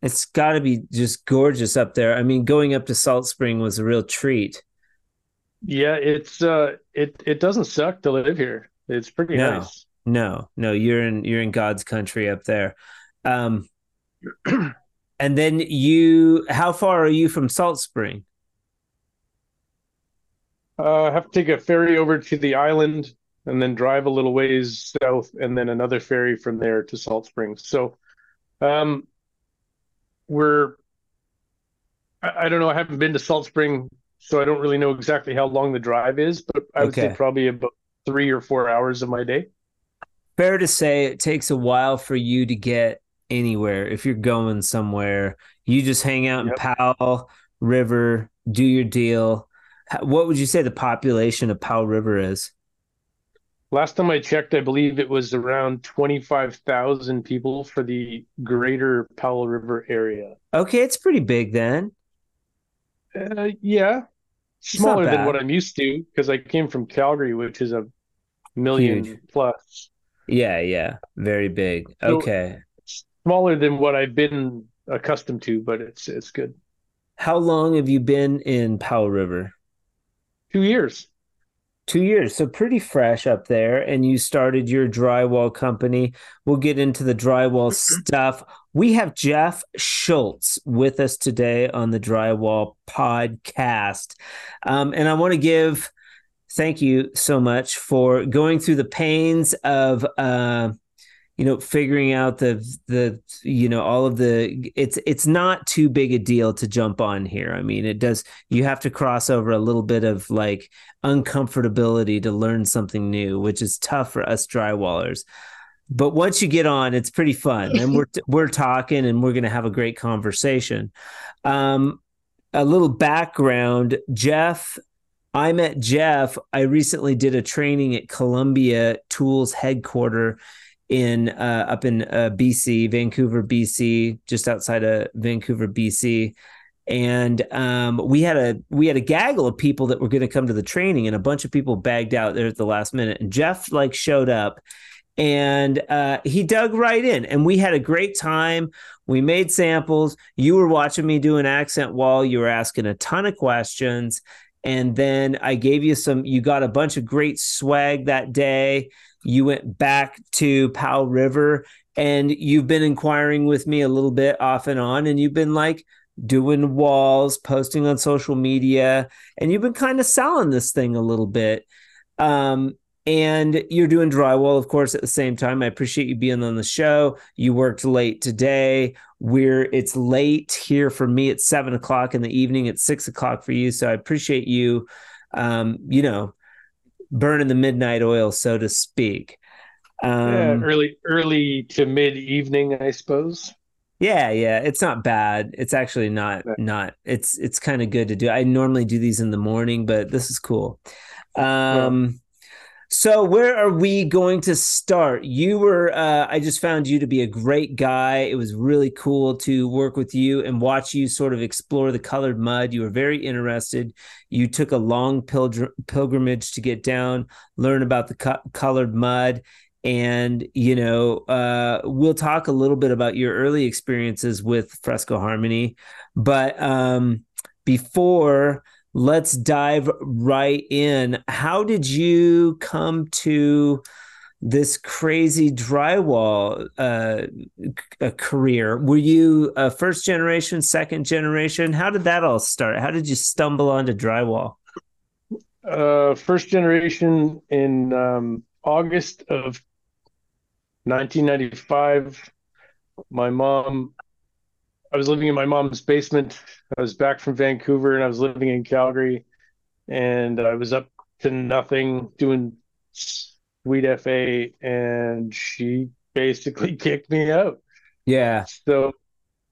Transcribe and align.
It's 0.03 0.25
got 0.25 0.55
to 0.55 0.61
be 0.61 0.83
just 0.91 1.25
gorgeous 1.27 1.77
up 1.77 1.95
there. 1.95 2.17
I 2.17 2.25
mean, 2.25 2.45
going 2.45 2.75
up 2.75 2.87
to 2.87 2.95
Salt 2.95 3.27
Spring 3.27 3.61
was 3.61 3.79
a 3.79 3.85
real 3.85 4.03
treat. 4.03 4.63
Yeah, 5.65 5.95
it's 5.95 6.43
uh 6.43 6.77
it 6.93 7.23
it 7.25 7.39
doesn't 7.39 7.67
suck 7.67 8.03
to 8.03 8.11
live 8.11 8.37
here. 8.37 8.72
It's 8.89 9.11
pretty 9.11 9.37
No. 9.37 9.59
nice. 9.59 9.87
No, 10.05 10.51
no, 10.57 10.73
you're 10.73 11.07
in 11.07 11.25
you're 11.25 11.41
in 11.41 11.53
God's 11.53 11.85
country 11.85 12.29
up 12.29 12.43
there. 12.43 12.75
Um, 13.25 13.69
and 14.47 15.39
then 15.39 15.61
you, 15.61 16.45
how 16.49 16.73
far 16.73 17.05
are 17.05 17.09
you 17.09 17.29
from 17.29 17.49
Salt 17.49 17.79
Spring? 17.79 18.25
Uh, 20.79 21.05
I 21.05 21.13
have 21.13 21.31
to 21.31 21.39
take 21.39 21.49
a 21.49 21.59
ferry 21.59 21.99
over 21.99 22.19
to 22.19 22.37
the 22.37 22.57
island 22.57 23.15
and 23.47 23.63
then 23.63 23.75
drive 23.75 24.07
a 24.07 24.11
little 24.11 24.33
ways 24.33 24.93
south 25.01 25.31
and 25.41 25.57
then 25.57 25.69
another 25.69 26.01
ferry 26.01 26.37
from 26.37 26.59
there 26.59 26.83
to 26.85 26.97
Salt 26.97 27.27
Springs. 27.27 27.69
So, 27.69 27.97
um, 28.61 29.07
we're, 30.29 30.75
I, 32.23 32.47
I 32.47 32.49
don't 32.49 32.59
know, 32.61 32.71
I 32.71 32.75
haven't 32.75 32.99
been 32.99 33.13
to 33.13 33.19
Salt 33.19 33.47
Spring, 33.47 33.89
so 34.19 34.41
I 34.41 34.45
don't 34.45 34.61
really 34.61 34.79
know 34.79 34.91
exactly 34.91 35.35
how 35.35 35.47
long 35.47 35.73
the 35.73 35.79
drive 35.79 36.19
is, 36.19 36.43
but 36.43 36.65
I 36.75 36.85
would 36.85 36.95
say 36.95 37.15
probably 37.15 37.49
about 37.49 37.75
three 38.07 38.31
or 38.31 38.41
four 38.41 38.69
hours 38.69 39.03
of 39.03 39.09
my 39.09 39.25
day. 39.25 39.49
Fair 40.37 40.59
to 40.59 40.67
say 40.67 41.07
it 41.07 41.21
takes 41.21 41.51
a 41.51 41.57
while 41.57 41.99
for 41.99 42.17
you 42.17 42.47
to 42.47 42.55
get 42.55 43.01
anywhere. 43.31 43.87
If 43.87 44.07
you're 44.07 44.15
going 44.15 44.63
somewhere, 44.63 45.37
you 45.65 45.83
just 45.83 46.03
hang 46.03 46.27
out 46.27 46.43
in 46.47 46.49
Yep. 46.49 46.57
Powell 46.57 47.31
River, 47.61 48.31
do 48.51 48.65
your 48.65 48.85
deal. 48.85 49.49
What 50.01 50.27
would 50.27 50.39
you 50.39 50.47
say 50.47 50.63
the 50.63 50.71
population 50.71 51.51
of 51.51 51.61
Powell 51.61 51.87
River 51.87 52.19
is? 52.19 52.51
Last 53.71 53.97
time 53.97 54.11
I 54.11 54.19
checked, 54.19 54.53
I 54.53 54.61
believe 54.61 54.99
it 54.99 55.09
was 55.09 55.33
around 55.33 55.83
25,000 55.83 57.23
people 57.23 57.65
for 57.65 57.83
the 57.83 58.27
greater 58.43 59.09
Powell 59.17 59.49
River 59.49 59.87
area. 59.89 60.35
Okay, 60.53 60.83
it's 60.83 60.99
pretty 60.99 61.21
big 61.21 61.53
then. 61.53 61.93
Uh, 63.15 63.49
yeah, 63.61 64.03
smaller 64.63 65.05
than 65.05 65.27
what 65.27 65.37
I'm 65.37 65.51
used 65.51 65.77
to 65.77 66.05
because 66.11 66.31
I 66.31 66.39
came 66.39 66.69
from 66.69 66.87
Calgary, 66.87 67.35
which 67.35 67.61
is 67.61 67.73
a 67.73 67.85
million 68.57 69.05
Huge. 69.05 69.19
plus. 69.31 69.91
Yeah, 70.29 70.61
yeah, 70.61 70.97
very 71.17 71.49
big. 71.49 71.89
So- 72.01 72.17
Okay. 72.19 72.59
Smaller 73.25 73.55
than 73.55 73.79
what 73.79 73.95
I've 73.95 74.17
been 74.17 74.65
accustomed 74.89 75.43
to, 75.43 75.61
but 75.61 75.81
it's 75.81 76.09
it's 76.09 76.33
good. 76.33 76.55
How 77.17 77.37
long 77.37 77.77
have 77.77 77.89
you 77.89 78.01
been 78.01 78.41
in 78.41 78.79
Powell 78.79 79.11
River? 79.11 79.53
Two 80.53 80.63
years. 80.63 81.07
Two 81.87 82.03
years, 82.03 82.35
so 82.35 82.47
pretty 82.47 82.79
fresh 82.79 83.27
up 83.27 83.47
there. 83.49 83.81
And 83.81 84.05
you 84.05 84.19
started 84.19 84.69
your 84.69 84.89
drywall 84.89 85.53
company. 85.53 86.15
We'll 86.45 86.57
get 86.57 86.79
into 86.79 87.05
the 87.05 87.15
drywall 87.15 87.71
mm-hmm. 87.71 88.01
stuff. 88.01 88.45
We 88.75 88.95
have 88.95 89.15
Jeff 89.15 89.63
Schulz 89.77 90.59
with 90.65 90.99
us 90.99 91.19
today 91.19 91.69
on 91.69 91.91
the 91.91 92.01
Drywall 92.01 92.77
Podcast. 92.89 94.15
Um, 94.67 94.95
and 94.95 95.09
I 95.09 95.15
want 95.15 95.33
to 95.33 95.39
give 95.39 95.91
thank 96.53 96.81
you 96.81 97.11
so 97.15 97.41
much 97.41 97.77
for 97.77 98.25
going 98.25 98.59
through 98.59 98.77
the 98.77 98.85
pains 98.85 99.53
of 99.65 100.07
uh, 100.17 100.73
you 101.37 101.45
know 101.45 101.61
figuring 101.61 102.13
out 102.13 102.39
the 102.39 102.65
the 102.87 103.21
you 103.43 103.69
know 103.69 103.83
all 103.83 104.07
of 104.07 104.17
the 104.17 104.71
it's 104.77 104.99
it's 105.07 105.27
not 105.27 105.67
too 105.67 105.89
big 105.89 106.13
a 106.13 106.19
deal 106.19 106.53
to 106.53 106.69
jump 106.69 107.01
on 107.01 107.25
here 107.25 107.55
i 107.55 107.63
mean 107.63 107.87
it 107.87 107.99
does 107.99 108.23
you 108.51 108.65
have 108.65 108.79
to 108.81 108.91
cross 108.91 109.31
over 109.31 109.51
a 109.51 109.59
little 109.59 109.83
bit 109.83 110.05
of 110.05 110.29
like 110.29 110.71
uncomfortability 111.05 112.23
to 112.23 112.31
learn 112.31 112.67
something 112.67 113.11
new 113.11 113.41
which 113.41 113.63
is 113.63 113.79
tough 113.79 114.13
for 114.13 114.29
us 114.29 114.47
drywallers 114.47 115.25
but 115.91 116.11
once 116.11 116.41
you 116.43 116.49
get 116.49 116.67
on 116.67 116.95
it's 116.95 117.11
pretty 117.11 117.33
fun 117.33 117.77
and 117.79 117.95
we're 117.95 118.07
we're 118.27 118.49
talking 118.49 119.05
and 119.07 119.23
we're 119.23 119.33
going 119.33 119.43
to 119.43 119.51
have 119.51 119.65
a 119.65 119.71
great 119.71 119.97
conversation 119.97 120.91
um 121.45 122.01
a 122.53 122.65
little 122.65 122.89
background 122.89 123.99
jeff 124.13 124.79
I 125.35 125.53
met 125.53 125.79
Jeff. 125.79 126.37
I 126.53 126.61
recently 126.63 127.15
did 127.15 127.35
a 127.35 127.43
training 127.43 127.97
at 127.97 128.09
Columbia 128.09 128.99
Tools 129.09 129.53
headquarter 129.53 130.39
in 130.89 131.31
uh, 131.31 131.67
up 131.69 131.85
in 131.87 132.03
uh, 132.03 132.31
BC, 132.35 132.91
Vancouver, 132.91 133.43
BC, 133.43 134.19
just 134.27 134.47
outside 134.47 134.85
of 134.85 135.09
Vancouver, 135.15 135.67
BC. 135.67 136.35
And 136.87 137.41
um, 137.51 137.99
we 138.05 138.21
had 138.23 138.37
a 138.37 138.61
we 138.69 138.89
had 138.89 138.97
a 138.97 139.01
gaggle 139.01 139.47
of 139.47 139.57
people 139.57 139.87
that 139.87 140.01
were 140.01 140.09
going 140.09 140.21
to 140.21 140.29
come 140.29 140.49
to 140.49 140.53
the 140.53 140.63
training, 140.63 141.07
and 141.07 141.17
a 141.17 141.21
bunch 141.21 141.47
of 141.47 141.51
people 141.51 141.77
bagged 141.77 142.13
out 142.13 142.35
there 142.35 142.47
at 142.49 142.57
the 142.57 142.67
last 142.67 142.93
minute. 142.93 143.19
And 143.21 143.33
Jeff 143.33 143.73
like 143.73 143.95
showed 143.95 144.29
up, 144.29 144.61
and 145.17 145.83
uh, 145.89 146.21
he 146.25 146.43
dug 146.43 146.75
right 146.75 147.05
in, 147.05 147.25
and 147.25 147.45
we 147.45 147.59
had 147.59 147.75
a 147.75 147.79
great 147.79 148.19
time. 148.19 148.71
We 149.07 149.21
made 149.21 149.51
samples. 149.51 150.17
You 150.37 150.57
were 150.57 150.69
watching 150.69 151.07
me 151.07 151.19
do 151.19 151.37
an 151.37 151.47
accent 151.47 151.93
wall. 151.93 152.25
You 152.25 152.39
were 152.39 152.49
asking 152.49 152.87
a 152.87 152.95
ton 152.95 153.27
of 153.27 153.37
questions 153.37 154.23
and 154.65 154.95
then 154.95 155.39
I 155.41 155.55
gave 155.55 155.83
you 155.83 155.95
some. 155.95 156.25
You 156.25 156.41
got 156.41 156.63
a 156.63 156.69
bunch 156.69 156.97
of 156.97 157.05
great 157.05 157.39
swag 157.39 158.07
that 158.07 158.33
day. 158.33 158.91
You 159.25 159.45
went 159.45 159.79
back 159.79 160.21
to 160.33 160.69
Powell 160.71 161.07
River, 161.07 161.65
and 161.97 162.31
you've 162.31 162.67
been 162.67 162.83
inquiring 162.83 163.47
with 163.47 163.67
me 163.67 163.83
a 163.83 163.89
little 163.89 164.11
bit 164.11 164.41
off 164.41 164.67
and 164.67 164.79
on, 164.79 165.07
and 165.07 165.19
you've 165.19 165.35
been 165.35 165.55
like 165.55 165.85
doing 166.25 166.75
walls, 166.75 167.39
posting 167.39 167.87
on 167.87 167.99
social 167.99 168.37
media, 168.37 169.09
and 169.39 169.51
you've 169.51 169.63
been 169.63 169.73
kind 169.73 169.99
of 169.99 170.07
selling 170.07 170.51
this 170.51 170.73
thing 170.73 170.95
a 170.97 171.01
little 171.03 171.27
bit. 171.27 171.67
Um, 172.19 172.75
and 173.07 173.65
you're 173.71 173.89
doing 173.89 174.11
drywall, 174.11 174.59
of 174.59 174.69
course, 174.69 174.95
at 174.95 175.01
the 175.01 175.07
same 175.07 175.37
time. 175.37 175.63
I 175.63 175.67
appreciate 175.67 176.07
you 176.09 176.17
being 176.17 176.43
on 176.43 176.57
the 176.57 176.63
show. 176.63 177.19
You 177.37 177.53
worked 177.55 177.85
late 177.85 178.21
today. 178.23 178.95
We're 179.19 179.65
it's 179.73 179.97
late 179.97 180.53
here 180.53 180.91
for 180.91 181.07
me. 181.09 181.31
It's 181.31 181.47
seven 181.47 181.75
o'clock 181.75 182.15
in 182.15 182.23
the 182.23 182.37
evening. 182.37 182.67
It's 182.67 182.85
six 182.85 183.09
o'clock 183.09 183.43
for 183.45 183.53
you. 183.53 183.71
So 183.73 183.89
I 183.89 183.93
appreciate 183.93 184.47
you, 184.49 184.87
um, 185.35 185.79
you 185.89 186.03
know, 186.03 186.35
burning 187.11 187.49
the 187.49 187.55
midnight 187.57 188.03
oil, 188.03 188.33
so 188.33 188.59
to 188.59 188.69
speak. 188.69 189.39
Yeah, 190.27 190.53
Um, 190.53 190.63
early 190.63 190.99
early 191.05 191.65
to 191.71 191.87
mid 191.87 192.17
evening, 192.17 192.75
I 192.75 192.91
suppose. 192.91 193.53
Yeah, 194.01 194.31
yeah, 194.31 194.59
it's 194.59 194.83
not 194.83 195.05
bad. 195.05 195.55
It's 195.57 195.73
actually 195.75 196.09
not 196.09 196.45
not. 196.57 196.95
It's 197.05 197.39
it's 197.39 197.61
kind 197.61 197.83
of 197.83 197.91
good 197.91 198.09
to 198.09 198.17
do. 198.17 198.29
I 198.29 198.43
normally 198.43 198.85
do 198.85 198.99
these 198.99 199.21
in 199.21 199.31
the 199.31 199.37
morning, 199.37 199.87
but 199.87 200.11
this 200.11 200.29
is 200.31 200.39
cool. 200.41 200.81
Um 201.37 202.21
so 202.93 203.25
where 203.25 203.57
are 203.57 203.71
we 203.71 204.05
going 204.05 204.43
to 204.43 204.55
start? 204.55 205.25
You 205.25 205.59
were 205.59 205.93
uh 205.95 206.27
I 206.29 206.41
just 206.41 206.61
found 206.61 206.87
you 206.87 206.99
to 206.99 207.07
be 207.07 207.23
a 207.23 207.27
great 207.27 207.75
guy. 207.75 208.19
It 208.19 208.35
was 208.35 208.55
really 208.55 208.91
cool 208.91 209.37
to 209.39 209.67
work 209.69 209.97
with 209.97 210.15
you 210.15 210.45
and 210.45 210.61
watch 210.61 210.93
you 210.93 211.09
sort 211.09 211.33
of 211.33 211.41
explore 211.41 211.91
the 211.91 211.99
colored 211.99 212.39
mud. 212.39 212.75
You 212.75 212.83
were 212.83 212.91
very 212.91 213.17
interested. 213.25 213.95
You 214.29 214.47
took 214.47 214.73
a 214.73 214.77
long 214.77 215.23
pilgr- 215.23 215.71
pilgrimage 215.87 216.53
to 216.53 216.61
get 216.61 216.83
down, 216.83 217.29
learn 217.57 217.83
about 217.83 218.09
the 218.09 218.15
co- 218.15 218.43
colored 218.53 218.95
mud 218.95 219.41
and 219.85 220.47
you 220.55 220.77
know 220.77 221.19
uh, 221.29 221.81
we'll 221.85 222.15
talk 222.15 222.47
a 222.47 222.53
little 222.53 222.77
bit 222.77 222.91
about 222.91 223.17
your 223.17 223.35
early 223.35 223.65
experiences 223.65 224.43
with 224.43 224.71
fresco 224.83 225.19
harmony 225.19 225.77
but 226.15 226.61
um, 226.63 227.25
before 227.65 228.63
let's 228.95 229.33
dive 229.33 229.91
right 230.01 230.65
in. 230.71 231.23
How 231.29 231.65
did 231.65 231.87
you 231.87 232.57
come 232.61 233.09
to 233.09 233.83
this 234.41 234.77
crazy 234.77 235.51
drywall 235.51 236.67
uh, 236.77 238.11
career? 238.17 238.79
Were 238.79 238.97
you 238.97 239.53
a 239.57 239.71
first 239.71 240.05
generation 240.05 240.61
second 240.63 241.07
generation? 241.07 241.73
How 241.73 241.91
did 241.91 242.05
that 242.05 242.25
all 242.25 242.41
start? 242.41 242.79
How 242.79 242.91
did 242.91 243.09
you 243.09 243.15
stumble 243.15 243.71
onto 243.71 243.95
drywall? 243.95 244.57
Uh, 245.65 246.17
first 246.17 246.49
generation 246.49 247.41
in 247.49 247.93
um, 247.93 248.43
August 248.65 249.23
of 249.29 249.63
1995. 250.85 252.31
My 253.11 253.31
mom, 253.31 253.95
I 254.93 254.97
was 254.97 255.09
living 255.09 255.29
in 255.29 255.35
my 255.35 255.47
mom's 255.47 255.81
basement. 255.81 256.39
I 256.77 256.81
was 256.81 256.95
back 256.95 257.21
from 257.21 257.35
Vancouver 257.35 257.95
and 257.95 258.05
I 258.05 258.07
was 258.07 258.21
living 258.21 258.49
in 258.49 258.65
Calgary, 258.65 259.25
and 259.89 260.41
I 260.41 260.55
was 260.55 260.73
up 260.73 260.89
to 261.21 261.31
nothing 261.31 262.11
doing 262.19 262.55
sweet 262.93 264.01
FA, 264.01 264.49
and 264.61 265.35
she 265.35 265.89
basically 266.15 266.77
kicked 266.87 267.11
me 267.11 267.31
out. 267.31 267.61
yeah 268.05 268.45
So 268.67 268.93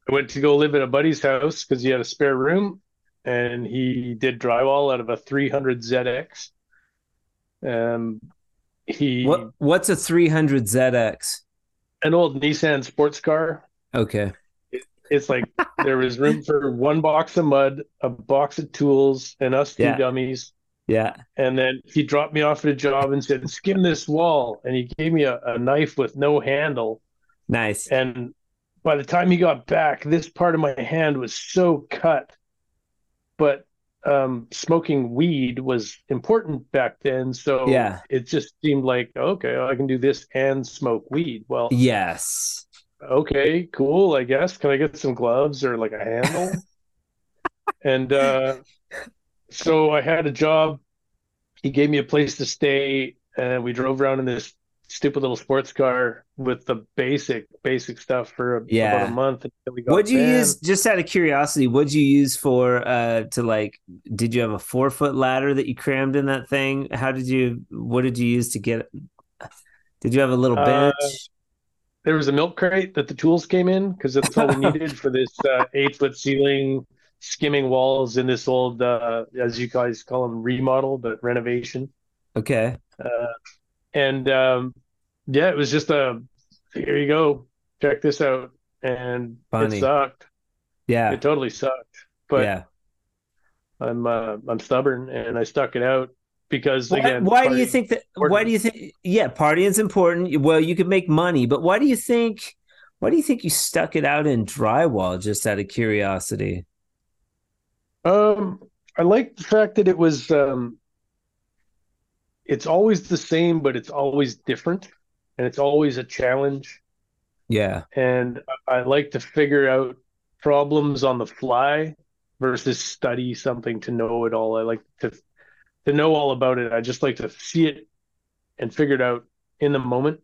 I 0.09 0.12
went 0.12 0.30
to 0.30 0.40
go 0.40 0.56
live 0.56 0.75
at 0.75 0.82
a 0.82 0.87
buddy's 0.87 1.23
house 1.23 1.64
because 1.64 1.82
he 1.82 1.90
had 1.90 2.00
a 2.00 2.04
spare 2.04 2.37
room 2.37 2.80
and 3.25 3.66
he 3.66 4.14
did 4.14 4.40
drywall 4.40 4.92
out 4.92 5.00
of 5.00 5.09
a 5.09 5.16
300 5.16 5.80
ZX. 5.80 6.49
Um, 7.66 8.20
he 8.87 9.25
what 9.25 9.50
what's 9.59 9.88
a 9.88 9.97
300 9.97 10.64
zx 10.64 11.42
an 12.02 12.14
old 12.14 12.40
Nissan 12.42 12.82
sports 12.82 13.20
car. 13.20 13.68
okay 13.94 14.32
It's 15.10 15.28
like 15.28 15.44
there 15.84 15.96
was 15.98 16.18
room 16.18 16.42
for 16.42 16.70
one 16.70 17.00
box 17.00 17.36
of 17.36 17.44
mud, 17.44 17.82
a 18.00 18.08
box 18.08 18.58
of 18.58 18.70
tools, 18.72 19.36
and 19.40 19.54
us 19.54 19.74
two 19.74 19.82
Yeah. 19.84 19.96
dummies. 19.96 20.52
yeah 20.86 21.14
And 21.36 21.58
then 21.58 21.80
he 21.84 22.02
dropped 22.02 22.32
me 22.34 22.42
off 22.42 22.64
at 22.64 22.70
a 22.70 22.74
job 22.74 23.12
and 23.12 23.24
said, 23.24 23.48
"Skim 23.50 23.82
this 23.82 24.08
wall." 24.08 24.60
And 24.64 24.74
he 24.74 24.84
gave 24.98 25.12
me 25.12 25.24
a, 25.24 25.38
a 25.40 25.58
knife 25.58 25.98
with 25.98 26.16
no 26.16 26.40
handle. 26.40 27.00
nice 27.48 27.88
And 27.88 28.34
by 28.82 28.96
the 28.96 29.04
time 29.04 29.30
he 29.30 29.36
got 29.36 29.66
back, 29.66 30.04
this 30.04 30.28
part 30.28 30.54
of 30.54 30.60
my 30.60 30.80
hand 30.80 31.18
was 31.18 31.34
so 31.34 31.86
cut. 31.90 32.30
But 33.36 33.64
um, 34.04 34.48
smoking 34.50 35.14
weed 35.14 35.58
was 35.58 35.98
important 36.08 36.70
back 36.72 36.96
then. 37.02 37.34
So 37.34 37.68
Yeah. 37.68 38.00
it 38.08 38.26
just 38.26 38.54
seemed 38.62 38.84
like, 38.84 39.10
okay, 39.16 39.58
I 39.58 39.74
can 39.74 39.86
do 39.86 39.98
this 39.98 40.26
and 40.34 40.66
smoke 40.66 41.04
weed. 41.10 41.44
Well, 41.48 41.68
Yes. 41.70 42.66
Okay, 43.02 43.66
cool, 43.73 44.14
I 44.14 44.25
guess. 44.25 44.57
Can 44.57 44.71
I 44.71 44.76
get 44.76 44.97
some 44.97 45.14
gloves 45.14 45.64
or 45.64 45.76
like 45.76 45.92
a 45.92 46.04
handle? 46.04 46.62
And 47.83 48.12
uh, 48.12 48.57
so 49.50 49.90
I 49.92 50.00
had 50.00 50.26
a 50.26 50.33
job. 50.33 50.80
He 51.62 51.71
gave 51.71 51.90
me 51.90 51.99
a 51.99 52.04
place 52.04 52.37
to 52.38 52.47
stay, 52.47 53.16
and 53.37 53.64
we 53.64 53.73
drove 53.75 54.00
around 54.00 54.21
in 54.21 54.26
this 54.26 54.54
stupid 54.88 55.21
little 55.23 55.37
sports 55.37 55.73
car 55.73 56.26
with 56.37 56.66
the 56.66 56.87
basic, 56.97 57.47
basic 57.62 58.00
stuff 58.00 58.30
for 58.33 58.59
a, 58.59 58.66
Yeah. 58.66 58.87
about 58.87 59.04
a 59.04 59.09
month 59.09 59.45
until 59.45 59.75
we 59.75 59.83
got 59.83 59.97
What'd 59.97 60.11
you 60.11 60.19
a 60.19 60.21
van. 60.21 60.57
use 60.57 60.61
just 60.61 60.87
out 60.87 60.99
of 61.00 61.07
curiosity, 61.07 61.66
what'd 61.66 61.92
you 61.92 62.02
use 62.02 62.37
for 62.37 62.87
uh 62.87 63.25
to 63.33 63.42
like 63.42 63.80
did 64.14 64.35
you 64.35 64.42
have 64.42 64.52
a 64.52 64.59
four 64.59 64.90
foot 64.90 65.14
ladder 65.16 65.54
that 65.54 65.66
you 65.69 65.75
crammed 65.75 66.16
in 66.16 66.26
that 66.26 66.49
thing? 66.49 66.88
How 66.92 67.12
did 67.12 67.26
you 67.28 67.64
what 67.71 68.02
did 68.02 68.19
you 68.19 68.28
use 68.28 68.50
to 68.50 68.61
get 68.61 68.88
did 70.00 70.14
you 70.14 70.21
have 70.21 70.30
a 70.30 70.37
little 70.37 70.57
Uh, 70.57 70.90
bench? 70.97 71.30
There 72.04 72.14
was 72.14 72.28
a 72.28 72.33
milk 72.33 72.57
crate 72.57 72.95
that 72.95 73.09
the 73.09 73.14
tools 73.14 73.47
came 73.47 73.69
in 73.69 73.92
because 73.92 74.14
that's 74.14 74.37
all 74.37 74.47
we 74.47 74.57
needed 74.71 74.99
for 74.99 75.11
this 75.11 75.28
uh, 75.49 75.64
eight 75.75 75.97
foot 75.97 76.16
ceiling, 76.16 76.87
skimming 77.21 77.69
walls 77.69 78.16
in 78.16 78.26
this 78.26 78.49
old, 78.49 78.80
uh, 78.80 79.26
as 79.38 79.59
you 79.59 79.69
guys 79.69 80.02
call 80.02 80.28
them, 80.28 80.42
remodel, 80.42 80.97
but 80.97 81.23
renovation. 81.23 81.90
Okay. 82.35 82.76
Uh, 82.99 83.33
and 83.92 84.28
um, 84.30 84.75
yeah, 85.26 85.50
it 85.50 85.57
was 85.57 85.71
just 85.71 85.90
a 85.90 86.23
here 86.73 86.97
you 86.97 87.09
go, 87.09 87.47
check 87.83 88.00
this 88.00 88.21
out, 88.21 88.52
and 88.83 89.38
Funny. 89.50 89.76
it 89.76 89.80
sucked. 89.80 90.26
Yeah. 90.87 91.12
It 91.12 91.21
totally 91.21 91.50
sucked, 91.50 92.07
but 92.28 92.45
yeah. 92.45 92.62
I'm 93.80 94.07
uh, 94.07 94.37
I'm 94.49 94.59
stubborn 94.59 95.09
and 95.09 95.38
I 95.38 95.45
stuck 95.45 95.76
it 95.76 95.83
out 95.83 96.11
because 96.50 96.90
Why, 96.90 96.99
again, 96.99 97.25
why 97.25 97.49
do 97.49 97.57
you 97.57 97.64
think 97.64 97.88
that? 97.88 98.02
Why 98.14 98.45
do 98.45 98.50
you 98.50 98.59
think? 98.59 98.95
Yeah, 99.02 99.28
partying's 99.28 99.78
important. 99.78 100.40
Well, 100.40 100.61
you 100.61 100.76
could 100.76 100.88
make 100.88 101.09
money, 101.09 101.47
but 101.47 101.62
why 101.62 101.78
do 101.78 101.87
you 101.87 101.97
think? 101.97 102.57
Why 102.99 103.09
do 103.09 103.16
you 103.16 103.23
think 103.23 103.45
you 103.45 103.50
stuck 103.50 103.97
it 103.97 104.04
out 104.04 104.26
in 104.26 104.45
drywall? 104.45 105.21
Just 105.21 105.47
out 105.47 105.59
of 105.59 105.69
curiosity. 105.69 106.66
Um, 108.04 108.61
I 108.99 109.02
like 109.02 109.37
the 109.37 109.45
fact 109.45 109.76
that 109.76 109.88
it 109.88 109.97
was 109.97 110.30
um 110.30 110.76
it's 112.45 112.66
always 112.66 113.09
the 113.09 113.16
same, 113.16 113.61
but 113.61 113.76
it's 113.76 113.90
always 113.90 114.35
different 114.35 114.88
and 115.38 115.47
it's 115.47 115.59
always 115.59 115.97
a 115.97 116.04
challenge. 116.04 116.83
Yeah. 117.49 117.85
And 117.95 118.42
I 118.69 118.78
I 118.78 118.83
like 118.83 119.12
to 119.12 119.21
figure 119.21 119.69
out 119.69 119.97
problems 120.42 121.04
on 121.04 121.19
the 121.19 121.26
fly 121.26 121.95
versus 122.40 122.83
study 122.83 123.35
something 123.35 123.80
to 123.80 123.90
know 123.90 124.25
it 124.25 124.35
all. 124.35 124.57
I 124.57 124.62
like 124.62 124.80
to 125.00 125.12
to 125.87 125.92
know 125.92 126.14
all 126.14 126.32
about 126.32 126.58
it. 126.58 126.72
I 126.72 126.80
just 126.80 127.02
like 127.02 127.16
to 127.16 127.30
see 127.30 127.66
it 127.66 127.88
and 128.58 128.75
figure 128.75 128.94
it 128.94 129.02
out 129.02 129.25
in 129.58 129.72
the 129.72 129.78
moment. 129.78 130.20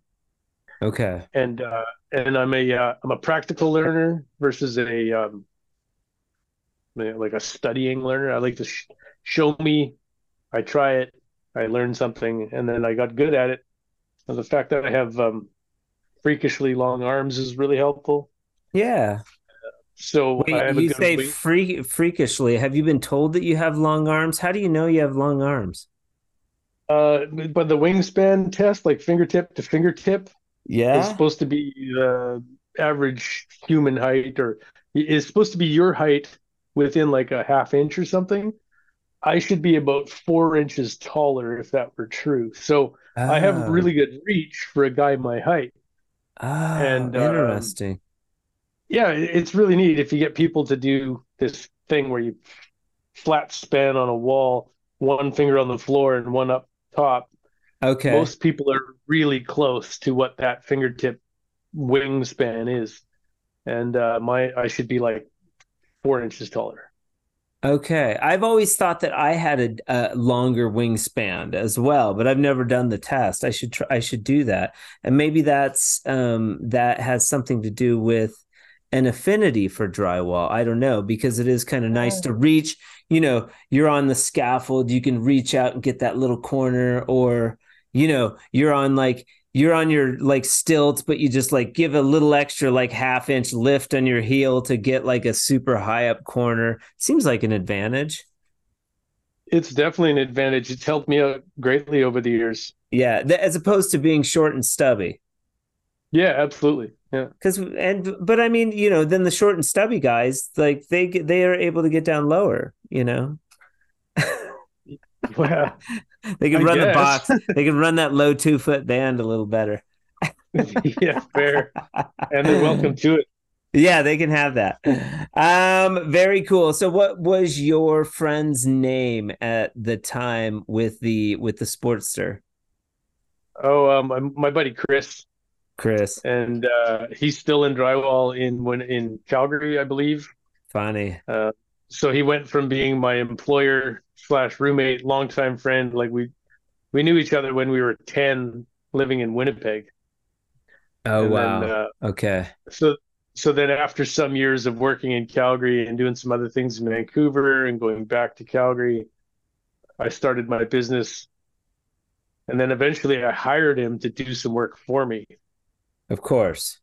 Okay. 0.83 1.23
And 1.33 1.61
uh 1.61 1.85
and 2.13 2.37
I'm 2.37 2.53
a 2.55 2.73
uh, 2.73 2.95
I'm 3.03 3.11
a 3.11 3.17
practical 3.17 3.73
learner 3.73 4.25
versus 4.41 4.79
a 4.79 5.13
um 5.13 5.45
like 6.95 7.33
a 7.33 7.41
studying 7.41 8.01
learner. 8.01 8.33
I 8.33 8.39
like 8.39 8.57
to 8.57 8.65
sh 8.65 8.87
show 9.23 9.57
me, 9.59 9.95
I 10.53 10.63
try 10.63 10.97
it, 10.97 11.15
I 11.55 11.67
learn 11.67 11.95
something, 11.95 12.51
and 12.53 12.69
then 12.69 12.85
I 12.85 12.95
got 12.95 13.17
good 13.17 13.35
at 13.35 13.51
it. 13.51 13.65
And 14.29 14.39
the 14.39 14.45
fact 14.45 14.71
that 14.71 14.85
I 14.85 14.91
have 14.91 15.19
um, 15.19 15.49
freakishly 16.23 16.75
long 16.75 17.03
arms 17.03 17.39
is 17.39 17.57
really 17.57 17.77
helpful. 17.77 18.31
Yeah. 18.73 19.21
So 19.97 20.45
Wait, 20.47 20.69
you 20.69 20.91
say 20.91 21.17
freakishly. 21.17 22.57
Have 22.59 22.77
you 22.77 22.85
been 22.85 23.01
told 23.01 23.33
that 23.35 23.43
you 23.45 23.57
have 23.57 23.77
long 23.79 24.07
arms? 24.09 24.39
How 24.39 24.53
do 24.53 24.59
you 24.61 24.69
know 24.69 24.87
you 24.87 25.01
have 25.01 25.17
long 25.17 25.43
arms? 25.43 25.89
Uh, 26.89 27.27
but 27.53 27.69
the 27.69 27.77
wingspan 27.77 28.53
test, 28.53 28.87
like 28.87 29.01
fingertip 29.01 29.55
to 29.55 29.63
fingertip, 29.63 30.31
yeah, 30.67 30.97
is 30.97 31.09
supposed 31.09 31.41
to 31.41 31.47
be 31.47 31.73
the 31.95 32.45
average 32.79 33.47
human 33.67 33.97
height, 33.97 34.39
or 34.41 34.59
is 34.95 35.27
supposed 35.27 35.53
to 35.53 35.59
be 35.59 35.67
your 35.67 35.93
height 35.93 36.29
within 36.75 37.11
like 37.11 37.33
a 37.33 37.45
half 37.45 37.75
inch 37.75 37.99
or 37.99 38.05
something. 38.07 38.53
I 39.23 39.41
should 39.41 39.63
be 39.63 39.77
about 39.77 40.11
four 40.11 40.57
inches 40.57 40.99
taller 40.99 41.59
if 41.59 41.73
that 41.73 41.93
were 41.99 42.09
true. 42.09 42.55
So 42.55 42.99
I 43.29 43.41
have 43.41 43.69
Oh. 43.69 43.69
really 43.69 43.95
good 43.95 44.21
reach 44.27 44.69
for 44.75 44.85
a 44.85 44.91
guy 44.91 45.17
my 45.17 45.41
height. 45.41 45.75
Oh, 46.41 46.47
and, 46.77 47.17
um, 47.17 47.77
interesting. 47.77 48.01
Yeah, 48.89 49.11
it's 49.11 49.55
really 49.55 49.77
neat 49.77 49.99
if 49.99 50.13
you 50.13 50.19
get 50.19 50.35
people 50.35 50.65
to 50.67 50.77
do 50.77 51.25
this 51.39 51.69
thing 51.89 52.09
where 52.09 52.21
you 52.21 52.37
flat 53.15 53.53
span 53.53 53.97
on 53.97 54.09
a 54.09 54.17
wall, 54.17 54.73
one 54.99 55.33
finger 55.33 55.59
on 55.59 55.69
the 55.69 55.79
floor 55.79 56.17
and 56.17 56.33
one 56.33 56.51
up 56.51 56.69
top. 56.95 57.31
Okay. 57.83 58.13
Most 58.13 58.41
people 58.41 58.73
are 58.73 58.97
really 59.07 59.41
close 59.41 59.99
to 60.01 60.15
what 60.15 60.37
that 60.39 60.65
fingertip 60.65 61.21
wingspan 61.75 62.83
is. 62.83 63.03
And 63.67 63.97
uh, 63.97 64.21
my 64.21 64.53
I 64.57 64.69
should 64.69 64.89
be 64.89 64.99
like 64.99 65.29
four 66.03 66.23
inches 66.23 66.51
taller. 66.51 66.91
Okay. 67.65 68.17
I've 68.23 68.45
always 68.45 68.77
thought 68.77 69.01
that 69.01 69.13
I 69.13 69.33
had 69.33 69.61
a, 69.89 70.13
a 70.13 70.15
longer 70.15 70.71
wingspan 70.71 71.55
as 71.55 71.79
well, 71.79 72.15
but 72.15 72.27
I've 72.29 72.39
never 72.39 72.65
done 72.65 72.91
the 72.91 72.99
test. 72.99 73.43
I 73.43 73.51
should 73.51 73.73
try, 73.73 73.87
I 73.91 73.99
should 73.99 74.23
do 74.23 74.45
that. 74.45 74.75
And 75.03 75.17
maybe 75.17 75.43
that's 75.43 76.01
um 76.07 76.59
that 76.63 77.01
has 77.01 77.29
something 77.29 77.63
to 77.63 77.71
do 77.71 77.99
with 77.99 78.37
an 78.93 79.07
affinity 79.07 79.69
for 79.69 79.89
drywall. 79.89 80.51
I 80.51 80.65
don't 80.65 80.81
know 80.81 81.03
because 81.03 81.39
it 81.39 81.49
is 81.49 81.65
kind 81.65 81.85
of 81.85 81.91
nice 81.91 82.21
to 82.21 82.33
reach, 82.33 82.77
you 83.09 83.21
know, 83.21 83.49
you're 83.71 83.89
on 83.89 84.07
the 84.07 84.15
scaffold, 84.15 84.91
you 84.91 85.01
can 85.01 85.23
reach 85.23 85.55
out 85.55 85.75
and 85.75 85.83
get 85.83 86.01
that 86.01 86.17
little 86.19 86.41
corner 86.41 87.03
or 87.03 87.59
you 87.93 88.09
know, 88.09 88.37
you're 88.53 88.75
on 88.75 88.95
like 88.95 89.27
you're 89.55 89.73
on 89.73 89.89
your 89.89 90.19
like 90.19 90.45
stilts, 90.45 91.01
but 91.01 91.19
you 91.19 91.31
just 91.31 91.51
like 91.51 91.73
give 91.73 91.95
a 91.95 92.03
little 92.03 92.35
extra 92.35 92.71
like 92.71 92.93
half 92.93 93.31
inch 93.31 93.55
lift 93.55 93.95
on 93.95 94.07
your 94.07 94.21
heel 94.21 94.61
to 94.63 94.77
get 94.77 95.07
like 95.07 95.25
a 95.25 95.33
super 95.33 95.79
high 95.79 96.09
up 96.09 96.23
corner. 96.25 96.79
Seems 96.99 97.25
like 97.25 97.43
an 97.43 97.53
advantage. 97.53 98.25
It's 99.47 99.71
definitely 99.71 100.11
an 100.11 100.19
advantage. 100.19 100.71
It's 100.71 100.85
helped 100.85 101.09
me 101.09 101.23
out 101.23 101.43
greatly 101.59 102.03
over 102.03 102.21
the 102.21 102.31
years. 102.31 102.75
Yeah, 102.91 103.23
th- 103.23 103.41
as 103.41 103.57
opposed 103.57 103.93
to 103.93 103.99
being 103.99 104.23
short 104.23 104.55
and 104.55 104.65
stubby. 104.65 105.21
Yeah, 106.13 106.35
absolutely. 106.37 106.93
Yeah. 107.17 107.27
Because 107.27 107.59
and 107.59 108.15
but 108.21 108.41
I 108.41 108.49
mean, 108.49 108.73
you 108.73 108.91
know, 108.91 109.05
then 109.05 109.23
the 109.23 109.31
short 109.31 109.55
and 109.55 109.65
stubby 109.65 110.01
guys 110.01 110.51
like 110.57 110.87
they 110.89 111.07
they 111.07 111.45
are 111.45 111.55
able 111.55 111.83
to 111.83 111.89
get 111.89 112.05
down 112.05 112.29
lower. 112.29 112.75
You 112.91 113.05
know, 113.05 113.39
Well, 115.37 115.77
they 116.39 116.51
can 116.51 116.63
I 116.63 116.65
run 116.65 116.81
the 116.81 116.93
box. 116.93 117.31
They 117.55 117.65
can 117.65 117.77
run 117.77 117.97
that 117.97 118.13
low 118.13 118.35
two 118.35 118.59
foot 118.59 118.87
band 118.87 119.21
a 119.21 119.25
little 119.25 119.47
better. 119.47 119.83
yeah, 121.01 121.21
fair. 121.35 121.73
And 122.31 122.47
they're 122.47 122.63
welcome 122.63 122.95
to 122.97 123.17
it. 123.17 123.27
Yeah, 123.73 124.03
they 124.03 124.17
can 124.17 124.31
have 124.31 124.55
that. 124.55 124.79
Um, 125.35 126.11
very 126.11 126.43
cool. 126.43 126.73
So, 126.73 126.89
what 126.89 127.19
was 127.19 127.61
your 127.61 128.05
friend's 128.05 128.67
name 128.67 129.33
at 129.41 129.73
the 129.75 129.97
time 129.99 130.63
with 130.67 131.01
the 131.01 131.37
with 131.37 131.59
the 131.59 131.67
Sportster, 131.67 132.39
Oh, 133.63 133.91
um, 133.91 134.33
my 134.37 134.51
buddy 134.51 134.73
Chris, 134.73 135.27
Chris? 135.79 136.25
and 136.25 136.67
uh, 136.67 137.07
he's 137.17 137.39
still 137.39 137.65
in 137.65 137.75
drywall 137.75 138.37
in 138.39 138.65
when 138.65 138.83
in 138.83 139.19
Calgary, 139.27 139.79
I 139.79 139.85
believe. 139.85 140.29
Funny. 140.69 141.21
So 141.89 142.11
he 142.13 142.23
went 142.23 142.49
from 142.49 142.69
being 142.69 142.99
my 142.99 143.15
employer 143.17 144.03
slash 144.17 144.59
roommate, 144.61 145.05
longtime 145.05 145.57
friend. 145.59 145.95
Like 145.95 146.11
we 146.11 146.31
we 146.93 147.03
knew 147.03 147.19
each 147.19 147.33
other 147.35 147.55
when 147.55 147.71
we 147.71 147.81
were 147.83 147.97
10, 148.07 148.67
living 148.93 149.21
in 149.21 149.35
Winnipeg. 149.35 149.91
Oh 151.05 151.25
And 151.25 151.33
wow. 151.33 151.61
then, 151.63 151.71
uh, 151.71 151.87
okay. 152.03 152.49
so 152.71 152.97
so 153.35 153.53
then 153.53 153.71
after 153.71 154.05
some 154.05 154.37
years 154.37 154.67
of 154.67 154.79
working 154.79 155.13
in 155.13 155.27
Calgary 155.27 155.87
and 155.87 155.99
doing 155.99 156.17
some 156.17 156.33
other 156.33 156.49
things 156.49 156.81
in 156.81 156.89
Vancouver 156.89 157.67
and 157.67 157.81
going 157.81 158.05
back 158.07 158.37
to 158.37 158.45
Calgary, 158.45 159.07
I 159.99 160.11
started 160.11 160.49
my 160.49 160.65
business. 160.65 161.29
And 162.49 162.59
then 162.61 162.71
eventually 162.73 163.25
I 163.25 163.33
hired 163.33 163.79
him 163.79 163.99
to 164.01 164.11
do 164.11 164.35
some 164.35 164.53
work 164.53 164.79
for 164.79 165.05
me. 165.05 165.27
Of 166.11 166.21
course. 166.23 166.81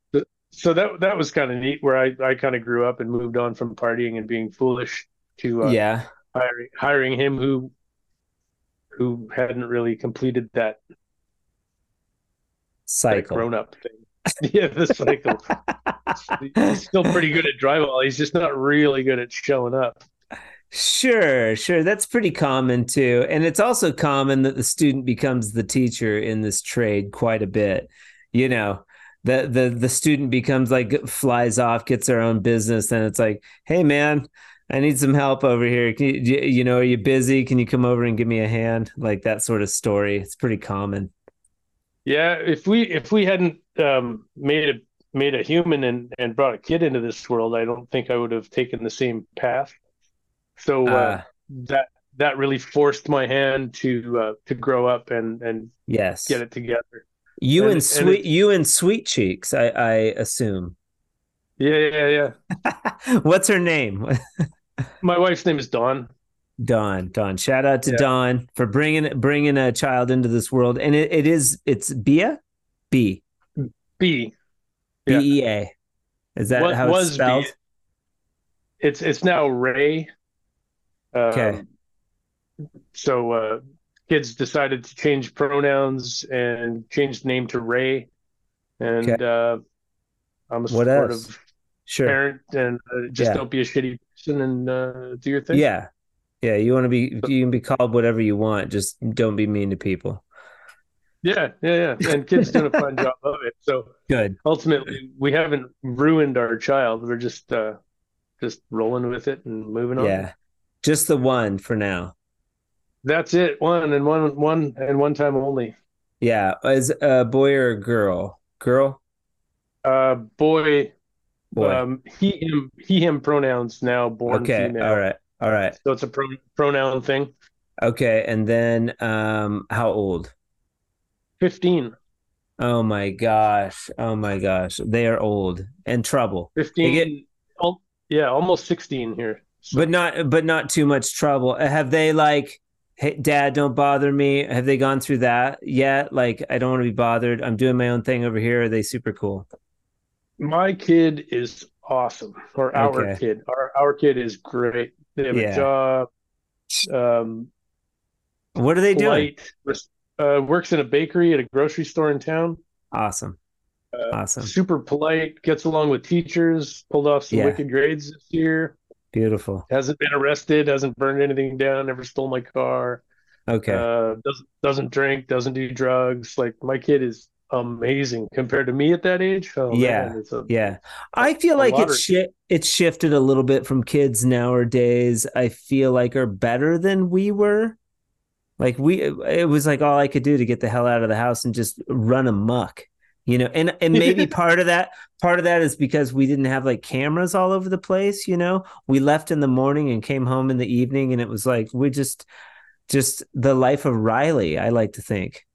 So 0.52 0.72
that 0.74 1.00
that 1.00 1.18
was 1.18 1.32
kind 1.32 1.52
of 1.52 1.58
neat 1.58 1.80
where 1.82 1.98
I, 1.98 2.12
I 2.24 2.36
kind 2.36 2.56
of 2.56 2.64
grew 2.64 2.86
up 2.86 3.00
and 3.00 3.10
moved 3.10 3.38
on 3.38 3.56
from 3.56 3.76
partying 3.76 4.20
and 4.20 4.28
being 4.28 4.52
foolish 4.52 5.08
to 5.38 5.64
uh, 5.64 5.72
yeah. 5.72 6.04
hiring 6.36 6.68
hiring 6.78 7.20
him 7.20 7.38
who 7.38 7.72
who 8.90 9.30
hadn't 9.36 9.66
really 9.66 9.96
completed 9.96 10.52
that, 10.54 10.80
that 10.88 10.98
Cycle. 12.86 13.36
grown 13.36 13.56
up 13.56 13.76
thing. 13.82 14.06
yeah, 14.54 14.68
the 14.68 14.88
cycle. 14.88 15.44
He's 16.56 16.88
still 16.88 17.04
pretty 17.04 17.32
good 17.32 17.46
at 17.48 17.60
drywall. 17.60 18.04
He's 18.04 18.18
just 18.18 18.36
not 18.36 18.56
really 18.56 19.04
good 19.04 19.20
at 19.20 19.32
showing 19.32 19.74
up. 19.74 20.04
Sure, 20.70 21.56
sure. 21.56 21.84
That's 21.84 22.06
pretty 22.06 22.32
common 22.32 22.86
too. 22.86 23.26
And 23.30 23.44
it's 23.44 23.60
also 23.60 23.92
common 23.92 24.44
that 24.44 24.56
the 24.56 24.64
student 24.64 25.06
becomes 25.06 25.52
the 25.52 25.64
teacher 25.64 26.18
in 26.18 26.42
this 26.42 26.62
trade 26.62 27.12
quite 27.12 27.42
a 27.42 27.48
bit. 27.48 27.90
You 28.32 28.50
know, 28.50 28.84
the 29.24 29.48
the 29.48 29.70
the 29.70 29.90
student 29.90 30.32
becomes 30.32 30.72
like 30.72 31.08
flies 31.08 31.60
off, 31.60 31.86
gets 31.86 32.08
their 32.08 32.22
own 32.22 32.42
business, 32.42 32.92
and 32.92 33.06
it's 33.06 33.20
like, 33.20 33.44
hey 33.66 33.84
man, 33.84 34.28
I 34.70 34.80
need 34.80 35.00
some 35.00 35.14
help 35.14 35.44
over 35.44 35.66
here. 35.66 35.94
Can 35.94 36.08
you, 36.26 36.40
you 36.42 36.64
know, 36.64 36.78
are 36.80 36.84
you 36.84 36.98
busy? 36.98 37.44
Can 37.46 37.60
you 37.60 37.66
come 37.66 37.86
over 37.86 38.04
and 38.04 38.18
give 38.18 38.28
me 38.28 38.40
a 38.40 38.48
hand? 38.48 38.92
Like 38.98 39.24
that 39.24 39.44
sort 39.44 39.62
of 39.62 39.70
story. 39.70 40.18
It's 40.20 40.36
pretty 40.36 40.58
common. 40.58 41.12
Yeah, 42.06 42.34
if 42.36 42.68
we 42.68 42.84
if 42.84 43.12
we 43.12 43.26
hadn't 43.26 43.60
um, 43.78 44.26
made 44.36 44.70
a 44.70 44.74
made 45.14 45.36
a 45.36 45.44
human 45.44 45.84
and 45.84 46.14
and 46.18 46.36
brought 46.36 46.54
a 46.56 46.58
kid 46.58 46.84
into 46.84 47.00
this 47.00 47.30
world, 47.30 47.56
I 47.56 47.66
don't 47.66 47.90
think 47.92 48.10
I 48.10 48.18
would 48.18 48.32
have 48.32 48.50
taken 48.50 48.84
the 48.84 48.90
same 48.90 49.26
path. 49.38 49.74
So 50.58 50.88
uh, 50.90 51.18
Uh, 51.18 51.22
that 51.50 51.88
that 52.18 52.38
really 52.38 52.60
forced 52.60 53.10
my 53.10 53.28
hand 53.28 53.74
to 53.76 54.20
uh, 54.20 54.34
to 54.48 54.56
grow 54.56 54.88
up 54.88 55.12
and 55.12 55.42
and 55.42 55.72
yes. 55.88 56.28
get 56.28 56.42
it 56.42 56.52
together. 56.52 57.06
You 57.42 57.64
and- 57.64 57.72
and, 57.72 57.76
and 57.78 57.84
sweet 57.84 58.20
it- 58.22 58.26
you 58.26 58.50
and 58.52 58.68
sweet 58.68 59.06
cheeks, 59.06 59.54
I, 59.54 59.68
I 59.68 59.92
assume. 60.18 60.76
Yeah, 61.58 61.78
yeah, 61.78 62.32
yeah. 62.66 63.20
What's 63.22 63.48
her 63.48 63.60
name? 63.60 64.08
My 65.02 65.18
wife's 65.18 65.46
name 65.46 65.60
is 65.60 65.68
Dawn. 65.68 66.10
Dawn. 66.64 67.10
Dawn. 67.12 67.38
Shout 67.38 67.66
out 67.66 67.84
to 67.84 67.92
Yeah. 67.92 67.98
Dawn 67.98 68.50
for 68.56 68.66
bringing 68.66 69.20
bringing 69.20 69.58
a 69.58 69.72
child 69.72 70.12
into 70.12 70.28
this 70.30 70.52
world. 70.52 70.78
And 70.80 70.96
it, 70.96 71.12
it 71.12 71.28
is 71.28 71.60
it's 71.66 71.94
Bia? 71.94 72.40
B. 72.90 73.24
B. 74.00 74.34
B. 75.06 75.14
E 75.14 75.46
A. 75.46 75.72
Is 76.36 76.50
that 76.50 76.62
What 76.62 76.76
how 76.76 76.86
it's 76.88 76.92
was 76.92 77.14
spelled? 77.14 77.46
It's 78.80 79.02
it's 79.02 79.24
now 79.24 79.48
Ray. 79.48 80.10
Um, 81.14 81.22
Okay. 81.22 81.62
So 82.94 83.32
uh, 83.32 83.60
kids 84.14 84.36
decided 84.36 84.84
to 84.84 84.96
change 84.96 85.34
pronouns 85.34 86.24
and 86.32 86.88
change 86.92 87.22
the 87.24 87.28
name 87.28 87.48
to 87.48 87.60
Ray, 87.60 88.10
and 88.80 89.10
Okay. 89.10 89.26
uh, 89.26 89.58
I'm 90.54 90.66
a 90.66 90.68
supportive 90.68 91.40
Sure. 91.86 92.08
parent, 92.08 92.42
and 92.54 92.80
uh, 92.94 93.08
just 93.12 93.30
Yeah. 93.32 93.34
don't 93.38 93.50
be 93.50 93.62
a 93.62 93.64
shitty 93.64 93.98
person 94.16 94.42
and 94.42 94.70
uh, 94.70 95.16
do 95.16 95.32
your 95.32 95.42
thing. 95.42 95.58
Yeah. 95.58 95.88
Yeah. 96.44 96.58
You 96.58 96.74
want 96.74 96.86
to 96.86 96.90
be 96.90 97.20
you 97.28 97.42
can 97.42 97.50
be 97.50 97.60
called 97.60 97.92
whatever 97.94 98.22
you 98.22 98.38
want. 98.38 98.72
Just 98.72 98.98
don't 99.16 99.36
be 99.36 99.48
mean 99.48 99.72
to 99.72 99.78
people. 99.78 100.24
yeah, 101.24 101.52
yeah, 101.64 101.96
yeah. 102.00 102.12
And 102.12 102.28
kids 102.28 102.52
doing 102.52 102.68
a 102.68 102.70
fun 102.84 102.96
job 102.98 103.16
of 103.24 103.36
it. 103.48 103.56
So 103.62 103.90
Good. 104.10 104.36
ultimately, 104.46 105.10
we 105.18 105.32
haven't 105.32 105.72
ruined 105.82 106.38
our 106.38 106.56
child. 106.58 107.02
We're 107.02 107.18
just 107.18 107.52
uh, 107.52 107.76
just 108.42 108.62
rolling 108.70 109.10
with 109.10 109.28
it 109.28 109.44
and 109.46 109.66
moving 109.66 109.98
on. 109.98 110.06
Yeah. 110.06 110.34
Just 110.84 111.08
the 111.08 111.18
one 111.18 111.58
for 111.58 111.76
now. 111.76 112.16
That's 113.04 113.34
it. 113.34 113.60
One 113.62 113.92
and 113.94 114.06
one, 114.06 114.36
one 114.36 114.76
and 114.78 114.98
one 115.00 115.14
time 115.14 115.36
only. 115.36 115.76
Yeah. 116.20 116.54
Is 116.64 116.94
a 117.02 117.26
boy 117.26 117.54
or 117.54 117.70
a 117.72 117.80
girl? 117.80 118.40
Girl? 118.60 119.02
Uh, 119.84 120.16
boy, 120.16 120.94
Boy. 121.52 121.70
um, 121.76 122.02
he, 122.20 122.38
him, 122.42 122.72
he, 122.80 123.02
him 123.04 123.20
pronouns 123.20 123.82
now. 123.84 124.10
Born 124.10 124.44
okay. 124.44 124.68
female. 124.68 124.86
All 124.86 124.98
right. 124.98 125.16
All 125.42 125.52
right. 125.52 125.78
So 125.84 125.92
it's 125.92 126.04
a 126.04 126.08
pro- 126.08 126.38
pronoun 126.56 127.02
thing. 127.02 127.34
Okay. 127.82 128.24
And 128.28 128.48
then 128.48 128.94
um 129.02 129.66
how 129.70 129.92
old? 129.92 130.34
Fifteen. 131.40 131.94
Oh 132.60 132.84
my 132.84 133.10
gosh. 133.10 133.90
Oh 133.98 134.16
my 134.16 134.38
gosh. 134.40 134.80
They 134.86 135.08
are 135.08 135.20
old 135.20 135.66
and 135.86 136.06
trouble. 136.06 136.52
Fifteen. 136.56 137.26
al- 137.62 137.82
yeah, 138.08 138.30
almost 138.30 138.66
sixteen 138.68 139.16
here. 139.16 139.44
So- 139.60 139.80
But 139.80 139.90
not 139.90 140.30
but 140.30 140.46
not 140.46 140.70
too 140.70 140.86
much 140.86 141.14
trouble. 141.14 141.56
Have 141.56 141.92
they 141.92 142.14
like 142.14 142.62
hey 142.96 143.16
dad, 143.16 143.54
don't 143.54 143.76
bother 143.76 144.12
me? 144.12 144.44
Have 144.46 144.66
they 144.66 144.78
gone 144.78 145.00
through 145.00 145.20
that 145.20 145.60
yet? 145.62 146.14
Like 146.14 146.44
I 146.50 146.58
don't 146.58 146.72
want 146.72 146.82
to 146.82 146.90
be 146.90 146.96
bothered. 146.96 147.42
I'm 147.42 147.56
doing 147.58 147.78
my 147.78 147.90
own 147.90 148.02
thing 148.04 148.26
over 148.26 148.38
here. 148.40 148.64
Are 148.64 148.70
they 148.70 148.82
super 148.84 149.14
cool? 149.14 149.48
my 150.40 150.74
kid 150.74 151.26
is 151.30 151.66
awesome, 151.88 152.34
or 152.56 152.76
our 152.76 152.90
Okay. 153.08 153.20
kid. 153.20 153.42
Our 153.48 153.72
our 153.80 153.94
kid 153.94 154.18
is 154.18 154.38
great. 154.38 154.94
They 155.16 155.28
have 155.28 155.38
Yeah. 155.38 155.52
a 155.52 155.56
job. 155.56 156.10
Um, 156.92 157.48
What 158.54 158.78
are 158.78 158.82
they 158.82 158.94
doing? 158.96 159.36
polite. 159.36 159.54
res- 159.64 159.90
Uh, 160.20 160.40
works 160.46 160.72
in 160.72 160.80
a 160.80 160.84
bakery 160.84 161.34
at 161.34 161.40
a 161.40 161.44
grocery 161.52 161.84
store 161.86 162.12
in 162.12 162.20
town. 162.20 162.58
Awesome. 162.92 163.38
Uh, 163.94 164.10
Awesome. 164.14 164.44
Super 164.44 164.78
polite. 164.80 165.42
Gets 165.42 165.64
along 165.66 165.90
with 165.90 166.04
teachers. 166.04 166.86
Pulled 166.92 167.08
off 167.08 167.24
some 167.24 167.40
Yeah. 167.40 167.46
wicked 167.46 167.70
grades 167.70 168.12
this 168.12 168.26
year. 168.30 168.78
Beautiful. 169.14 169.66
Hasn't 169.70 170.00
been 170.00 170.14
arrested. 170.14 170.68
Hasn't 170.68 170.98
burned 170.98 171.22
anything 171.22 171.56
down. 171.58 171.86
Never 171.86 172.04
stole 172.04 172.28
my 172.30 172.42
car. 172.42 173.04
Okay. 173.48 173.74
Uh, 173.74 174.16
doesn't 174.26 174.48
doesn't 174.62 174.92
drink. 174.92 175.28
Doesn't 175.28 175.54
do 175.54 175.72
drugs. 175.72 176.38
Like 176.38 176.56
my 176.62 176.78
kid 176.78 177.02
is 177.04 177.30
amazing 177.52 178.28
compared 178.34 178.66
to 178.68 178.74
me 178.74 178.92
at 178.94 179.04
that 179.04 179.22
age. 179.22 179.52
Oh 179.56 179.76
Yeah. 179.76 180.10
man, 180.10 180.24
a, 180.32 180.44
Yeah. 180.50 180.78
I 181.14 181.36
feel 181.36 181.58
like 181.58 181.78
it's 181.78 182.00
shi 182.00 182.28
it's 182.50 182.68
shifted 182.68 183.14
a 183.14 183.20
little 183.20 183.44
bit 183.44 183.66
from 183.68 183.84
kids 183.84 184.26
nowadays. 184.26 185.28
I 185.36 185.50
feel 185.50 185.92
like 185.92 186.16
are 186.16 186.26
better 186.26 186.80
than 186.80 187.10
we 187.12 187.32
were. 187.32 187.78
Like 188.58 188.80
we 188.80 189.02
it 189.04 189.48
was 189.48 189.68
like 189.68 189.82
all 189.82 190.00
I 190.00 190.08
could 190.08 190.24
do 190.24 190.38
to 190.38 190.46
get 190.46 190.60
the 190.60 190.70
hell 190.70 190.88
out 190.88 191.04
of 191.04 191.10
the 191.10 191.16
house 191.16 191.46
and 191.46 191.54
just 191.54 191.80
run 191.88 192.28
amok. 192.28 192.86
You 193.26 193.38
know, 193.38 193.50
and 193.54 193.76
and 193.82 193.94
maybe 194.06 194.28
part 194.28 194.60
of 194.60 194.66
that 194.66 194.90
part 195.22 195.40
of 195.40 195.46
that 195.46 195.62
is 195.62 195.76
because 195.76 196.14
we 196.14 196.28
didn't 196.28 196.46
have 196.46 196.66
like 196.66 196.82
cameras 196.82 197.36
all 197.36 197.52
over 197.52 197.70
the 197.70 197.78
place, 197.78 198.28
you 198.28 198.38
know. 198.38 198.66
We 198.88 199.00
left 199.00 199.32
in 199.32 199.40
the 199.40 199.48
morning 199.48 199.92
and 199.92 200.04
came 200.04 200.26
home 200.26 200.50
in 200.52 200.58
the 200.58 200.72
evening 200.72 201.14
and 201.14 201.22
it 201.22 201.30
was 201.30 201.46
like 201.46 201.70
we 201.74 201.90
just 201.90 202.26
just 202.90 203.24
the 203.34 203.54
life 203.54 203.86
of 203.86 203.96
Riley, 203.96 204.58
I 204.58 204.70
like 204.70 204.94
to 204.94 205.02
think. 205.02 205.46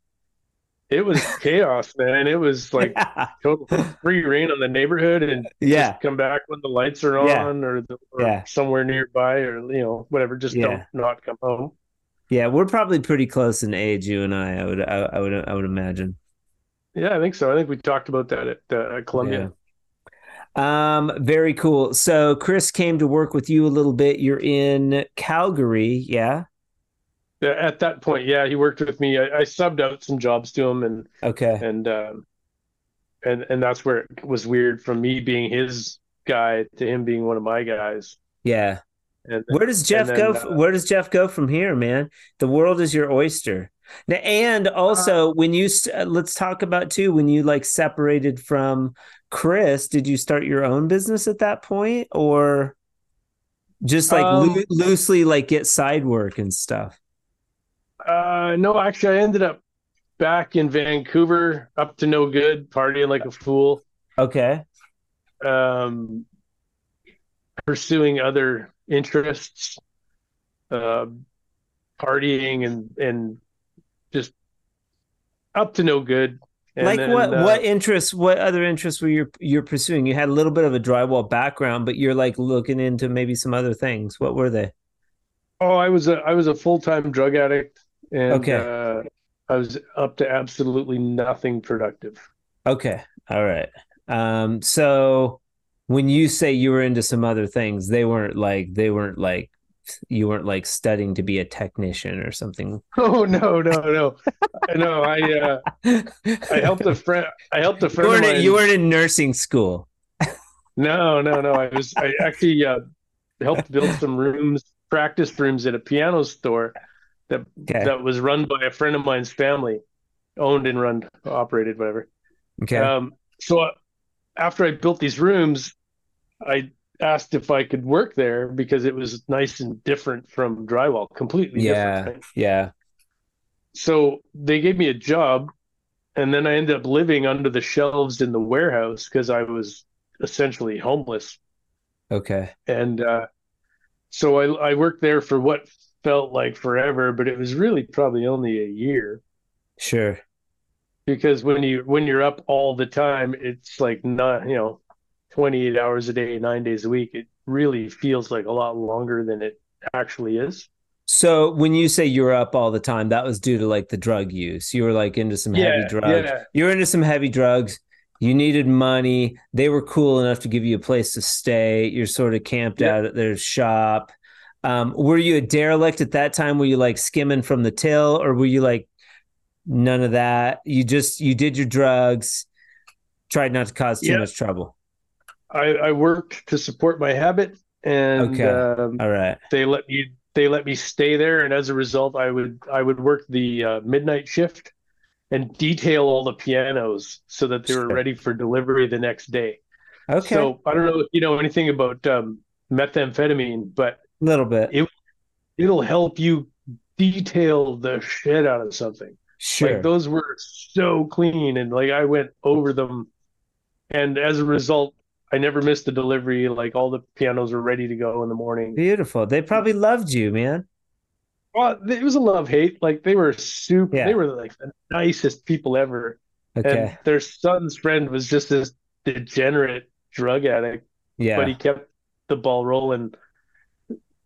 It 0.88 1.04
was 1.04 1.22
chaos, 1.40 1.92
man. 1.98 2.26
It 2.26 2.40
was 2.40 2.72
like 2.72 2.96
total 3.42 3.66
free 4.00 4.24
reign 4.24 4.50
on 4.50 4.58
the 4.58 4.68
neighborhood 4.68 5.22
and 5.22 5.46
yeah. 5.60 5.98
come 5.98 6.16
back 6.16 6.40
when 6.46 6.60
the 6.62 6.68
lights 6.68 7.04
are 7.04 7.22
Yeah. 7.26 7.44
on 7.44 7.62
or, 7.62 7.82
the, 7.82 7.98
or 8.10 8.22
Yeah. 8.22 8.44
somewhere 8.44 8.84
nearby 8.84 9.40
or 9.40 9.70
you 9.70 9.82
know 9.82 10.06
whatever. 10.08 10.38
Just 10.38 10.56
Yeah. 10.56 10.68
don't 10.68 10.82
not 10.94 11.20
come 11.22 11.36
home. 11.42 11.72
Yeah, 12.30 12.46
we're 12.48 12.66
probably 12.66 13.00
pretty 13.00 13.26
close 13.26 13.62
in 13.62 13.74
age, 13.74 14.06
you 14.06 14.22
and 14.22 14.34
I. 14.34 14.56
I 14.60 14.64
would, 14.64 14.80
I, 14.82 14.96
I 15.14 15.20
would, 15.20 15.48
I 15.48 15.54
would 15.54 15.64
imagine. 15.64 16.16
Yeah, 16.98 17.16
I 17.16 17.20
think 17.20 17.34
so. 17.34 17.52
I 17.52 17.56
think 17.56 17.68
we 17.68 17.76
talked 17.76 18.08
about 18.08 18.28
that 18.28 18.46
at, 18.48 18.60
uh, 18.76 19.02
Columbia. 19.06 19.52
Um, 20.56 21.12
very 21.20 21.54
cool. 21.54 21.94
So 21.94 22.34
Chris 22.34 22.70
came 22.70 22.98
to 22.98 23.06
work 23.06 23.34
with 23.34 23.48
you 23.48 23.66
a 23.66 23.68
little 23.68 23.92
bit. 23.92 24.18
You're 24.18 24.40
in 24.40 25.04
Calgary, 25.14 26.04
yeah? 26.08 26.44
Yeah, 27.40 27.50
At 27.50 27.78
that 27.80 28.00
point, 28.00 28.26
yeah, 28.26 28.46
he 28.46 28.56
worked 28.56 28.80
with 28.80 28.98
me. 28.98 29.16
I, 29.18 29.38
I 29.38 29.42
subbed 29.42 29.80
out 29.80 30.02
some 30.02 30.18
jobs 30.18 30.50
to 30.52 30.64
him, 30.64 30.82
and 30.82 31.06
Okay. 31.22 31.56
and 31.62 31.86
um, 31.86 32.26
and 33.24 33.46
and 33.48 33.62
that's 33.62 33.84
where 33.84 33.98
it 33.98 34.24
was 34.24 34.44
weird 34.46 34.82
from 34.82 35.00
me 35.00 35.20
being 35.20 35.48
his 35.48 36.00
guy 36.26 36.64
to 36.78 36.86
him 36.86 37.04
being 37.04 37.24
one 37.24 37.36
of 37.36 37.44
my 37.44 37.62
guys. 37.62 38.16
Yeah. 38.42 38.80
And 39.24 39.44
Where 39.48 39.66
does 39.66 39.82
Jeff 39.84 40.08
then, 40.08 40.16
go? 40.16 40.32
uh, 40.32 40.56
Where 40.56 40.72
does 40.72 40.84
Jeff 40.86 41.10
go 41.10 41.28
from 41.28 41.46
here, 41.48 41.76
man? 41.76 42.10
The 42.38 42.48
world 42.48 42.80
is 42.80 42.92
your 42.92 43.12
oyster. 43.12 43.70
Now, 44.06 44.16
and 44.16 44.68
Uh, 44.92 45.08
also, 45.08 45.32
when 45.34 45.52
you 45.52 45.68
uh, 45.94 46.04
let's 46.04 46.34
talk 46.34 46.62
about 46.62 46.90
too 46.90 47.12
when 47.12 47.28
you 47.28 47.42
like 47.42 47.64
separated 47.64 48.40
from 48.40 48.94
Chris, 49.30 49.88
did 49.88 50.06
you 50.06 50.16
start 50.16 50.44
your 50.44 50.64
own 50.64 50.88
business 50.88 51.28
at 51.28 51.38
that 51.38 51.62
point, 51.62 52.08
or 52.12 52.76
just 53.84 54.10
like 54.12 54.30
Um, 54.30 54.30
loo- 54.30 54.64
loosely 54.68 55.24
like 55.24 55.48
get 55.48 55.66
side 55.66 56.04
work 56.04 56.38
and 56.38 56.52
stuff? 56.52 56.98
Uh, 58.04 58.56
no, 58.58 58.78
actually, 58.78 59.18
I 59.18 59.22
ended 59.22 59.42
up 59.42 59.60
back 60.18 60.56
in 60.56 60.70
Vancouver, 60.70 61.70
up 61.76 61.96
to 61.98 62.06
no 62.06 62.30
good, 62.30 62.70
partying 62.70 63.08
like 63.08 63.24
a 63.24 63.30
fool, 63.30 63.82
Okay. 64.16 64.64
um, 65.44 66.26
pursuing 67.66 68.20
other 68.20 68.72
interests, 68.88 69.78
uh, 70.70 71.06
partying 72.00 72.66
and 72.66 72.96
and 72.98 73.38
up 75.58 75.74
to 75.74 75.82
no 75.82 76.00
good. 76.00 76.40
And 76.76 76.86
like 76.86 76.98
then, 76.98 77.10
what 77.12 77.34
uh, 77.34 77.34
what 77.34 77.62
interests 77.64 78.14
what 78.14 78.38
other 78.38 78.64
interests 78.64 79.02
were 79.02 79.08
you 79.08 79.30
you're 79.40 79.62
pursuing 79.62 80.06
you 80.06 80.14
had 80.14 80.28
a 80.28 80.32
little 80.32 80.52
bit 80.52 80.64
of 80.64 80.74
a 80.74 80.80
drywall 80.80 81.28
background 81.28 81.84
but 81.86 81.96
you're 81.96 82.14
like 82.14 82.38
looking 82.38 82.78
into 82.80 83.08
maybe 83.08 83.34
some 83.34 83.52
other 83.54 83.74
things 83.74 84.20
what 84.20 84.34
were 84.36 84.50
they 84.50 84.70
Oh, 85.60 85.74
I 85.74 85.88
was 85.88 86.08
a 86.08 86.16
I 86.18 86.34
was 86.34 86.46
a 86.46 86.54
full-time 86.54 87.10
drug 87.10 87.34
addict, 87.34 87.84
and 88.12 88.48
Okay. 88.48 88.52
uh, 88.52 89.02
I 89.48 89.56
was 89.56 89.78
up 89.96 90.16
to 90.18 90.30
absolutely 90.30 90.98
nothing 90.98 91.60
productive. 91.60 92.16
okay 92.66 93.02
all 93.30 93.44
right 93.44 93.68
um 94.08 94.60
so 94.62 95.40
when 95.86 96.08
you 96.08 96.28
say 96.28 96.52
you 96.52 96.70
were 96.70 96.82
into 96.82 97.02
some 97.02 97.24
other 97.24 97.46
things 97.46 97.88
they 97.88 98.04
weren't 98.04 98.36
like 98.36 98.72
they 98.74 98.90
weren't 98.90 99.18
like 99.18 99.50
you 100.08 100.28
weren't 100.28 100.44
like 100.44 100.66
studying 100.66 101.14
to 101.14 101.22
be 101.22 101.38
a 101.38 101.44
technician 101.44 102.20
or 102.20 102.32
something 102.32 102.82
Oh 102.98 103.24
no, 103.24 103.60
no, 103.62 103.80
no, 103.80 104.16
no! 104.74 105.02
I 105.02 105.20
uh, 105.38 105.60
I 106.50 106.60
helped 106.60 106.86
a 106.86 106.94
friend. 106.94 107.26
I 107.52 107.60
helped 107.60 107.82
a 107.82 107.90
friend 107.90 108.06
of 108.12 108.20
weren't, 108.20 108.34
mine. 108.34 108.42
you 108.42 108.52
weren't 108.54 108.72
in 108.72 108.88
nursing 108.88 109.32
school 109.34 109.88
No, 110.76 111.20
no, 111.20 111.40
no. 111.40 111.52
I 111.52 111.68
was 111.68 111.92
I 111.96 112.12
actually 112.20 112.64
uh, 112.64 112.80
helped 113.40 113.70
build 113.70 113.90
some 113.98 114.16
rooms, 114.16 114.62
practice 114.90 115.36
rooms 115.38 115.66
at 115.66 115.74
a 115.74 115.78
piano 115.80 116.22
store 116.22 116.72
that 117.28 117.44
okay 117.62 117.84
that 117.84 118.02
was 118.02 118.20
run 118.20 118.44
by 118.44 118.64
a 118.66 118.70
friend 118.70 118.94
of 118.94 119.04
mine's 119.04 119.32
family, 119.32 119.80
owned 120.38 120.66
and 120.66 120.80
run, 120.80 121.08
operated, 121.24 121.78
whatever. 121.78 122.08
okay 122.62 122.76
Um, 122.76 123.14
so 123.40 123.70
after 124.36 124.64
I 124.64 124.70
built 124.70 125.00
these 125.00 125.18
rooms, 125.18 125.74
I 126.40 126.70
asked 127.00 127.34
if 127.34 127.50
I 127.50 127.64
could 127.64 127.84
work 127.84 128.14
there 128.14 128.48
because 128.48 128.84
it 128.84 128.94
was 128.94 129.22
nice 129.28 129.60
and 129.60 129.82
different 129.84 130.30
from 130.30 130.66
drywall, 130.66 131.08
completely 131.14 131.60
Yeah. 131.60 131.74
different. 131.74 132.06
right? 132.06 132.24
Yeah. 132.34 132.72
So 133.74 134.18
they 134.34 134.60
gave 134.60 134.76
me 134.76 134.88
a 134.88 134.94
job, 134.94 135.50
and 136.16 136.34
then 136.34 136.46
I 136.46 136.54
ended 136.56 136.76
up 136.76 136.86
living 136.86 137.26
under 137.26 137.50
the 137.50 137.60
shelves 137.62 138.22
in 138.22 138.32
the 138.32 138.40
warehouse 138.40 139.06
because 139.08 139.30
I 139.30 139.42
was 139.42 139.84
essentially 140.22 140.78
homeless. 140.78 141.38
Okay. 142.10 142.54
And 142.68 143.00
uh, 143.00 143.26
so 144.10 144.40
I, 144.40 144.70
I 144.70 144.74
worked 144.74 145.02
there 145.02 145.20
for 145.22 145.40
what 145.40 145.68
felt 146.04 146.32
like 146.32 146.56
forever, 146.56 147.12
but 147.12 147.28
it 147.28 147.38
was 147.38 147.54
really 147.54 147.84
probably 147.84 148.26
only 148.26 148.60
a 148.62 148.68
year 148.68 149.22
Sure. 149.78 150.20
because 151.06 151.42
when 151.42 151.62
you 151.62 151.82
when 151.84 152.06
you're 152.06 152.22
up 152.22 152.44
all 152.46 152.76
the 152.76 152.86
time, 152.86 153.34
it's 153.38 153.80
like 153.80 154.04
not, 154.04 154.48
you 154.48 154.54
know, 154.56 154.80
28 155.32 155.78
hours 155.78 156.08
a 156.08 156.12
day, 156.12 156.38
nine 156.38 156.62
days 156.64 156.84
a 156.84 156.88
week. 156.88 157.10
It 157.14 157.26
really 157.46 157.88
feels 157.88 158.30
like 158.30 158.46
a 158.46 158.52
lot 158.52 158.76
longer 158.76 159.24
than 159.24 159.42
it 159.42 159.60
actually 159.94 160.38
is. 160.38 160.68
So 161.06 161.50
when 161.52 161.72
you 161.74 161.88
say 161.88 162.04
you 162.04 162.22
were 162.22 162.34
up 162.34 162.54
all 162.54 162.70
the 162.70 162.80
time, 162.80 163.08
that 163.10 163.24
was 163.24 163.40
due 163.40 163.58
to 163.58 163.66
like 163.66 163.88
the 163.88 163.96
drug 163.96 164.30
use. 164.32 164.74
You 164.74 164.84
were 164.84 164.92
like 164.92 165.16
into 165.16 165.36
some 165.36 165.54
heavy 165.54 165.86
drugs. 165.88 166.06
yeah. 166.08 166.44
You 166.52 166.64
were 166.64 166.70
into 166.70 166.86
some 166.86 167.02
heavy 167.02 167.28
drugs. 167.28 167.78
You 168.20 168.34
needed 168.34 168.66
money. 168.66 169.38
They 169.54 169.68
were 169.68 169.80
cool 169.80 170.20
enough 170.20 170.40
to 170.40 170.48
give 170.48 170.64
you 170.64 170.76
a 170.76 170.80
place 170.80 171.14
to 171.14 171.22
stay. 171.22 171.86
You're 171.88 172.06
sort 172.06 172.34
of 172.34 172.44
camped 172.44 172.80
Yeah. 172.80 172.96
out 172.96 173.04
at 173.06 173.14
their 173.14 173.36
shop. 173.36 174.10
Um, 174.64 174.92
were 174.96 175.16
you 175.18 175.36
a 175.36 175.40
derelict 175.40 176.00
at 176.00 176.10
that 176.10 176.32
time? 176.32 176.58
Were 176.58 176.64
you 176.66 176.76
like 176.76 176.98
skimming 176.98 177.42
from 177.42 177.62
the 177.62 177.70
till, 177.70 178.20
or 178.20 178.34
were 178.34 178.44
you 178.44 178.60
like 178.60 178.88
none 179.66 180.02
of 180.02 180.10
that? 180.10 180.58
You 180.64 180.82
just 180.84 181.20
you 181.20 181.34
did 181.36 181.56
your 181.56 181.66
drugs, 181.66 182.44
tried 183.30 183.52
not 183.52 183.68
to 183.68 183.72
cause 183.72 184.00
too 184.00 184.08
Yeah. 184.12 184.18
much 184.18 184.34
trouble. 184.34 184.74
I, 185.50 185.74
I 185.74 185.92
worked 185.92 186.48
to 186.48 186.58
support 186.58 187.00
my 187.00 187.12
habit, 187.12 187.56
and 187.82 188.34
Okay. 188.34 188.44
um, 188.44 188.96
All 189.00 189.08
right. 189.10 189.38
they 189.50 189.64
let 189.64 189.88
me 189.88 190.12
they 190.34 190.48
let 190.48 190.64
me 190.66 190.74
stay 190.74 191.16
there, 191.16 191.44
and 191.44 191.52
as 191.54 191.68
a 191.68 191.74
result, 191.74 192.16
I 192.16 192.30
would 192.30 192.60
I 192.70 192.82
would 192.82 193.00
work 193.00 193.24
the 193.28 193.64
uh, 193.64 193.80
midnight 193.84 194.28
shift 194.28 194.72
and 195.30 195.56
detail 195.58 196.04
all 196.04 196.24
the 196.24 196.32
pianos 196.32 197.20
so 197.26 197.46
that 197.48 197.66
they 197.66 197.74
were 197.76 197.88
ready 197.88 198.14
for 198.14 198.32
delivery 198.34 198.86
the 198.88 198.98
next 198.98 199.26
day. 199.30 199.58
Okay. 200.08 200.34
So 200.34 200.60
I 200.64 200.74
don't 200.74 200.86
know 200.86 201.00
if 201.00 201.06
you 201.12 201.20
know 201.20 201.38
anything 201.38 201.68
about 201.68 202.06
um, 202.06 202.38
methamphetamine, 202.72 203.74
but 203.74 203.98
a 204.20 204.24
little 204.24 204.46
bit. 204.46 204.70
It- 204.72 204.88
it'll 205.58 205.82
help 205.82 206.20
you 206.20 206.48
detail 206.96 207.76
the 207.76 208.00
shit 208.00 208.46
out 208.46 208.60
of 208.60 208.72
something. 208.72 209.16
sure. 209.38 209.72
Like 209.72 209.82
those 209.82 210.08
were 210.08 210.36
so 210.38 211.06
clean, 211.06 211.56
and 211.56 211.72
like 211.72 211.90
I 211.90 212.04
went 212.04 212.30
over 212.44 212.72
them, 212.72 213.08
and 213.90 214.18
as 214.18 214.38
a 214.38 214.44
result, 214.44 214.94
I 215.32 215.38
never 215.38 215.62
missed 215.62 215.84
the 215.84 215.92
delivery. 215.92 216.48
Like 216.48 216.74
all 216.74 216.90
the 216.90 217.00
pianos 217.16 217.52
were 217.52 217.60
ready 217.60 217.88
to 217.88 217.96
go 217.96 218.22
in 218.22 218.28
the 218.28 218.34
morning. 218.34 218.74
Beautiful. 218.74 219.26
They 219.26 219.42
probably 219.42 219.72
loved 219.72 220.10
you, 220.10 220.30
man. 220.30 220.66
Well, 221.54 221.78
it 221.88 222.02
was 222.02 222.14
a 222.14 222.20
love 222.20 222.48
hate. 222.48 222.78
Like 222.82 223.02
they 223.02 223.16
were 223.16 223.32
super. 223.32 223.96
Yeah. 223.96 224.06
They 224.06 224.14
were 224.14 224.26
like 224.26 224.56
the 224.58 224.72
nicest 224.90 225.44
people 225.44 225.76
ever. 225.76 226.18
Okay. 226.56 226.78
And 226.78 226.98
their 227.04 227.20
son's 227.20 227.76
friend 227.76 228.10
was 228.10 228.26
just 228.26 228.48
this 228.48 228.72
degenerate 229.04 229.90
drug 230.10 230.44
addict, 230.44 230.86
yeah. 231.16 231.36
but 231.36 231.48
he 231.48 231.54
kept 231.54 231.88
the 232.28 232.36
ball 232.36 232.64
rolling 232.64 233.14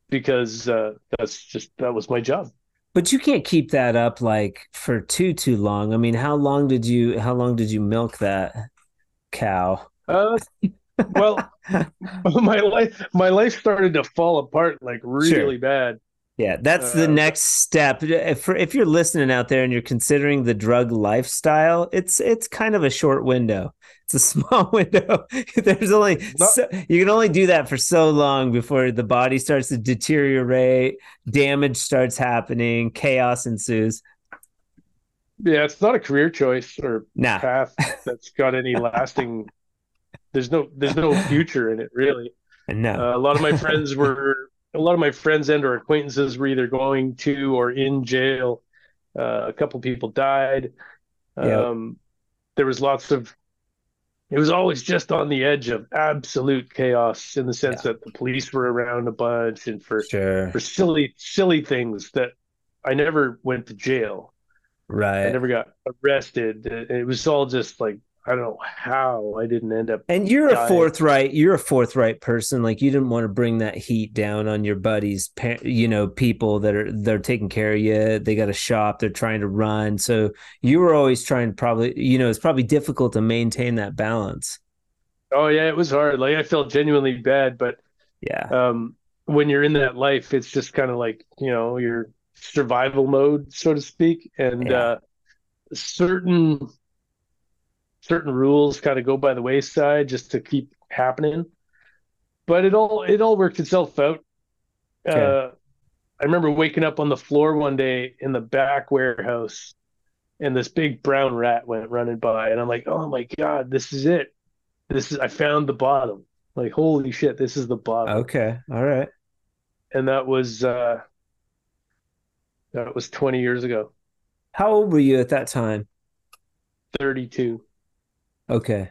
because 0.09 0.69
uh, 0.69 0.93
that's 1.19 1.43
just 1.43 1.71
that 1.79 1.93
was 1.93 2.09
my 2.09 2.21
job. 2.21 2.51
But 2.95 3.13
you 3.13 3.19
can't 3.19 3.45
keep 3.45 3.71
that 3.71 3.97
up 3.97 4.21
like 4.21 4.61
for 4.73 5.01
too 5.01 5.33
too 5.33 5.57
long. 5.57 5.95
I 5.95 5.97
mean, 5.97 6.15
how 6.15 6.35
long 6.35 6.69
did 6.69 6.85
you 6.85 7.19
how 7.19 7.35
long 7.35 7.57
did 7.57 7.71
you 7.71 7.81
milk 7.81 8.19
that 8.19 8.55
cow? 9.31 9.87
Uh, 10.07 10.39
well, 11.11 11.51
my 12.25 12.59
life 12.61 13.03
my 13.15 13.29
life 13.29 13.59
started 13.59 13.95
to 13.95 14.05
fall 14.05 14.39
apart 14.39 14.83
like 14.83 15.01
really 15.03 15.57
bad. 15.59 15.99
Yeah, 16.39 16.57
that's 16.61 16.93
the 16.93 17.05
Uh, 17.05 17.09
next 17.09 17.43
step. 17.61 18.03
If 18.03 18.49
if 18.49 18.75
you're 18.75 18.87
listening 18.87 19.31
out 19.31 19.49
there 19.49 19.65
and 19.65 19.73
you're 19.73 19.83
considering 19.83 20.45
the 20.45 20.55
drug 20.55 20.91
lifestyle, 20.91 21.89
it's 21.93 22.21
it's 22.21 22.49
kind 22.49 22.75
of 22.75 22.85
a 22.85 22.91
short 22.91 23.25
window. 23.25 23.75
It's 24.05 24.15
a 24.15 24.19
small 24.41 24.71
window. 24.73 25.27
There's 25.57 25.93
only 25.93 26.17
Not- 26.39 26.49
so, 26.51 26.69
you 26.89 26.99
can 27.01 27.11
only 27.11 27.29
do 27.29 27.47
that 27.49 27.69
for 27.69 27.77
so 27.77 28.11
long 28.11 28.51
before 28.51 28.91
the 28.91 29.05
body 29.05 29.39
starts 29.39 29.69
to 29.69 29.79
deteriorate, 29.79 30.97
damage 31.29 31.77
starts 31.77 32.17
happening, 32.17 32.91
chaos 32.91 33.45
ensues. 33.47 34.03
Yeah, 35.45 35.65
it's 35.65 35.81
not 35.81 35.95
a 35.95 36.01
career 36.01 36.31
choice 36.31 36.79
or 36.83 37.05
Nah, 37.15 37.39
path 37.41 37.75
that's 38.05 38.31
got 38.31 38.55
any 38.55 38.75
lasting. 38.75 39.49
There's 40.33 40.51
no 40.51 40.69
there's 40.77 40.97
no 40.97 41.15
future 41.29 41.71
in 41.71 41.81
it 41.81 41.91
really. 41.93 42.33
no. 42.69 42.93
Uh, 42.93 43.17
a 43.17 43.19
lot 43.19 43.37
of 43.37 43.43
my 43.43 43.57
friends 43.57 43.95
were 43.95 44.51
a 44.75 44.79
lot 44.79 44.95
of 44.95 45.01
my 45.01 45.11
friends 45.11 45.49
and 45.49 45.65
or 45.65 45.75
acquaintances 45.75 46.39
were 46.39 46.47
either 46.47 46.67
going 46.67 47.17
to 47.17 47.55
or 47.55 47.71
in 47.71 48.05
jail. 48.05 48.63
Uh, 49.19 49.49
a 49.49 49.53
couple 49.53 49.79
people 49.81 50.09
died. 50.09 50.73
Yep. 51.37 51.59
Um, 51.59 51.99
there 52.57 52.67
was 52.67 52.81
lots 52.81 53.11
of. 53.11 53.35
It 54.31 54.39
was 54.39 54.51
always 54.51 54.83
just 54.83 55.13
on 55.13 55.29
the 55.29 55.45
edge 55.45 55.69
of 55.69 55.87
absolute 55.93 56.73
chaos 56.73 57.37
in 57.37 57.45
the 57.45 57.53
sense 57.53 57.83
that 57.83 58.03
the 58.03 58.11
police 58.13 58.51
were 58.51 58.73
around 58.73 59.07
a 59.07 59.13
bunch 59.13 59.67
and 59.67 59.83
for 59.83 60.03
sure. 60.03 60.51
for 60.51 60.59
silly 60.59 61.13
silly 61.19 61.63
things 61.63 62.11
that 62.13 62.31
I 62.83 62.95
never 62.95 63.39
went 63.43 63.67
to 63.67 63.75
jail. 63.75 64.33
Right. 64.89 65.27
I 65.27 65.33
never 65.33 65.49
got 65.49 65.69
arrested. 66.03 66.67
It 66.67 67.07
was 67.07 67.27
all 67.27 67.45
just 67.45 67.79
like 67.79 67.99
I 68.25 68.31
don't 68.31 68.41
know 68.41 68.59
how 68.63 69.35
I 69.39 69.47
didn't 69.47 69.73
end 69.73 69.91
up. 69.91 70.03
And 70.09 70.29
you're 70.29 70.49
a 70.49 70.69
forthright. 70.69 71.33
You're 71.35 71.55
a 71.55 71.59
forthright 71.59 72.21
person. 72.21 72.63
Like 72.63 72.81
you 72.81 72.91
didn't 72.91 73.09
want 73.09 73.25
to 73.25 73.29
bring 73.29 73.59
that 73.59 73.77
heat 73.77 74.15
down 74.15 74.47
on 74.47 74.65
your 74.65 74.77
buddies. 74.77 75.31
You 75.63 75.89
know, 75.89 76.07
people 76.07 76.61
that 76.61 76.75
are 76.75 76.93
they're 76.93 77.19
taking 77.19 77.49
care 77.49 77.73
of 77.73 77.81
you. 77.81 78.19
They 78.21 78.35
got 78.37 78.49
a 78.49 78.53
shop. 78.55 79.01
They're 79.01 79.11
trying 79.11 79.41
to 79.41 79.49
run. 79.49 79.99
So 79.99 80.31
you 80.61 80.79
were 80.79 80.95
always 80.95 81.25
trying 81.25 81.49
to 81.51 81.55
probably. 81.55 82.01
You 82.01 82.19
know, 82.19 82.31
it's 82.31 82.39
probably 82.39 82.63
difficult 82.63 83.15
to 83.15 83.21
maintain 83.21 83.77
that 83.77 83.97
balance. 83.97 84.59
Oh 85.33 85.49
yeah, 85.49 85.67
it 85.69 85.77
was 85.77 85.91
hard. 85.91 86.19
Like 86.21 86.37
I 86.37 86.43
felt 86.43 86.71
genuinely 86.71 87.17
bad, 87.17 87.59
but 87.59 87.79
Yeah. 88.21 88.47
um, 88.51 88.97
when 89.25 89.49
you're 89.49 89.63
in 89.63 89.73
that 89.75 89.97
life, 89.97 90.35
it's 90.35 90.51
just 90.51 90.75
kind 90.75 90.91
of 90.91 90.97
like 90.97 91.25
you 91.39 91.51
know 91.51 91.79
your 91.79 92.11
survival 92.35 93.07
mode, 93.07 93.53
so 93.53 93.75
to 93.75 93.81
speak, 93.81 94.31
and 94.39 94.71
Yeah. 94.71 94.79
uh, 94.79 94.99
certain 95.73 96.69
certain 98.03 98.33
rules 98.33 98.81
kind 98.81 98.99
of 98.99 99.07
go 99.07 99.17
by 99.17 99.35
the 99.35 99.43
wayside 99.43 100.09
just 100.09 100.33
to 100.33 100.41
keep 100.41 100.75
happening. 100.91 101.47
But 102.47 102.65
it 102.65 102.75
all 102.75 103.03
it 103.05 103.21
all 103.23 103.37
worked 103.37 103.59
itself 103.61 103.99
out. 103.99 104.25
Okay. 105.09 105.21
Uh, 105.21 105.51
I 106.21 106.25
remember 106.25 106.51
waking 106.51 106.85
up 106.85 107.01
on 107.01 107.09
the 107.09 107.17
floor 107.17 107.57
one 107.57 107.77
day 107.77 108.15
in 108.21 108.33
the 108.33 108.41
back 108.41 108.91
warehouse, 108.93 109.75
and 110.39 110.55
this 110.57 110.69
big 110.69 111.03
brown 111.03 111.35
rat 111.35 111.67
went 111.67 111.91
running 111.91 112.19
by, 112.19 112.51
and 112.51 112.61
I'm 112.61 112.69
like, 112.69 112.85
"Oh 112.87 113.09
my 113.09 113.25
God, 113.37 113.71
this 113.71 113.93
is 113.93 114.07
it! 114.07 114.35
This 114.89 115.11
is 115.11 115.19
I 115.19 115.29
found 115.29 115.69
the 115.69 115.73
bottom! 115.73 116.25
Like, 116.55 116.73
holy 116.73 117.11
shit, 117.13 117.39
this 117.39 117.57
is 117.57 117.67
the 117.67 117.77
bottom!" 117.77 118.19
Okay. 118.19 118.59
All 118.71 118.85
right. 118.85 119.09
and 119.93 120.09
that 120.09 120.27
was 120.27 120.63
uh 120.65 121.01
that 122.73 122.95
was 122.95 123.11
20 123.11 123.41
years 123.41 123.65
ago 123.65 123.93
How 124.53 124.71
old 124.73 124.93
were 124.93 124.99
you 124.99 125.19
at 125.21 125.31
that 125.31 125.49
time? 125.49 125.87
32 126.99 127.63
Okay. 128.53 128.91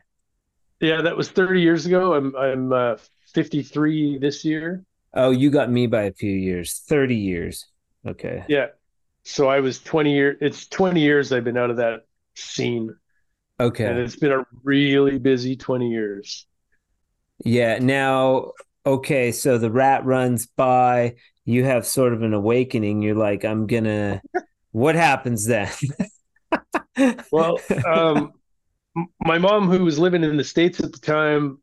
yeah 0.79 1.01
that 1.01 1.15
was 1.15 1.29
30 1.29 1.61
years 1.61 1.85
ago 1.85 2.13
i'm 2.15 2.35
i'm 2.35 2.73
uh 2.73 2.95
53 3.33 4.17
this 4.17 4.43
year 4.45 4.83
Oh, 5.13 5.31
you 5.31 5.49
got 5.51 5.69
me 5.69 5.87
by 5.87 6.03
a 6.03 6.13
few 6.13 6.31
years. 6.31 6.83
Thirty 6.87 7.17
years. 7.17 7.65
Okay. 8.07 8.45
yeah 8.47 8.67
so 9.23 9.47
i 9.49 9.59
was 9.59 9.79
20 9.79 10.13
years 10.13 10.37
it's 10.41 10.67
20 10.67 11.01
years 11.01 11.31
i've 11.33 11.43
been 11.43 11.57
out 11.57 11.69
of 11.69 11.77
that 11.77 12.05
scene 12.35 12.95
Okay. 13.59 13.85
and 13.85 13.99
it's 13.99 14.15
been 14.15 14.31
a 14.31 14.45
really 14.63 15.19
busy 15.19 15.55
20 15.55 15.89
years 15.89 16.47
Yeah. 17.43 17.77
Now, 17.79 18.53
okay. 18.85 19.31
So 19.31 19.57
the 19.57 19.69
rat 19.71 20.05
runs 20.05 20.47
by. 20.47 21.15
You 21.45 21.63
have 21.65 21.85
sort 21.85 22.13
of 22.13 22.21
an 22.21 22.33
awakening. 22.33 23.01
You're 23.01 23.15
like, 23.15 23.43
I'm 23.43 23.65
gonna. 23.67 24.21
What 24.71 24.95
happens 24.95 25.45
then? 25.47 25.69
well 27.31 27.57
um 27.85 28.31
my 29.23 29.37
mom 29.37 29.69
who 29.69 29.83
was 29.85 29.97
living 29.99 30.23
in 30.23 30.37
the 30.37 30.43
states 30.43 30.79
at 30.79 30.91
the 30.91 30.99
time 30.99 31.59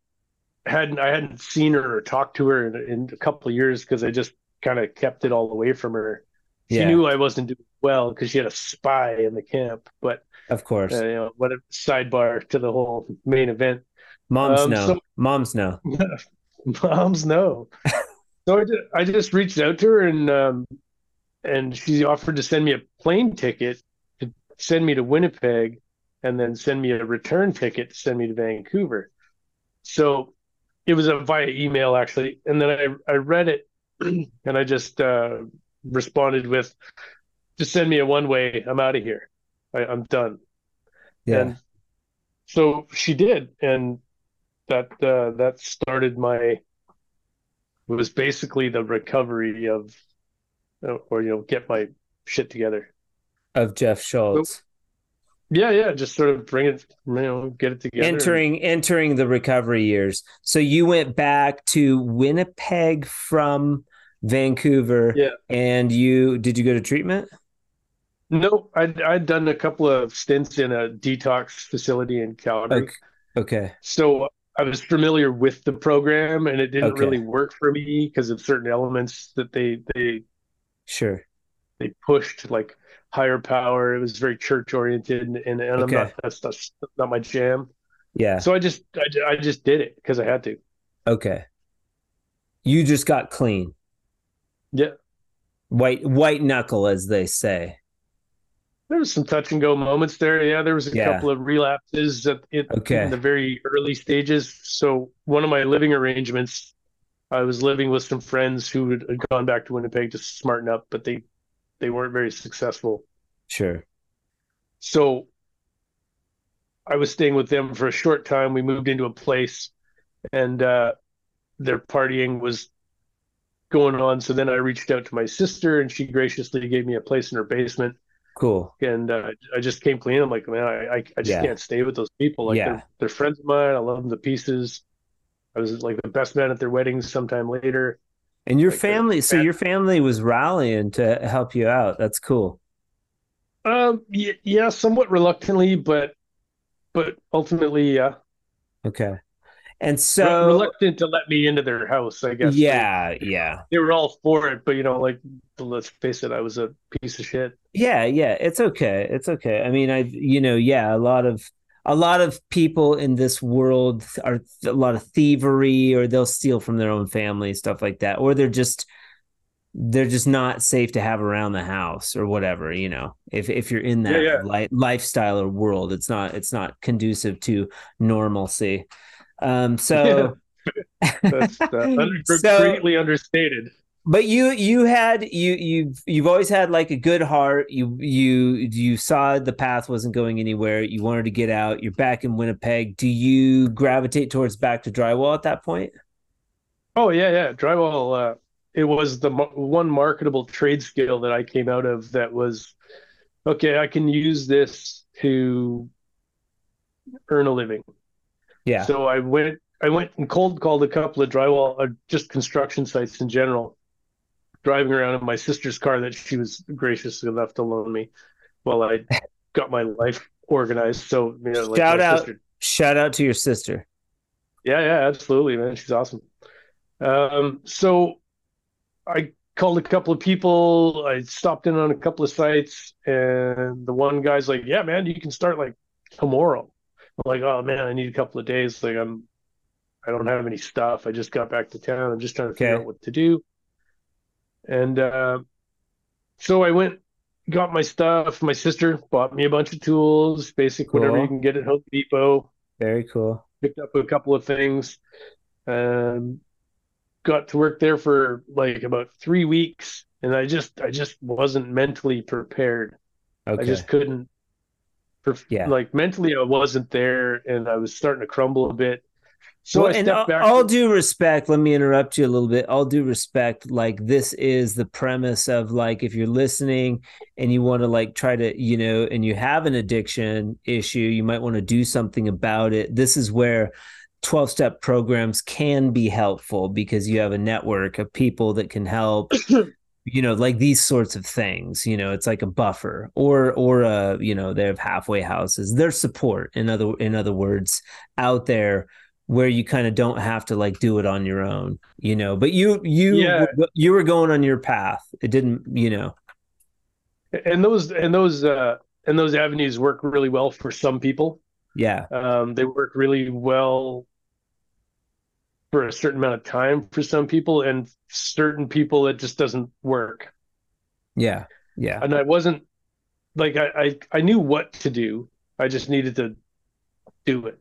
hadn't 0.66 0.98
i 0.98 1.08
hadn't 1.08 1.40
seen 1.40 1.72
her 1.74 1.96
or 1.96 2.00
talked 2.00 2.36
to 2.36 2.46
her 2.48 2.66
in, 2.66 2.90
in 2.92 3.10
a 3.12 3.16
couple 3.16 3.48
of 3.48 3.54
years 3.54 3.82
because 3.82 4.02
i 4.04 4.10
just 4.10 4.32
kind 4.62 4.78
of 4.78 4.94
kept 4.94 5.24
it 5.24 5.32
all 5.32 5.50
away 5.52 5.72
from 5.72 5.92
her 5.92 6.24
she 6.70 6.76
Yeah. 6.78 6.88
knew 6.88 7.06
i 7.06 7.16
wasn't 7.16 7.48
doing 7.48 7.58
well 7.82 8.10
because 8.10 8.30
she 8.30 8.38
had 8.38 8.46
a 8.46 8.50
spy 8.50 9.16
in 9.16 9.34
the 9.34 9.42
camp 9.42 9.88
but 10.00 10.24
Of 10.50 10.64
course. 10.64 10.92
uh, 10.94 11.04
you 11.04 11.14
know 11.14 11.30
what 11.36 11.52
a 11.52 11.58
sidebar 11.72 12.46
to 12.50 12.58
the 12.58 12.72
whole 12.72 13.06
main 13.24 13.48
event 13.48 13.82
Moms 14.30 14.60
um, 14.60 14.70
know. 14.70 14.86
so- 14.86 15.00
Moms 15.16 15.54
know. 15.54 15.80
moms 16.82 17.24
know 17.24 17.68
so 18.46 18.58
I 18.58 18.64
just, 18.64 18.82
I 18.94 19.04
just 19.04 19.32
reached 19.32 19.58
out 19.58 19.78
to 19.78 19.86
her 19.86 20.00
and 20.00 20.28
um 20.30 20.66
and 21.44 21.74
she 21.76 22.04
offered 22.04 22.36
to 22.36 22.42
send 22.42 22.64
me 22.64 22.72
a 22.72 22.80
plane 23.00 23.36
ticket 23.36 23.80
to 24.20 24.32
send 24.58 24.84
me 24.84 24.94
to 24.94 25.02
Winnipeg 25.04 25.80
and 26.22 26.38
then 26.38 26.56
send 26.56 26.80
me 26.80 26.90
a 26.90 27.04
return 27.04 27.52
ticket 27.52 27.90
to 27.90 27.94
send 27.94 28.18
me 28.18 28.26
to 28.26 28.34
Vancouver 28.34 29.10
so 29.82 30.34
it 30.86 30.94
was 30.94 31.06
a 31.06 31.18
via 31.18 31.48
email 31.48 31.96
actually, 31.96 32.40
and 32.44 32.60
then 32.60 32.70
I 32.70 33.12
I 33.12 33.16
read 33.16 33.48
it, 33.48 33.68
and 34.00 34.58
I 34.58 34.64
just 34.64 35.00
uh, 35.00 35.38
responded 35.82 36.46
with, 36.46 36.74
"Just 37.58 37.72
send 37.72 37.88
me 37.88 37.98
a 37.98 38.06
one 38.06 38.28
way. 38.28 38.64
I'm 38.66 38.80
out 38.80 38.96
of 38.96 39.02
here. 39.02 39.30
I, 39.74 39.86
I'm 39.86 40.04
done." 40.04 40.38
Yeah. 41.24 41.40
And 41.40 41.56
so 42.46 42.86
she 42.92 43.14
did, 43.14 43.50
and 43.60 44.00
that 44.68 44.92
uh, 45.02 45.36
that 45.38 45.58
started 45.58 46.18
my 46.18 46.60
was 47.86 48.10
basically 48.10 48.68
the 48.68 48.84
recovery 48.84 49.68
of, 49.68 49.94
uh, 50.86 50.96
or 51.10 51.22
you 51.22 51.30
know, 51.30 51.40
get 51.40 51.68
my 51.68 51.88
shit 52.26 52.50
together. 52.50 52.92
of 53.54 53.74
Jeff 53.74 54.02
Schulz. 54.02 54.62
Yeah, 55.50 55.70
yeah, 55.70 55.92
just 55.92 56.14
sort 56.14 56.30
of 56.30 56.46
bring 56.46 56.66
it, 56.66 56.84
you 57.06 57.14
know, 57.14 57.50
get 57.50 57.72
it 57.72 57.80
together. 57.80 58.04
entering 58.04 58.60
entering 58.62 59.16
the 59.16 59.26
recovery 59.26 59.84
years. 59.84 60.22
So 60.42 60.58
you 60.58 60.86
went 60.86 61.16
back 61.16 61.64
to 61.66 62.00
Winnipeg 62.00 63.06
from 63.06 63.84
Vancouver. 64.22 65.14
Yeah. 65.16 65.30
And 65.48 65.90
you 65.90 66.38
did 66.38 66.58
you 66.58 66.64
go 66.64 66.74
to 66.74 66.80
treatment? 66.80 67.28
No, 68.30 68.70
I'd 68.74 69.00
I'd 69.00 69.26
done 69.26 69.48
a 69.48 69.54
couple 69.54 69.88
of 69.88 70.14
stints 70.14 70.58
in 70.58 70.70
a 70.72 70.88
detox 70.88 71.50
facility 71.52 72.20
in 72.20 72.34
Calgary, 72.34 72.82
Okay. 72.82 72.92
Okay. 73.36 73.72
so 73.80 74.28
I 74.58 74.64
was 74.64 74.82
familiar 74.82 75.32
with 75.32 75.64
the 75.64 75.72
program, 75.72 76.46
and 76.46 76.60
it 76.60 76.68
didn't 76.68 76.92
Okay. 76.92 77.00
really 77.00 77.20
work 77.20 77.54
for 77.58 77.72
me 77.72 78.06
because 78.08 78.30
of 78.30 78.40
certain 78.40 78.70
elements 78.70 79.32
that 79.36 79.52
they 79.52 79.82
they 79.94 80.24
Sure. 80.86 81.24
they 81.78 81.94
pushed, 82.06 82.50
like 82.50 82.76
higher 83.10 83.38
power. 83.38 83.94
It 83.94 84.00
was 84.00 84.18
very 84.18 84.36
church 84.36 84.74
oriented, 84.74 85.22
and, 85.22 85.36
and 85.36 85.60
I'm 85.62 85.88
not 85.90 86.12
that's, 86.22 86.40
that's 86.40 86.72
not 86.96 87.08
my 87.08 87.18
jam. 87.18 87.70
Yeah. 88.14 88.38
So 88.38 88.54
I 88.54 88.58
just 88.58 88.82
I, 88.96 89.32
I 89.32 89.36
just 89.36 89.64
did 89.64 89.80
it 89.80 89.96
because 89.96 90.18
I 90.20 90.24
had 90.24 90.44
to. 90.44 90.58
Okay. 91.06 91.44
You 92.64 92.84
just 92.84 93.06
got 93.06 93.30
clean. 93.30 93.74
Yeah, 94.72 94.90
White 95.68 96.04
white 96.04 96.42
knuckle 96.42 96.86
as 96.86 97.06
they 97.06 97.24
say. 97.26 97.78
there 98.90 98.98
was 98.98 99.12
some 99.12 99.24
touch 99.24 99.52
and 99.52 99.60
go 99.60 99.74
moments 99.76 100.16
there. 100.18 100.42
Yeah, 100.44 100.62
there 100.62 100.74
was 100.74 100.86
a 100.92 100.94
Yeah. 100.96 101.12
couple 101.12 101.30
of 101.30 101.40
relapses 101.40 102.26
at 102.26 102.40
it 102.50 102.66
Okay. 102.70 103.04
in 103.04 103.10
the 103.10 103.16
very 103.16 103.60
early 103.64 103.94
stages. 103.94 104.58
So 104.64 105.10
one 105.24 105.44
of 105.44 105.50
my 105.50 105.62
living 105.62 105.92
arrangements, 105.94 106.74
I 107.30 107.42
was 107.42 107.62
living 107.62 107.90
with 107.90 108.02
some 108.02 108.20
friends 108.20 108.68
who 108.68 108.90
had 108.90 109.04
gone 109.30 109.46
back 109.46 109.66
to 109.66 109.72
Winnipeg 109.74 110.10
to 110.12 110.18
smarten 110.18 110.68
up, 110.68 110.86
but 110.90 111.04
they 111.04 111.22
they 111.80 111.90
weren't 111.90 112.12
very 112.12 112.30
successful. 112.30 113.04
Sure. 113.46 113.84
So 114.80 115.28
I 116.86 116.96
was 116.96 117.10
staying 117.12 117.34
with 117.34 117.48
them 117.48 117.74
for 117.74 117.86
a 117.88 117.92
short 117.92 118.24
time. 118.24 118.54
We 118.54 118.62
moved 118.62 118.88
into 118.88 119.04
a 119.04 119.10
place 119.12 119.70
and 120.32 120.62
uh, 120.62 120.92
their 121.58 121.78
partying 121.78 122.40
was 122.40 122.70
going 123.70 123.96
on. 123.96 124.20
So 124.20 124.32
then 124.32 124.48
I 124.48 124.54
reached 124.54 124.90
out 124.90 125.04
to 125.06 125.14
my 125.14 125.26
sister 125.26 125.80
and 125.80 125.90
she 125.90 126.06
graciously 126.06 126.68
gave 126.68 126.86
me 126.86 126.94
a 126.94 127.00
place 127.00 127.32
in 127.32 127.36
her 127.36 127.44
basement. 127.44 127.96
Cool. 128.34 128.74
And 128.80 129.10
uh, 129.10 129.30
I 129.56 129.60
just 129.60 129.82
came 129.82 129.98
clean. 129.98 130.22
I'm 130.22 130.30
like, 130.30 130.48
man, 130.48 130.62
I, 130.64 130.96
I, 130.96 131.04
I 131.16 131.22
just 131.22 131.30
Yeah. 131.30 131.42
can't 131.42 131.58
stay 131.60 131.82
with 131.82 131.96
those 131.96 132.10
people. 132.18 132.46
Like 132.46 132.58
Yeah. 132.58 132.64
they're, 132.64 132.82
they're 133.00 133.08
friends 133.08 133.38
of 133.40 133.44
mine. 133.44 133.74
I 133.74 133.78
love 133.78 133.98
them 134.02 134.10
to 134.10 134.16
pieces. 134.16 134.82
I 135.56 135.60
was 135.60 135.82
like 135.82 136.00
the 136.02 136.08
best 136.08 136.36
man 136.36 136.50
at 136.50 136.60
their 136.60 136.70
weddings 136.70 137.10
sometime 137.10 137.48
later. 137.50 137.98
And 138.46 138.60
your 138.60 138.70
Like 138.70 138.80
family, 138.80 139.20
so 139.20 139.40
your 139.40 139.52
family 139.52 140.00
was 140.00 140.22
rallying 140.22 140.90
to 140.92 141.16
help 141.28 141.54
you 141.54 141.68
out. 141.68 141.98
That's 141.98 142.18
cool. 142.18 142.60
Um, 143.64 144.02
yeah, 144.08 144.32
yeah, 144.42 144.68
somewhat 144.70 145.10
reluctantly, 145.10 145.76
but 145.76 146.14
but 146.94 147.18
ultimately, 147.32 147.94
yeah, 147.94 148.14
Okay. 148.84 149.16
And 149.80 149.94
Re- 149.94 149.98
so 149.98 150.46
reluctant 150.46 150.98
to 150.98 151.06
let 151.06 151.28
me 151.28 151.46
into 151.46 151.62
their 151.62 151.86
house. 151.86 152.24
I 152.24 152.34
guess. 152.34 152.54
They- 152.54 152.62
yeah, 152.62 153.14
yeah. 153.20 153.62
they 153.70 153.78
were 153.78 153.92
all 153.92 154.16
for 154.22 154.48
it, 154.48 154.64
but 154.64 154.72
you 154.72 154.82
know, 154.82 155.00
like 155.00 155.20
let's 155.58 155.88
face 155.88 156.22
it, 156.22 156.32
I 156.32 156.40
was 156.40 156.58
a 156.58 156.74
piece 157.00 157.18
of 157.18 157.26
shit. 157.26 157.58
Yeah, 157.72 158.04
yeah, 158.04 158.36
it's 158.40 158.60
okay. 158.60 159.06
It's 159.10 159.28
okay. 159.28 159.62
I 159.62 159.70
mean, 159.70 159.90
I 159.90 159.98
you 159.98 160.40
know, 160.40 160.56
yeah, 160.56 160.94
a 160.94 160.98
lot 160.98 161.26
of 161.26 161.48
a 161.88 161.94
lot 161.96 162.20
of 162.20 162.38
people 162.50 162.94
in 162.94 163.16
this 163.16 163.40
world 163.42 164.04
are 164.22 164.40
a 164.64 164.72
lot 164.72 164.94
of 164.94 165.02
thievery 165.02 165.94
or 165.94 166.06
they'll 166.06 166.26
steal 166.26 166.60
from 166.60 166.76
their 166.76 166.90
own 166.92 167.06
family, 167.08 167.54
stuff 167.54 167.82
like 167.82 168.00
that, 168.00 168.18
or 168.20 168.34
they're 168.34 168.48
just 168.50 168.86
they're 169.74 170.08
just 170.08 170.26
not 170.26 170.62
safe 170.62 170.92
to 170.92 171.00
have 171.00 171.20
around 171.20 171.52
the 171.52 171.62
house 171.64 172.16
or 172.16 172.26
whatever, 172.26 172.72
you 172.72 172.88
know. 172.88 173.14
If 173.32 173.50
if 173.50 173.70
you're 173.70 173.80
in 173.80 174.02
that 174.04 174.22
Yeah, 174.22 174.38
yeah. 174.38 174.42
li- 174.42 174.68
lifestyle 174.70 175.40
or 175.40 175.48
world, 175.48 175.92
it's 175.92 176.08
not 176.08 176.34
it's 176.34 176.52
not 176.52 176.80
conducive 176.80 177.40
to 177.40 177.68
normalcy. 178.00 178.86
Um 179.40 179.78
so 179.78 180.36
That's 181.22 181.60
uh, 181.60 181.66
under, 181.72 182.22
So- 182.24 182.58
greatly 182.60 182.96
understated. 182.96 183.70
But 184.08 184.24
you 184.24 184.50
you 184.50 184.84
had 184.84 185.22
you 185.32 185.54
you've 185.54 186.02
you've 186.06 186.26
always 186.26 186.48
had 186.48 186.70
like 186.70 186.90
a 186.90 186.96
good 186.96 187.22
heart 187.22 187.70
you 187.70 187.96
you 188.00 188.54
you 188.70 188.96
saw 188.96 189.38
the 189.38 189.52
path 189.52 189.88
wasn't 189.88 190.14
going 190.14 190.40
anywhere 190.40 190.82
you 190.82 191.02
wanted 191.02 191.24
to 191.24 191.30
get 191.30 191.50
out 191.50 191.82
you're 191.82 191.92
back 191.92 192.24
in 192.24 192.36
winnipeg 192.36 192.96
do 192.96 193.06
you 193.06 193.68
gravitate 193.68 194.30
towards 194.30 194.56
back 194.56 194.82
to 194.82 194.90
drywall 194.90 195.34
at 195.34 195.42
that 195.42 195.64
point 195.64 195.92
Oh 196.98 197.10
yeah, 197.10 197.30
yeah. 197.30 197.52
Drywall. 197.52 198.32
Uh, 198.32 198.34
it 198.74 198.82
was 198.82 199.20
the 199.20 199.30
one 199.30 199.88
marketable 199.88 200.46
trade 200.46 200.82
skill 200.82 201.20
that 201.20 201.30
I 201.30 201.44
came 201.44 201.68
out 201.68 201.86
of 201.86 202.10
that 202.10 202.32
was 202.32 202.74
okay. 203.46 203.78
I 203.78 203.86
can 203.86 204.08
use 204.08 204.48
this 204.48 205.04
to 205.20 205.88
earn 207.28 207.46
a 207.46 207.52
living. 207.52 207.84
yeah 208.64 208.84
So 208.84 209.06
I 209.06 209.20
went. 209.20 209.60
I 209.80 209.90
went 209.90 210.10
and 210.16 210.28
cold 210.28 210.60
called 210.60 210.82
a 210.82 210.88
couple 210.88 211.22
of 211.22 211.30
drywall, 211.30 211.76
or 211.78 211.94
just 212.08 212.30
construction 212.30 212.84
sites 212.84 213.20
in 213.20 213.28
general. 213.28 213.77
Driving 214.64 214.92
around 214.92 215.20
in 215.20 215.26
my 215.26 215.36
sister's 215.36 215.78
car 215.78 216.00
that 216.00 216.14
she 216.14 216.36
was 216.36 216.64
gracious 216.74 217.22
enough 217.22 217.54
to 217.54 217.62
loan 217.62 217.92
me, 217.92 218.10
while 218.64 218.82
I 218.82 219.06
got 219.54 219.70
my 219.70 219.82
life 219.82 220.28
organized. 220.48 221.02
So 221.02 221.36
you 221.44 221.52
know, 221.52 221.66
like 221.68 221.86
Shout 221.86 222.00
out. 222.00 222.28
sister 222.28 222.40
shout 222.58 222.96
out 222.96 223.12
to 223.14 223.24
your 223.24 223.34
sister 223.34 223.86
Yeah, 224.64 224.80
yeah, 224.80 225.08
absolutely, 225.08 225.56
man. 225.56 225.76
She's 225.76 225.92
awesome. 225.92 226.22
Um, 227.00 227.62
so 227.64 228.16
I 229.06 229.32
called 229.56 229.78
a 229.78 229.82
couple 229.82 230.14
of 230.14 230.20
people. 230.20 231.06
I 231.06 231.22
stopped 231.22 231.66
in 231.66 231.76
on 231.76 231.90
a 231.90 231.96
couple 231.96 232.24
of 232.24 232.30
sites, 232.32 232.94
and 233.06 233.86
the 233.86 233.94
one 233.94 234.22
guy's 234.22 234.48
like, 234.48 234.62
"Yeah, 234.66 234.82
man, 234.82 235.06
you 235.06 235.20
can 235.20 235.30
start 235.30 235.58
like 235.58 235.74
tomorrow." 236.12 236.72
I'm 237.24 237.30
like, 237.30 237.42
"Oh 237.42 237.62
man, 237.62 237.80
I 237.80 237.92
need 237.94 238.08
a 238.10 238.14
couple 238.14 238.40
of 238.40 238.46
days. 238.46 238.82
Like, 238.82 238.96
I'm, 238.96 239.24
I 240.06 240.12
don't 240.12 240.26
have 240.28 240.46
any 240.46 240.58
stuff. 240.58 241.06
I 241.06 241.12
just 241.12 241.32
got 241.32 241.50
back 241.50 241.70
to 241.70 241.80
town. 241.80 242.12
I'm 242.12 242.20
just 242.20 242.36
trying 242.36 242.50
to 242.50 242.56
figure 242.56 242.76
Okay. 242.76 242.78
out 242.78 242.86
what 242.86 243.02
to 243.02 243.12
do." 243.12 243.44
And 244.68 244.98
uh, 244.98 245.38
so 246.38 246.62
I 246.62 246.70
went, 246.70 247.00
got 247.48 247.72
my 247.72 247.82
stuff. 247.82 248.42
My 248.42 248.52
sister 248.52 248.98
bought 249.10 249.34
me 249.34 249.44
a 249.44 249.50
bunch 249.50 249.72
of 249.72 249.80
tools, 249.80 250.52
basic 250.52 250.92
whatever 250.92 251.20
you 251.20 251.26
can 251.28 251.40
get 251.40 251.56
at 251.56 251.64
Home 251.64 251.82
Depot. 251.90 252.50
Very 252.78 253.04
cool. 253.04 253.44
Picked 253.62 253.78
up 253.78 253.94
a 253.94 254.04
couple 254.04 254.34
of 254.34 254.44
things 254.44 254.98
um 255.68 256.40
got 257.22 257.48
to 257.48 257.58
work 257.58 257.78
there 257.78 257.98
for 257.98 258.42
like 258.48 258.82
about 258.82 259.10
three 259.20 259.44
weeks. 259.44 260.04
And 260.22 260.34
i 260.34 260.46
just 260.46 260.80
i 260.80 260.90
just 260.90 261.22
wasn't 261.22 261.68
mentally 261.68 262.22
prepared. 262.22 262.96
Okay. 263.46 263.62
i 263.62 263.66
just 263.66 263.86
couldn't 263.86 264.28
perf- 265.26 265.44
Yeah. 265.50 265.68
like 265.68 265.94
mentally 265.94 266.34
i 266.36 266.42
wasn't 266.42 266.90
there 266.90 267.34
and 267.34 267.68
i 267.68 267.76
was 267.76 267.94
starting 267.96 268.20
to 268.20 268.26
crumble 268.26 268.70
a 268.70 268.74
bit 268.74 269.04
so 269.68 269.82
well, 269.82 269.94
and 269.94 270.08
all, 270.08 270.64
due 270.64 270.90
respect, 270.90 271.50
let 271.50 271.58
me 271.58 271.74
interrupt 271.74 272.16
you 272.16 272.24
a 272.24 272.26
little 272.26 272.48
bit. 272.48 272.66
All 272.70 272.86
due 272.86 273.04
respect, 273.04 273.70
like 273.70 273.98
this 274.00 274.32
is 274.32 274.74
the 274.74 274.86
premise 274.86 275.46
of 275.46 275.70
like 275.70 276.02
if 276.02 276.14
you're 276.14 276.26
listening 276.26 277.04
and 277.36 277.52
you 277.52 277.60
want 277.60 277.82
to 277.82 277.86
like 277.86 278.14
try 278.14 278.34
to, 278.34 278.58
you 278.58 278.78
know, 278.78 279.06
and 279.10 279.26
you 279.26 279.34
have 279.34 279.66
an 279.66 279.74
addiction 279.74 280.58
issue, 280.64 281.00
you 281.00 281.22
might 281.22 281.42
want 281.42 281.54
to 281.56 281.60
do 281.60 281.84
something 281.84 282.28
about 282.28 282.72
it. 282.72 282.96
This 282.96 283.18
is 283.18 283.30
where 283.30 283.72
12 284.22 284.50
step 284.50 284.80
programs 284.80 285.42
can 285.42 285.90
be 285.90 286.08
helpful 286.08 286.70
because 286.70 287.06
you 287.06 287.20
have 287.20 287.32
a 287.32 287.38
network 287.38 287.98
of 287.98 288.10
people 288.10 288.54
that 288.54 288.70
can 288.70 288.86
help 288.86 289.32
you 290.04 290.22
know 290.22 290.32
like 290.32 290.58
these 290.58 290.82
sorts 290.82 291.14
of 291.14 291.24
things 291.24 291.86
you 291.86 291.96
know 291.96 292.12
it's 292.12 292.26
like 292.26 292.42
a 292.42 292.46
buffer 292.46 293.10
or 293.14 293.52
or 293.52 293.84
uh 293.84 294.16
you 294.18 294.34
know 294.34 294.52
they 294.52 294.64
have 294.64 294.78
halfway 294.78 295.20
houses 295.20 295.74
there's 295.74 296.00
support 296.00 296.50
in 296.54 296.68
other 296.68 296.94
in 296.98 297.14
other 297.14 297.32
words 297.32 297.82
out 298.16 298.46
there 298.46 298.86
where 299.28 299.48
you 299.48 299.64
kind 299.64 299.86
of 299.88 299.94
don't 299.96 300.18
have 300.18 300.44
to 300.46 300.56
like 300.56 300.80
do 300.80 301.00
it 301.00 301.06
on 301.06 301.26
your 301.26 301.42
own 301.42 301.78
you 301.98 302.16
know 302.16 302.36
but 302.36 302.52
you 302.52 302.80
you 302.84 303.26
Yeah. 303.26 303.46
you 303.74 303.92
were 303.92 304.04
going 304.04 304.32
on 304.32 304.42
your 304.44 304.58
path 304.58 305.02
it 305.22 305.30
didn't 305.30 305.62
you 305.78 305.90
know 305.90 306.14
and 307.44 307.62
those 307.64 307.90
and 307.90 308.14
those 308.14 308.44
uh 308.44 308.76
and 309.06 309.18
those 309.18 309.34
avenues 309.34 309.78
work 309.78 310.00
really 310.02 310.28
well 310.28 310.50
for 310.50 310.70
some 310.70 311.00
people 311.00 311.40
yeah 311.74 312.08
um 312.12 312.54
they 312.54 312.64
work 312.64 312.92
really 312.94 313.30
well 313.30 314.06
for 315.70 315.86
a 315.86 315.92
certain 315.92 316.18
amount 316.18 316.34
of 316.34 316.44
time 316.44 316.88
for 316.90 317.02
some 317.02 317.26
people 317.26 317.62
and 317.62 317.90
certain 318.08 318.68
people 318.68 319.06
it 319.06 319.18
just 319.18 319.36
doesn't 319.38 319.70
work 319.82 320.32
yeah 321.16 321.46
yeah 321.76 322.02
and 322.02 322.14
I 322.14 322.22
wasn't 322.22 322.64
like 323.36 323.56
I, 323.56 323.68
I 323.68 323.98
I 324.18 324.20
knew 324.22 324.38
what 324.38 324.72
to 324.74 324.90
do. 324.90 325.30
I 325.58 325.68
just 325.68 325.88
needed 325.88 326.16
to 326.16 326.36
do 327.26 327.46
it. 327.46 327.60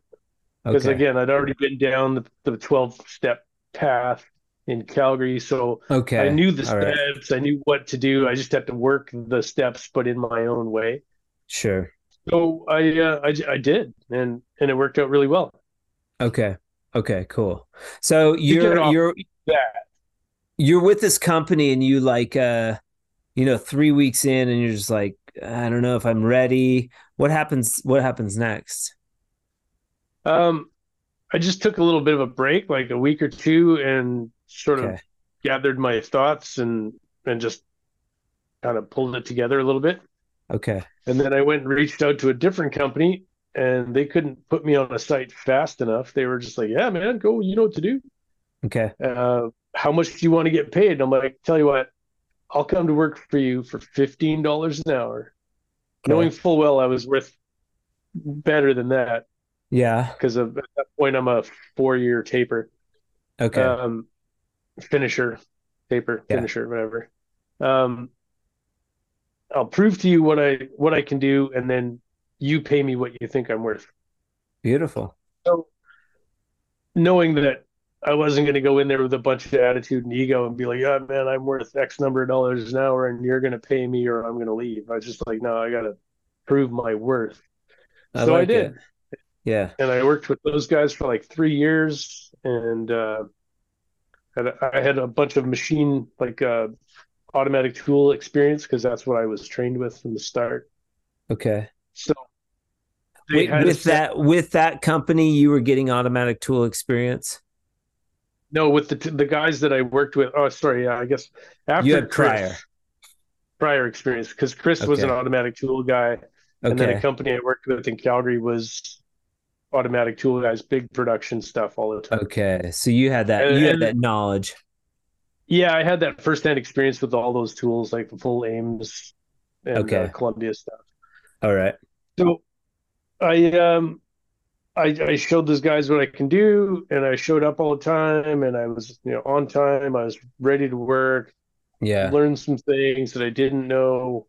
Because 0.69 0.87
Okay. 0.87 0.87
again, 0.87 1.17
I'd 1.17 1.29
already 1.29 1.53
been 1.59 1.77
down 1.77 2.15
the, 2.15 2.25
the 2.43 2.57
12 2.57 2.99
step 3.07 3.45
path 3.73 4.25
in 4.67 4.83
Calgary. 4.85 5.39
So 5.39 5.81
Okay. 5.89 6.17
I 6.17 6.29
knew 6.29 6.51
the 6.51 6.65
All 6.65 6.77
right. 6.77 7.01
steps, 7.15 7.31
I 7.31 7.39
knew 7.39 7.61
what 7.65 7.87
to 7.87 7.97
do. 7.97 8.27
I 8.27 8.35
just 8.35 8.51
had 8.51 8.67
to 8.67 8.75
work 8.75 9.09
the 9.13 9.41
steps, 9.43 9.89
but 9.93 10.07
in 10.07 10.19
my 10.19 10.45
own 10.47 10.71
way. 10.71 11.03
Sure. 11.47 11.93
So 12.29 12.65
I, 12.67 12.99
uh, 12.99 13.19
I, 13.23 13.53
I 13.53 13.57
did, 13.57 13.93
and, 14.09 14.41
and 14.59 14.69
it 14.71 14.75
worked 14.75 14.99
out 14.99 15.09
really 15.09 15.27
well. 15.27 15.51
Okay. 16.19 16.55
Okay. 16.95 17.25
Cool. 17.29 17.67
So 18.01 18.35
you're 18.35 18.79
you're 18.79 19.13
That 19.47 19.87
you're 20.57 20.81
with 20.81 21.01
this 21.01 21.17
company 21.17 21.71
and 21.71 21.83
you 21.83 21.99
like 21.99 22.35
uh 22.35 22.77
you 23.35 23.45
know 23.45 23.59
three 23.59 23.93
weeks 23.93 24.25
in 24.25 24.49
and 24.49 24.61
you're 24.61 24.73
just 24.73 24.91
like 24.91 25.17
I 25.43 25.69
don't 25.69 25.83
know 25.83 25.97
if 25.97 26.07
I'm 26.07 26.25
ready. 26.25 26.91
What 27.17 27.31
happens? 27.31 27.81
What 27.85 28.03
happens 28.03 28.37
next? 28.37 28.96
Um, 30.27 30.69
I 31.31 31.37
just 31.39 31.61
took 31.61 31.77
a 31.77 31.83
little 31.83 32.01
bit 32.01 32.13
of 32.13 32.19
a 32.19 32.27
break, 32.27 32.69
like 32.69 32.89
a 32.89 32.97
week 32.97 33.21
or 33.21 33.29
two, 33.29 33.77
and 33.77 34.31
sort 34.47 34.79
of 34.79 34.99
gathered 35.43 35.79
my 35.79 36.01
thoughts 36.01 36.57
and 36.57 36.93
and 37.25 37.41
just 37.41 37.63
kind 38.63 38.77
of 38.77 38.89
pulled 38.89 39.15
it 39.15 39.25
together 39.25 39.59
a 39.59 39.63
little 39.63 39.81
bit. 39.81 40.01
Okay. 40.51 40.83
And 41.05 41.19
then 41.19 41.33
I 41.33 41.41
went 41.41 41.61
and 41.61 41.69
reached 41.69 42.01
out 42.01 42.19
to 42.19 42.29
a 42.29 42.33
different 42.33 42.73
company, 42.73 43.23
and 43.55 43.95
they 43.95 44.05
couldn't 44.05 44.47
put 44.49 44.65
me 44.65 44.75
on 44.75 44.93
a 44.93 44.99
site 44.99 45.31
fast 45.31 45.81
enough. 45.81 46.13
They 46.13 46.25
were 46.25 46.39
just 46.39 46.57
like, 46.57 46.69
"Yeah, 46.69 46.89
man, 46.89 47.17
go. 47.17 47.39
You 47.41 47.55
know 47.55 47.63
what 47.63 47.75
to 47.75 47.81
do. 47.81 48.01
Okay. 48.65 48.91
Uh, 49.03 49.49
how 49.75 49.91
much 49.91 50.13
do 50.13 50.19
you 50.25 50.31
want 50.31 50.45
to 50.45 50.51
get 50.51 50.71
paid?" 50.71 50.93
And 50.93 51.01
I'm 51.01 51.09
like, 51.09 51.37
"Tell 51.43 51.57
you 51.57 51.65
what, 51.65 51.89
I'll 52.51 52.65
come 52.65 52.87
to 52.87 52.93
work 52.93 53.19
for 53.29 53.37
you 53.37 53.63
for 53.63 53.79
fifteen 53.79 54.41
dollars 54.41 54.81
an 54.85 54.91
hour, 54.93 55.33
Okay. 56.05 56.13
knowing 56.13 56.31
full 56.31 56.57
well 56.57 56.79
I 56.79 56.85
was 56.85 57.05
worth 57.05 57.31
better 58.15 58.73
than 58.73 58.89
that 58.89 59.25
Yeah. 59.69 60.11
because 60.13 60.37
at 60.37 60.53
that 60.53 60.85
point 60.97 61.15
I'm 61.15 61.27
a 61.27 61.43
four-year 61.75 62.23
taper." 62.23 62.69
Okay. 63.39 63.61
um, 63.61 64.07
finisher, 64.81 65.39
paper 65.89 66.23
Yeah. 66.29 66.37
finisher, 66.37 66.67
whatever. 66.67 67.09
Um, 67.59 68.09
I'll 69.53 69.65
prove 69.65 69.99
to 70.01 70.09
you 70.09 70.23
what 70.23 70.39
I 70.39 70.69
what 70.75 70.93
I 70.93 71.01
can 71.01 71.19
do, 71.19 71.51
and 71.55 71.69
then 71.69 72.01
you 72.39 72.61
pay 72.61 72.83
me 72.83 72.95
what 72.95 73.13
you 73.21 73.27
think 73.27 73.49
I'm 73.49 73.63
worth. 73.63 73.87
Beautiful. 74.61 75.15
So, 75.45 75.67
knowing 76.95 77.35
that 77.35 77.63
I 78.03 78.13
wasn't 78.13 78.45
going 78.45 78.55
to 78.55 78.61
go 78.61 78.79
in 78.79 78.87
there 78.87 79.01
with 79.01 79.13
a 79.13 79.19
bunch 79.19 79.45
of 79.45 79.53
attitude 79.55 80.03
and 80.03 80.13
ego 80.13 80.45
and 80.45 80.57
be 80.57 80.65
like, 80.65 80.79
"Yeah, 80.79 80.99
man, 80.99 81.27
I'm 81.27 81.45
worth 81.45 81.75
X 81.75 81.99
number 81.99 82.21
of 82.21 82.27
dollars 82.27 82.73
an 82.73 82.79
hour, 82.79 83.07
and 83.07 83.23
you're 83.23 83.39
going 83.39 83.53
to 83.53 83.59
pay 83.59 83.87
me, 83.87 84.07
or 84.07 84.23
I'm 84.23 84.35
going 84.35 84.47
to 84.47 84.53
leave." 84.53 84.89
I 84.89 84.95
was 84.95 85.05
just 85.05 85.25
like, 85.25 85.41
"No, 85.41 85.57
I 85.57 85.71
got 85.71 85.81
to 85.81 85.97
prove 86.45 86.71
my 86.71 86.95
worth." 86.95 87.41
I 88.13 88.25
so 88.25 88.35
I 88.35 88.45
did. 88.45 88.73
it. 88.73 88.81
Yeah. 89.47 89.69
and 89.79 89.89
I 89.89 90.03
worked 90.03 90.27
with 90.27 90.39
those 90.43 90.67
guys 90.67 90.91
for 90.91 91.07
like 91.07 91.23
three 91.25 91.55
years, 91.55 92.33
and 92.43 92.91
uh, 92.91 93.23
I 94.35 94.81
had 94.81 94.97
a 94.97 95.07
bunch 95.07 95.37
of 95.37 95.45
machine 95.45 96.07
like 96.19 96.41
uh, 96.41 96.67
automatic 97.33 97.75
tool 97.75 98.11
experience 98.11 98.63
because 98.63 98.83
that's 98.83 99.07
what 99.07 99.17
I 99.17 99.25
was 99.25 99.47
trained 99.47 99.77
with 99.77 100.01
from 100.01 100.13
the 100.13 100.19
start. 100.19 100.69
Okay. 101.31 101.69
So 101.93 102.13
Wait, 103.31 103.49
with 103.49 103.81
set- 103.83 104.15
that 104.15 104.17
with 104.17 104.51
that 104.51 104.81
company, 104.81 105.31
you 105.31 105.49
were 105.49 105.61
getting 105.61 105.89
automatic 105.89 106.41
tool 106.41 106.65
experience. 106.65 107.39
no, 108.51 108.69
with 108.69 108.89
the 108.89 108.95
the 108.95 109.25
guys 109.25 109.61
that 109.61 109.71
I 109.71 109.81
worked 109.81 110.17
with. 110.17 110.29
Oh, 110.35 110.49
sorry, 110.49 110.83
yeah, 110.83 110.99
I 110.99 111.05
guess 111.05 111.29
after 111.69 111.87
You 111.87 111.95
had 111.95 112.09
Chris, 112.09 112.29
prior. 112.29 112.55
prior 113.59 113.87
experience 113.87 114.27
because 114.27 114.53
Chris 114.53 114.85
was 114.85 115.03
an 115.03 115.09
automatic 115.09 115.55
tool 115.55 115.83
guy, 115.83 116.17
and 116.63 116.77
then 116.77 116.89
a 116.89 116.99
company 116.99 117.31
I 117.31 117.39
worked 117.41 117.65
with 117.65 117.87
in 117.87 117.95
Calgary 117.95 118.39
was 118.39 119.01
automatic 119.73 120.17
tool 120.17 120.41
guys, 120.41 120.61
big 120.61 120.91
production 120.93 121.41
stuff 121.41 121.77
all 121.77 121.95
the 121.95 122.01
time. 122.01 122.19
Okay. 122.23 122.69
So 122.71 122.89
you 122.89 123.11
had 123.11 123.27
that. 123.27 123.47
And- 123.47 123.59
You 123.59 123.67
had 123.67 123.79
that 123.81 123.97
knowledge. 123.97 124.55
Yeah, 125.49 125.73
I 125.75 125.83
had 125.83 126.01
that 126.01 126.21
firsthand 126.21 126.59
experience 126.59 127.01
with 127.01 127.13
all 127.13 127.31
those 127.31 127.55
tools, 127.55 127.93
like 127.93 128.09
the 128.09 128.17
full 128.17 128.43
Ames 128.45 129.13
and 129.65 129.77
Okay. 129.79 129.95
uh, 130.03 130.07
Columbia 130.09 130.53
stuff. 130.53 130.79
All 131.41 131.53
right. 131.53 131.75
So 132.19 132.41
I 133.21 133.51
um 133.51 134.01
I 134.75 134.95
I 135.01 135.15
showed 135.15 135.47
those 135.47 135.61
guys 135.61 135.89
what 135.89 136.01
I 136.01 136.05
can 136.05 136.27
do, 136.27 136.85
and 136.89 137.05
I 137.05 137.15
showed 137.15 137.43
up 137.43 137.59
all 137.61 137.75
the 137.77 137.83
time, 137.83 138.43
and 138.43 138.57
I 138.57 138.67
was 138.67 138.99
you 139.05 139.11
know 139.13 139.21
on 139.25 139.47
time. 139.47 139.95
I 139.95 140.03
was 140.03 140.17
ready 140.39 140.67
to 140.69 140.75
work. 140.77 141.33
Yeah. 141.79 142.09
Learned 142.11 142.39
some 142.39 142.57
things 142.57 143.13
that 143.13 143.23
I 143.23 143.29
didn't 143.29 143.67
know 143.67 144.27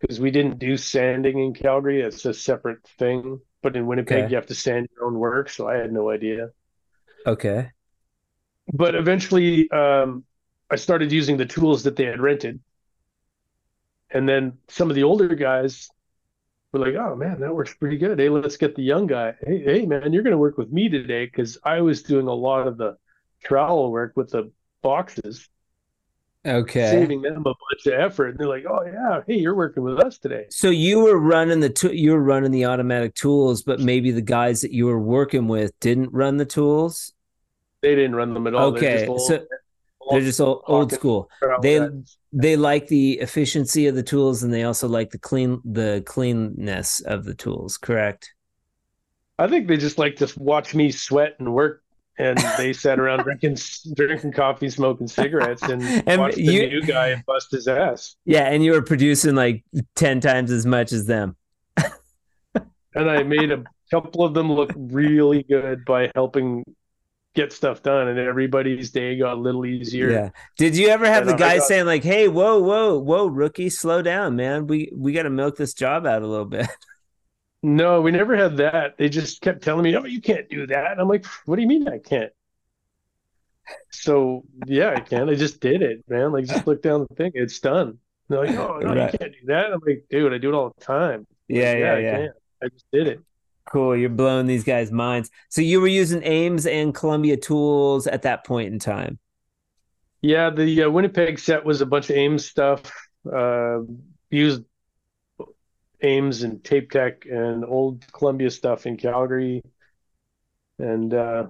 because 0.00 0.18
we 0.18 0.30
didn't 0.30 0.58
do 0.58 0.76
sanding 0.76 1.38
in 1.38 1.54
Calgary. 1.54 2.00
It's 2.00 2.24
a 2.24 2.34
separate 2.34 2.84
thing. 2.98 3.40
But 3.62 3.76
in 3.76 3.86
Winnipeg, 3.86 4.24
Okay. 4.24 4.30
you 4.30 4.36
have 4.36 4.46
to 4.46 4.54
sand 4.54 4.88
your 4.96 5.06
own 5.06 5.18
work, 5.18 5.50
so 5.50 5.68
I 5.68 5.76
had 5.76 5.92
no 5.92 6.10
idea. 6.10 6.50
Okay. 7.26 7.70
But 8.72 8.94
eventually, 8.94 9.70
um, 9.70 10.24
I 10.70 10.76
started 10.76 11.12
using 11.12 11.36
the 11.36 11.46
tools 11.46 11.82
that 11.82 11.96
they 11.96 12.04
had 12.04 12.20
rented. 12.20 12.60
And 14.10 14.28
then 14.28 14.58
some 14.68 14.88
of 14.90 14.96
the 14.96 15.02
older 15.02 15.34
guys 15.34 15.88
were 16.72 16.80
like, 16.80 16.94
oh 16.94 17.14
man, 17.16 17.40
that 17.40 17.54
works 17.54 17.74
pretty 17.74 17.98
good. 17.98 18.18
Hey, 18.18 18.28
let's 18.28 18.56
get 18.56 18.74
the 18.76 18.82
young 18.82 19.06
guy. 19.06 19.34
Hey, 19.44 19.62
hey 19.62 19.86
man, 19.86 20.12
you're 20.12 20.22
going 20.22 20.32
to 20.32 20.38
work 20.38 20.56
with 20.56 20.72
me 20.72 20.88
today 20.88 21.26
because 21.26 21.58
I 21.62 21.80
was 21.80 22.02
doing 22.02 22.26
a 22.28 22.32
lot 22.34 22.66
of 22.66 22.76
the 22.78 22.96
trowel 23.42 23.90
work 23.90 24.12
with 24.16 24.30
the 24.30 24.50
boxes, 24.82 25.48
Okay. 26.46 26.90
saving 26.90 27.20
them 27.22 27.38
a 27.40 27.42
bunch 27.44 27.86
of 27.86 27.92
effort. 27.92 28.28
And 28.30 28.38
they're 28.38 28.48
like, 28.48 28.64
oh 28.68 28.82
yeah, 28.86 29.20
hey, 29.26 29.34
you're 29.38 29.54
working 29.54 29.82
with 29.82 29.98
us 30.00 30.16
today. 30.18 30.46
So 30.50 30.70
you 30.70 31.00
were 31.00 31.18
running 31.18 31.60
the 31.60 31.90
you 31.92 32.12
were 32.12 32.22
running 32.22 32.50
the 32.50 32.64
automatic 32.64 33.14
tools, 33.14 33.62
but 33.62 33.80
maybe 33.80 34.10
the 34.10 34.22
guys 34.22 34.62
that 34.62 34.72
you 34.72 34.86
were 34.86 34.98
working 35.00 35.48
with 35.48 35.78
didn't 35.80 36.12
run 36.12 36.38
the 36.38 36.46
tools. 36.46 37.12
They 37.82 37.94
didn't 37.94 38.14
run 38.16 38.32
them 38.34 38.46
at 38.46 38.54
all. 38.54 38.72
They're 38.72 38.78
Okay, 38.78 38.98
just 39.00 39.08
old, 39.08 39.20
so 39.20 39.46
They're 40.10 40.20
just 40.22 40.40
old, 40.40 40.62
old 40.66 40.92
school. 40.92 41.28
they- 41.62 41.88
They 42.32 42.56
like 42.56 42.86
the 42.88 43.18
efficiency 43.18 43.86
of 43.88 43.94
the 43.96 44.02
tools, 44.02 44.42
and 44.42 44.52
they 44.54 44.62
also 44.62 44.86
like 44.88 45.10
the 45.10 45.18
clean 45.18 45.60
the 45.64 46.02
cleanness 46.06 47.00
of 47.00 47.24
the 47.24 47.34
tools. 47.34 47.76
Correct. 47.76 48.32
I 49.38 49.48
think 49.48 49.66
they 49.68 49.76
just 49.76 49.98
like 49.98 50.16
to 50.16 50.32
watch 50.38 50.74
me 50.74 50.90
sweat 50.90 51.34
and 51.38 51.52
work, 51.52 51.82
and 52.20 52.38
they 52.58 52.72
sat 52.72 52.98
around 53.00 53.22
drinking 53.24 53.56
drinking 53.94 54.32
coffee, 54.32 54.68
smoking 54.68 55.08
cigarettes, 55.08 55.62
and, 55.62 55.82
And 56.06 56.20
watched 56.20 56.36
the 56.36 56.42
you- 56.42 56.66
new 56.68 56.82
guy 56.82 57.08
and 57.08 57.24
bust 57.26 57.50
his 57.50 57.66
ass. 57.66 58.16
Yeah, 58.24 58.44
and 58.44 58.62
you 58.64 58.72
were 58.72 58.82
producing 58.82 59.34
like 59.34 59.64
ten 59.94 60.20
times 60.20 60.50
as 60.50 60.66
much 60.66 60.92
as 60.92 61.06
them. 61.06 61.36
And 62.92 63.08
I 63.08 63.22
made 63.22 63.52
a 63.52 63.62
couple 63.90 64.24
of 64.24 64.34
them 64.34 64.50
look 64.52 64.72
really 64.76 65.44
good 65.44 65.84
by 65.84 66.10
helping 66.16 66.64
get 67.36 67.52
stuff 67.52 67.84
done, 67.84 68.08
and 68.08 68.18
everybody's 68.18 68.90
day 68.90 69.16
got 69.16 69.34
a 69.34 69.40
little 69.40 69.64
easier. 69.64 70.10
Yeah. 70.10 70.30
Did 70.58 70.76
you 70.76 70.88
ever 70.88 71.06
have 71.06 71.22
And 71.22 71.30
the 71.30 71.36
guy 71.36 71.58
got- 71.58 71.66
saying 71.68 71.86
like, 71.86 72.02
"Hey, 72.02 72.26
whoa, 72.26 72.58
whoa, 72.58 72.98
whoa, 72.98 73.26
rookie, 73.26 73.70
slow 73.70 74.02
down, 74.02 74.34
man. 74.34 74.66
We 74.66 74.90
we 74.94 75.12
got 75.12 75.22
to 75.22 75.30
milk 75.30 75.56
this 75.56 75.72
job 75.72 76.04
out 76.06 76.22
a 76.22 76.26
little 76.26 76.44
bit." 76.46 76.66
No, 77.62 78.00
we 78.00 78.10
never 78.10 78.36
had 78.36 78.56
that. 78.58 78.96
They 78.96 79.08
just 79.08 79.42
kept 79.42 79.62
telling 79.62 79.84
me, 79.84 79.94
"Oh, 79.96 80.04
you 80.04 80.20
can't 80.20 80.48
do 80.48 80.66
that." 80.68 80.92
And 80.92 81.00
I'm 81.00 81.08
like, 81.08 81.26
"What 81.44 81.56
do 81.56 81.62
you 81.62 81.68
mean 81.68 81.86
I 81.88 81.98
can't?" 81.98 82.32
So 83.90 84.44
yeah, 84.66 84.94
I 84.96 85.00
can. 85.00 85.28
I 85.28 85.34
just 85.34 85.60
did 85.60 85.82
it, 85.82 86.04
man. 86.08 86.32
Like, 86.32 86.46
just 86.46 86.66
look 86.66 86.82
down 86.82 87.06
the 87.08 87.14
thing. 87.14 87.32
It's 87.34 87.58
done. 87.60 87.98
They're 88.28 88.44
like, 88.46 88.56
"Oh, 88.56 88.78
no, 88.78 88.94
Right. 88.94 89.12
you 89.12 89.18
can't 89.18 89.32
do 89.32 89.46
that." 89.46 89.72
I'm 89.72 89.80
like, 89.86 90.04
"Dude, 90.10 90.32
I 90.32 90.38
do 90.38 90.48
it 90.50 90.54
all 90.54 90.72
the 90.76 90.84
time." 90.84 91.26
Yeah, 91.48 91.76
yeah, 91.76 91.92
I 91.94 91.98
yeah. 91.98 92.16
can. 92.16 92.32
I 92.62 92.68
just 92.68 92.86
did 92.92 93.06
it. 93.08 93.20
Cool. 93.66 93.96
You're 93.96 94.10
blowing 94.10 94.46
these 94.46 94.64
guys' 94.64 94.90
minds. 94.90 95.30
So 95.48 95.60
you 95.60 95.80
were 95.80 95.86
using 95.88 96.22
Ames 96.24 96.66
and 96.66 96.94
Columbia 96.94 97.36
tools 97.36 98.06
at 98.06 98.22
that 98.22 98.44
point 98.44 98.72
in 98.72 98.78
time. 98.78 99.18
Yeah, 100.22 100.50
the 100.50 100.84
uh, 100.84 100.90
Winnipeg 100.90 101.38
set 101.38 101.64
was 101.64 101.80
a 101.80 101.86
bunch 101.86 102.10
of 102.10 102.16
Ames 102.16 102.44
stuff. 102.44 102.82
Uh, 103.30 103.80
used 104.30 104.62
Ames 106.02 106.42
and 106.42 106.62
Tape 106.62 106.90
Tech 106.90 107.26
and 107.26 107.64
old 107.64 108.10
Columbia 108.12 108.50
stuff 108.50 108.86
in 108.86 108.96
Calgary, 108.96 109.62
and 110.78 111.12
uh, 111.12 111.46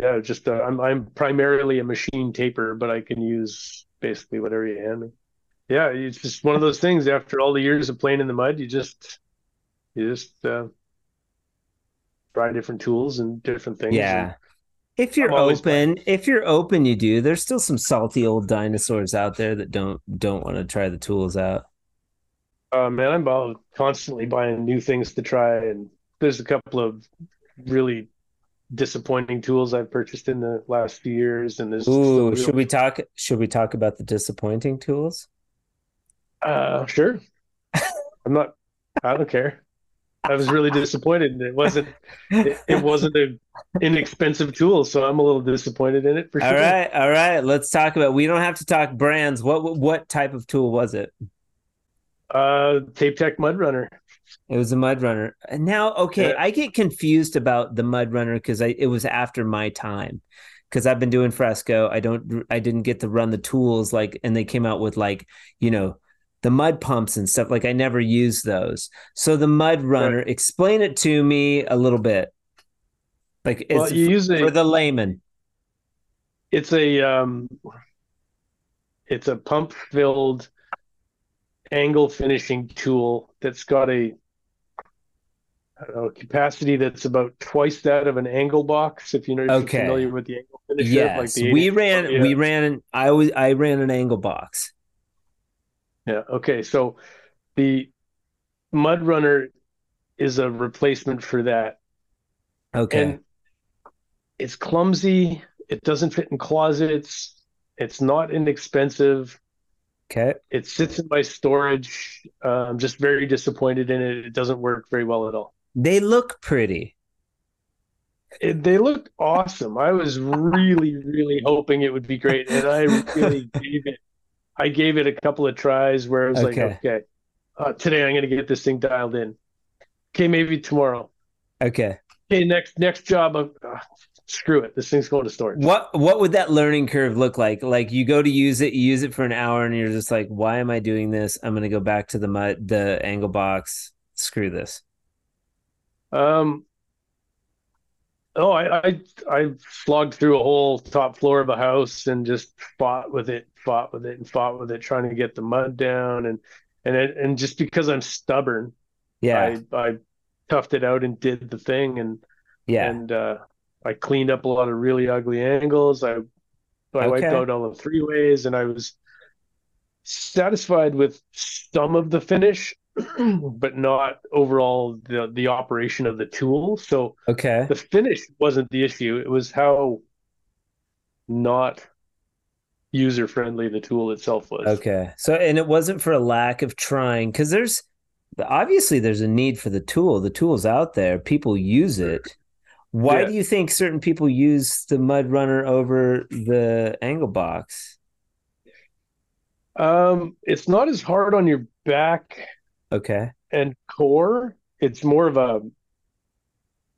yeah, 0.00 0.20
just 0.20 0.48
uh, 0.48 0.62
I'm 0.62 0.80
I'm 0.80 1.06
primarily 1.06 1.78
a 1.78 1.84
machine 1.84 2.32
taper, 2.32 2.74
but 2.74 2.90
I 2.90 3.00
can 3.00 3.20
use 3.20 3.86
basically 4.00 4.40
whatever 4.40 4.66
you 4.66 4.78
hand 4.78 5.00
me. 5.00 5.08
Yeah, 5.68 5.88
it's 5.88 6.18
just 6.18 6.44
one 6.44 6.54
of 6.54 6.60
those 6.60 6.80
things. 6.80 7.08
After 7.08 7.40
all 7.40 7.52
the 7.52 7.60
years 7.60 7.88
of 7.88 7.98
playing 7.98 8.20
in 8.20 8.26
the 8.26 8.32
mud, 8.32 8.58
you 8.58 8.66
just 8.66 9.18
you 9.94 10.10
just 10.10 10.44
uh, 10.44 10.66
try 12.34 12.52
different 12.52 12.80
tools 12.80 13.18
and 13.18 13.42
different 13.42 13.78
things. 13.78 13.94
Yeah. 13.94 14.34
If 14.96 15.16
you're 15.16 15.32
open, 15.32 15.96
if 16.06 16.26
you're 16.26 16.46
open, 16.46 16.84
you 16.84 16.96
do. 16.96 17.22
There's 17.22 17.40
still 17.40 17.58
some 17.58 17.78
salty 17.78 18.26
old 18.26 18.46
dinosaurs 18.46 19.14
out 19.14 19.36
there 19.36 19.54
that 19.54 19.70
don't 19.70 20.00
don't 20.18 20.44
want 20.44 20.56
to 20.56 20.64
try 20.64 20.90
the 20.90 20.98
tools 20.98 21.36
out. 21.36 21.64
Uh, 22.72 22.88
man, 22.88 23.10
I'm 23.10 23.22
about 23.22 23.60
constantly 23.76 24.26
buying 24.26 24.64
new 24.64 24.80
things 24.80 25.14
to 25.14 25.22
try, 25.22 25.56
and 25.66 25.90
there's 26.20 26.40
a 26.40 26.44
couple 26.44 26.80
of 26.80 27.06
really 27.66 28.08
disappointing 28.74 29.42
tools 29.42 29.74
I've 29.74 29.90
purchased 29.90 30.28
in 30.28 30.40
the 30.40 30.64
last 30.66 31.00
few 31.00 31.12
years, 31.12 31.60
and 31.60 31.72
there's 31.72 31.86
Ooh, 31.86 32.34
some 32.34 32.44
should 32.44 32.54
we 32.54 32.64
talk? 32.64 33.00
Should 33.14 33.38
we 33.38 33.46
talk 33.46 33.74
about 33.74 33.98
the 33.98 34.04
disappointing 34.04 34.78
tools? 34.78 35.28
Uh, 36.40 36.86
sure. 36.86 37.20
I'm 37.74 38.32
not. 38.32 38.54
I 39.02 39.16
don't 39.16 39.28
care. 39.28 39.62
I 40.24 40.34
was 40.34 40.48
really 40.48 40.70
disappointed. 40.70 41.40
It 41.40 41.54
wasn't 41.54 41.88
it, 42.30 42.58
it 42.68 42.82
wasn't 42.82 43.16
an 43.16 43.40
inexpensive 43.80 44.54
tool, 44.54 44.84
so 44.84 45.04
I'm 45.04 45.18
a 45.18 45.22
little 45.22 45.40
disappointed 45.40 46.06
in 46.06 46.16
it 46.16 46.30
for 46.30 46.40
sure. 46.40 46.48
All 46.48 46.54
right, 46.54 46.92
all 46.92 47.10
right. 47.10 47.40
Let's 47.40 47.70
talk 47.70 47.96
about. 47.96 48.14
We 48.14 48.26
don't 48.26 48.40
have 48.40 48.54
to 48.56 48.64
talk 48.64 48.92
brands. 48.92 49.42
What 49.42 49.76
what 49.76 50.08
type 50.08 50.32
of 50.32 50.46
tool 50.46 50.70
was 50.70 50.94
it? 50.94 51.12
Uh, 52.32 52.80
Tape 52.94 53.16
Tech 53.16 53.38
Mud 53.38 53.58
Runner. 53.58 53.88
It 54.48 54.56
was 54.56 54.72
a 54.72 54.76
mud 54.76 55.02
runner. 55.02 55.36
And 55.48 55.64
now, 55.64 55.92
okay, 55.94 56.30
Yeah. 56.30 56.36
I 56.38 56.50
get 56.50 56.72
confused 56.72 57.36
about 57.36 57.74
the 57.74 57.82
mud 57.82 58.12
runner 58.12 58.34
because 58.34 58.62
I 58.62 58.68
it 58.78 58.86
was 58.86 59.04
after 59.04 59.44
my 59.44 59.68
time. 59.68 60.22
Because 60.70 60.86
I've 60.86 60.98
been 60.98 61.10
doing 61.10 61.30
fresco. 61.30 61.88
I 61.92 62.00
don't 62.00 62.44
I 62.48 62.58
didn't 62.58 62.82
get 62.82 63.00
to 63.00 63.08
run 63.08 63.28
the 63.30 63.36
tools 63.38 63.92
like 63.92 64.18
and 64.24 64.34
they 64.34 64.44
came 64.44 64.64
out 64.64 64.80
with 64.80 64.96
like, 64.96 65.26
you 65.60 65.70
know, 65.70 65.96
the 66.40 66.50
mud 66.50 66.80
pumps 66.80 67.18
and 67.18 67.28
stuff. 67.28 67.50
Like 67.50 67.66
I 67.66 67.72
never 67.72 68.00
used 68.00 68.46
those. 68.46 68.88
So 69.14 69.36
the 69.36 69.46
mud 69.46 69.82
runner, 69.82 70.20
explain 70.20 70.80
it 70.80 70.96
to 70.98 71.22
me 71.22 71.66
a 71.66 71.76
little 71.76 71.98
bit. 71.98 72.32
Like 73.44 73.66
it's 73.68 73.74
Well, 73.78 73.92
you 73.92 74.08
use 74.08 74.30
a 74.30 74.38
for 74.38 74.50
the 74.50 74.64
layman. 74.64 75.20
it's 76.50 76.72
a 76.72 77.02
um, 77.02 77.48
it's 79.06 79.28
a 79.28 79.36
pump 79.36 79.72
filled 79.72 80.48
angle 81.72 82.08
finishing 82.08 82.68
tool 82.68 83.34
that's 83.40 83.64
got 83.64 83.90
a 83.90 84.12
know, 85.94 86.10
capacity 86.10 86.76
that's 86.76 87.04
about 87.04 87.38
twice 87.40 87.80
that 87.82 88.06
of 88.06 88.16
an 88.16 88.26
angle 88.26 88.64
box. 88.64 89.14
If 89.14 89.28
you 89.28 89.34
know, 89.34 89.42
okay. 89.42 89.78
you're 89.78 89.86
familiar 89.86 90.08
with 90.10 90.26
the 90.26 90.36
angle 90.38 90.60
finisher, 90.68 90.90
Yes. 90.90 91.34
the 91.34 91.52
we 91.52 91.70
ran 91.70 92.10
yeah. 92.10 92.22
we 92.22 92.34
ran 92.34 92.82
I 92.92 93.10
was 93.12 93.30
I 93.32 93.52
ran 93.52 93.80
an 93.80 93.90
angle 93.90 94.18
box. 94.18 94.72
Yeah. 96.06 96.22
Okay. 96.30 96.62
So 96.62 96.96
the 97.56 97.90
Mud 98.72 99.02
Runner 99.02 99.48
is 100.18 100.38
a 100.38 100.50
replacement 100.50 101.22
for 101.22 101.44
that. 101.44 101.78
Okay. 102.74 103.02
And 103.02 103.20
it's 104.38 104.56
clumsy. 104.56 105.42
It 105.68 105.82
doesn't 105.82 106.10
fit 106.10 106.28
in 106.30 106.38
closets. 106.38 107.40
It's 107.76 108.00
not 108.00 108.32
inexpensive. 108.32 109.38
Okay. 110.12 110.34
It 110.50 110.66
sits 110.66 110.98
in 110.98 111.08
my 111.10 111.22
storage. 111.22 112.22
Uh, 112.44 112.48
I'm 112.68 112.78
just 112.78 112.98
very 112.98 113.26
disappointed 113.26 113.90
in 113.90 114.02
it. 114.02 114.26
It 114.26 114.32
doesn't 114.32 114.58
work 114.60 114.88
very 114.90 115.04
well 115.04 115.28
at 115.28 115.34
all. 115.34 115.54
They 115.74 116.00
look 116.00 116.40
pretty. 116.40 116.96
It, 118.40 118.62
they 118.62 118.78
look 118.78 119.10
awesome. 119.18 119.76
I 119.76 119.92
was 119.92 120.18
really, 120.18 120.96
really 120.96 121.42
hoping 121.44 121.82
it 121.82 121.92
would 121.92 122.06
be 122.06 122.18
great, 122.18 122.48
and 122.48 122.66
I 122.66 122.82
really 123.14 123.50
gave 123.60 123.86
it. 123.86 123.98
I 124.58 124.68
gave 124.68 124.98
it 124.98 125.06
a 125.06 125.12
couple 125.22 125.46
of 125.46 125.56
tries 125.56 126.08
where 126.08 126.26
I 126.26 126.30
was 126.30 126.42
Okay. 126.42 126.44
like, 126.44 126.84
okay, 126.84 127.02
uh, 127.58 127.72
today 127.74 128.04
I'm 128.04 128.12
going 128.12 128.28
to 128.28 128.36
get 128.36 128.48
this 128.48 128.64
thing 128.64 128.80
dialed 128.80 129.16
in. 129.16 129.36
Okay, 130.14 130.28
maybe 130.28 130.60
tomorrow. 130.60 131.10
Okay. 131.60 132.00
Okay, 132.30 132.44
next 132.44 132.78
next 132.78 133.04
job. 133.04 133.36
Uh, 133.36 133.48
screw 134.32 134.60
it. 134.62 134.74
This 134.74 134.88
thing's 134.90 135.08
going 135.08 135.24
to 135.24 135.30
storage. 135.30 135.66
What 135.66 135.90
what 135.98 136.20
would 136.20 136.32
that 136.32 136.50
learning 136.50 136.86
curve 136.86 137.16
look 137.18 137.36
like? 137.36 137.62
Like 137.62 137.92
you 137.92 138.06
go 138.06 138.22
to 138.22 138.30
use 138.30 138.62
it, 138.62 138.72
you 138.72 138.80
use 138.80 139.02
it 139.02 139.12
for 139.14 139.22
an 139.24 139.32
hour, 139.32 139.66
and 139.66 139.76
you're 139.76 139.90
just 139.90 140.10
like, 140.10 140.28
"Why 140.28 140.58
am 140.58 140.70
I 140.70 140.78
doing 140.78 141.10
this? 141.10 141.38
I'm 141.42 141.52
gonna 141.54 141.68
go 141.68 141.80
back 141.80 142.08
to 142.08 142.18
the 142.18 142.28
mud, 142.28 142.68
the 142.68 143.04
angle 143.04 143.28
box. 143.28 143.92
Screw 144.14 144.48
this." 144.50 144.82
Um. 146.12 146.66
Oh, 148.34 148.50
I, 148.50 148.88
I 148.88 149.00
I 149.30 149.50
slogged 149.68 150.14
through 150.14 150.40
a 150.40 150.42
whole 150.42 150.78
top 150.78 151.18
floor 151.18 151.40
of 151.40 151.50
a 151.50 151.56
house 151.56 152.06
and 152.06 152.24
just 152.24 152.58
fought 152.78 153.12
with 153.12 153.28
it, 153.28 153.46
fought 153.56 153.92
with 153.92 154.06
it, 154.06 154.16
and 154.18 154.28
fought 154.28 154.58
with 154.58 154.70
it, 154.70 154.78
trying 154.80 155.08
to 155.10 155.14
get 155.14 155.34
the 155.34 155.42
mud 155.42 155.76
down, 155.76 156.24
and 156.24 156.38
and 156.84 156.96
it, 156.96 157.16
and 157.18 157.36
just 157.36 157.58
because 157.58 157.88
I'm 157.90 158.00
stubborn, 158.00 158.72
Yeah, 159.20 159.52
I 159.52 159.62
I 159.72 159.98
toughed 160.50 160.74
it 160.74 160.84
out 160.84 161.04
and 161.04 161.20
did 161.20 161.50
the 161.50 161.58
thing, 161.58 161.98
and 161.98 162.24
yeah, 162.66 162.94
and 162.94 163.12
uh, 163.12 163.38
I 163.84 163.94
cleaned 163.94 164.30
up 164.30 164.44
a 164.44 164.48
lot 164.48 164.68
of 164.68 164.76
really 164.76 165.08
ugly 165.08 165.42
angles. 165.42 166.02
I 166.02 166.16
I 166.94 167.06
wiped 167.06 167.24
out 167.24 167.50
all 167.50 167.70
the 167.70 167.76
three 167.76 168.02
ways, 168.02 168.46
and 168.46 168.54
I 168.54 168.64
was 168.64 168.94
satisfied 170.04 170.94
with 170.94 171.20
some 171.32 171.94
of 171.96 172.10
the 172.10 172.20
finish, 172.20 172.74
but 173.18 173.76
not 173.76 174.20
overall 174.32 174.98
the 175.04 175.30
the 175.32 175.48
operation 175.48 176.06
of 176.06 176.18
the 176.18 176.26
tool. 176.26 176.76
So 176.76 177.16
okay, 177.28 177.66
the 177.68 177.74
finish 177.74 178.20
wasn't 178.38 178.70
the 178.70 178.84
issue; 178.84 179.16
it 179.18 179.28
was 179.30 179.50
how 179.50 180.00
not 181.28 181.86
user 182.92 183.26
friendly 183.26 183.68
the 183.68 183.80
tool 183.80 184.10
itself 184.10 184.50
was. 184.50 184.66
okay. 184.66 185.12
So, 185.16 185.34
and 185.34 185.56
it 185.58 185.66
wasn't 185.66 186.02
for 186.02 186.12
a 186.12 186.18
lack 186.18 186.62
of 186.62 186.76
trying, 186.76 187.32
because 187.32 187.50
there's 187.50 187.82
obviously 188.38 188.98
there's 188.98 189.20
a 189.22 189.28
need 189.28 189.58
for 189.58 189.70
the 189.70 189.80
tool. 189.80 190.20
The 190.20 190.30
tool's 190.30 190.66
out 190.66 190.94
there. 190.94 191.18
People 191.18 191.56
use 191.56 191.98
it. 191.98 192.36
Why 192.92 193.24
Yeah. 193.24 193.24
do 193.24 193.32
you 193.32 193.42
think 193.42 193.70
certain 193.70 194.00
people 194.00 194.28
use 194.28 194.84
the 194.84 194.98
mud 194.98 195.26
runner 195.26 195.64
over 195.66 196.26
the 196.30 196.96
angle 197.02 197.28
box? 197.28 197.98
Um, 199.76 200.36
it's 200.42 200.68
not 200.68 200.88
as 200.88 201.00
hard 201.00 201.34
on 201.34 201.46
your 201.46 201.66
back 201.84 202.38
Okay, 202.92 203.32
and 203.50 203.74
core, 203.88 204.56
it's 204.80 205.04
more 205.04 205.26
of 205.28 205.36
a 205.36 205.60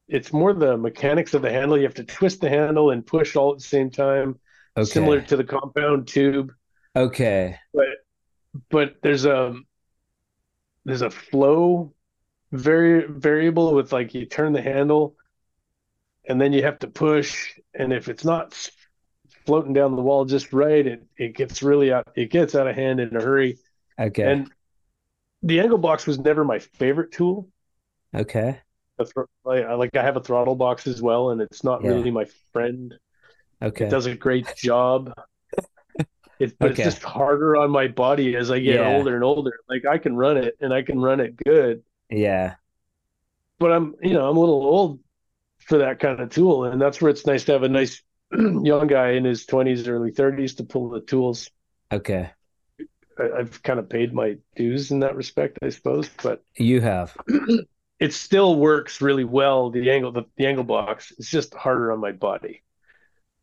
it's 0.09 0.33
more 0.33 0.53
the 0.53 0.77
mechanics 0.77 1.35
of 1.35 1.43
the 1.43 1.51
handle. 1.51 1.77
You 1.79 1.85
have 1.85 1.95
to 1.95 2.05
twist 2.05 2.41
the 2.41 2.49
handle 2.51 2.91
and 2.91 3.07
push 3.07 3.37
all 3.37 3.53
at 3.53 3.59
the 3.59 3.65
same 3.65 3.91
time, 3.91 4.39
okay, 4.77 5.15
similar 5.15 5.21
to 5.23 5.37
the 5.37 5.45
compound 5.45 6.09
tube. 6.09 6.53
okay, 6.97 7.59
But 7.75 7.87
but 8.71 8.97
there's 9.03 9.27
a 9.27 9.57
there's 10.85 11.03
a 11.03 11.11
flow 11.11 11.93
very 12.53 13.07
variable 13.09 13.75
with 13.75 13.93
like 13.93 14.15
you 14.15 14.27
turn 14.27 14.53
the 14.53 14.63
handle 14.63 15.17
and 16.29 16.41
then 16.41 16.53
you 16.53 16.63
have 16.63 16.79
to 16.81 16.89
push, 16.89 17.59
and 17.75 17.93
if 17.93 18.09
it's 18.09 18.25
not 18.25 18.55
floating 19.47 19.73
down 19.73 19.95
the 19.97 20.03
wall 20.03 20.25
just 20.25 20.53
right, 20.53 20.87
it 20.87 21.03
it 21.17 21.35
gets 21.37 21.63
really 21.63 21.93
out 21.93 22.09
it 22.17 22.31
gets 22.31 22.55
out 22.55 22.67
of 22.67 22.75
hand 22.77 23.01
in 23.01 23.15
a 23.17 23.21
hurry. 23.23 23.59
okay, 23.99 24.33
And 24.33 24.51
the 25.43 25.61
angle 25.61 25.79
box 25.79 26.07
was 26.07 26.19
never 26.19 26.45
my 26.45 26.59
favorite 26.59 27.13
tool. 27.13 27.49
okay, 28.15 28.61
a 28.99 29.05
thr- 29.05 29.23
like, 29.45 29.65
I- 29.65 29.75
like 29.75 29.97
I 29.97 30.03
have 30.03 30.17
a 30.17 30.21
throttle 30.23 30.55
box 30.57 30.87
as 30.87 31.03
well, 31.03 31.31
and 31.31 31.41
it's 31.41 31.63
not 31.65 31.83
Yeah. 31.83 31.91
really 31.91 32.11
my 32.11 32.27
friend. 32.53 32.95
okay. 33.63 33.87
It 33.87 33.91
does 33.91 34.07
a 34.07 34.15
great 34.17 34.55
job. 34.57 35.13
It, 36.41 36.59
but 36.59 36.73
Okay. 36.73 36.83
it's 36.83 36.95
just 36.95 37.03
harder 37.05 37.55
on 37.57 37.71
my 37.71 37.87
body 37.87 38.35
as 38.35 38.51
I 38.51 38.59
get 38.59 38.81
Yeah. 38.81 38.97
older 38.97 39.15
and 39.15 39.23
older. 39.23 39.53
Like 39.69 39.87
I 39.87 39.99
can 39.99 40.17
run 40.17 40.37
it 40.37 40.57
and 40.61 40.75
I 40.75 40.83
can 40.83 41.01
run 41.01 41.21
it 41.21 41.37
good, 41.37 41.85
Yeah. 42.11 42.57
but 43.61 43.71
I'm, 43.71 43.95
you 44.03 44.15
know, 44.15 44.29
I'm 44.29 44.37
a 44.37 44.41
little 44.41 44.65
old 44.67 44.99
for 45.67 45.79
that 45.79 46.01
kind 46.01 46.21
of 46.21 46.31
tool. 46.31 46.65
And 46.65 46.81
that's 46.81 47.01
where 47.01 47.11
it's 47.11 47.27
nice 47.27 47.45
to 47.45 47.53
have 47.53 47.63
a 47.63 47.69
nice 47.69 48.03
young 48.33 48.87
guy 48.87 49.13
in 49.13 49.25
his 49.25 49.47
20s, 49.47 49.89
early 49.89 50.13
30s 50.13 50.55
to 50.57 50.65
pull 50.65 50.91
the 50.91 51.01
tools. 51.01 51.51
Okay. 51.93 52.35
I, 53.19 53.31
I've 53.39 53.63
kind 53.63 53.79
of 53.79 53.89
paid 53.89 54.13
my 54.13 54.37
dues 54.57 54.91
in 54.91 55.01
that 55.01 55.17
respect, 55.17 55.59
I 55.63 55.69
suppose, 55.71 56.09
but 56.23 56.43
You 56.57 56.81
have. 56.81 57.17
it 58.01 58.13
still 58.15 58.57
works 58.57 59.01
really 59.01 59.25
well. 59.25 59.71
The 59.71 59.91
angle, 59.91 60.13
the, 60.13 60.25
the 60.37 60.47
angle 60.47 60.65
box, 60.65 61.13
it's 61.19 61.31
just 61.31 61.55
harder 61.55 61.93
on 61.93 62.01
my 62.01 62.13
body. 62.13 62.63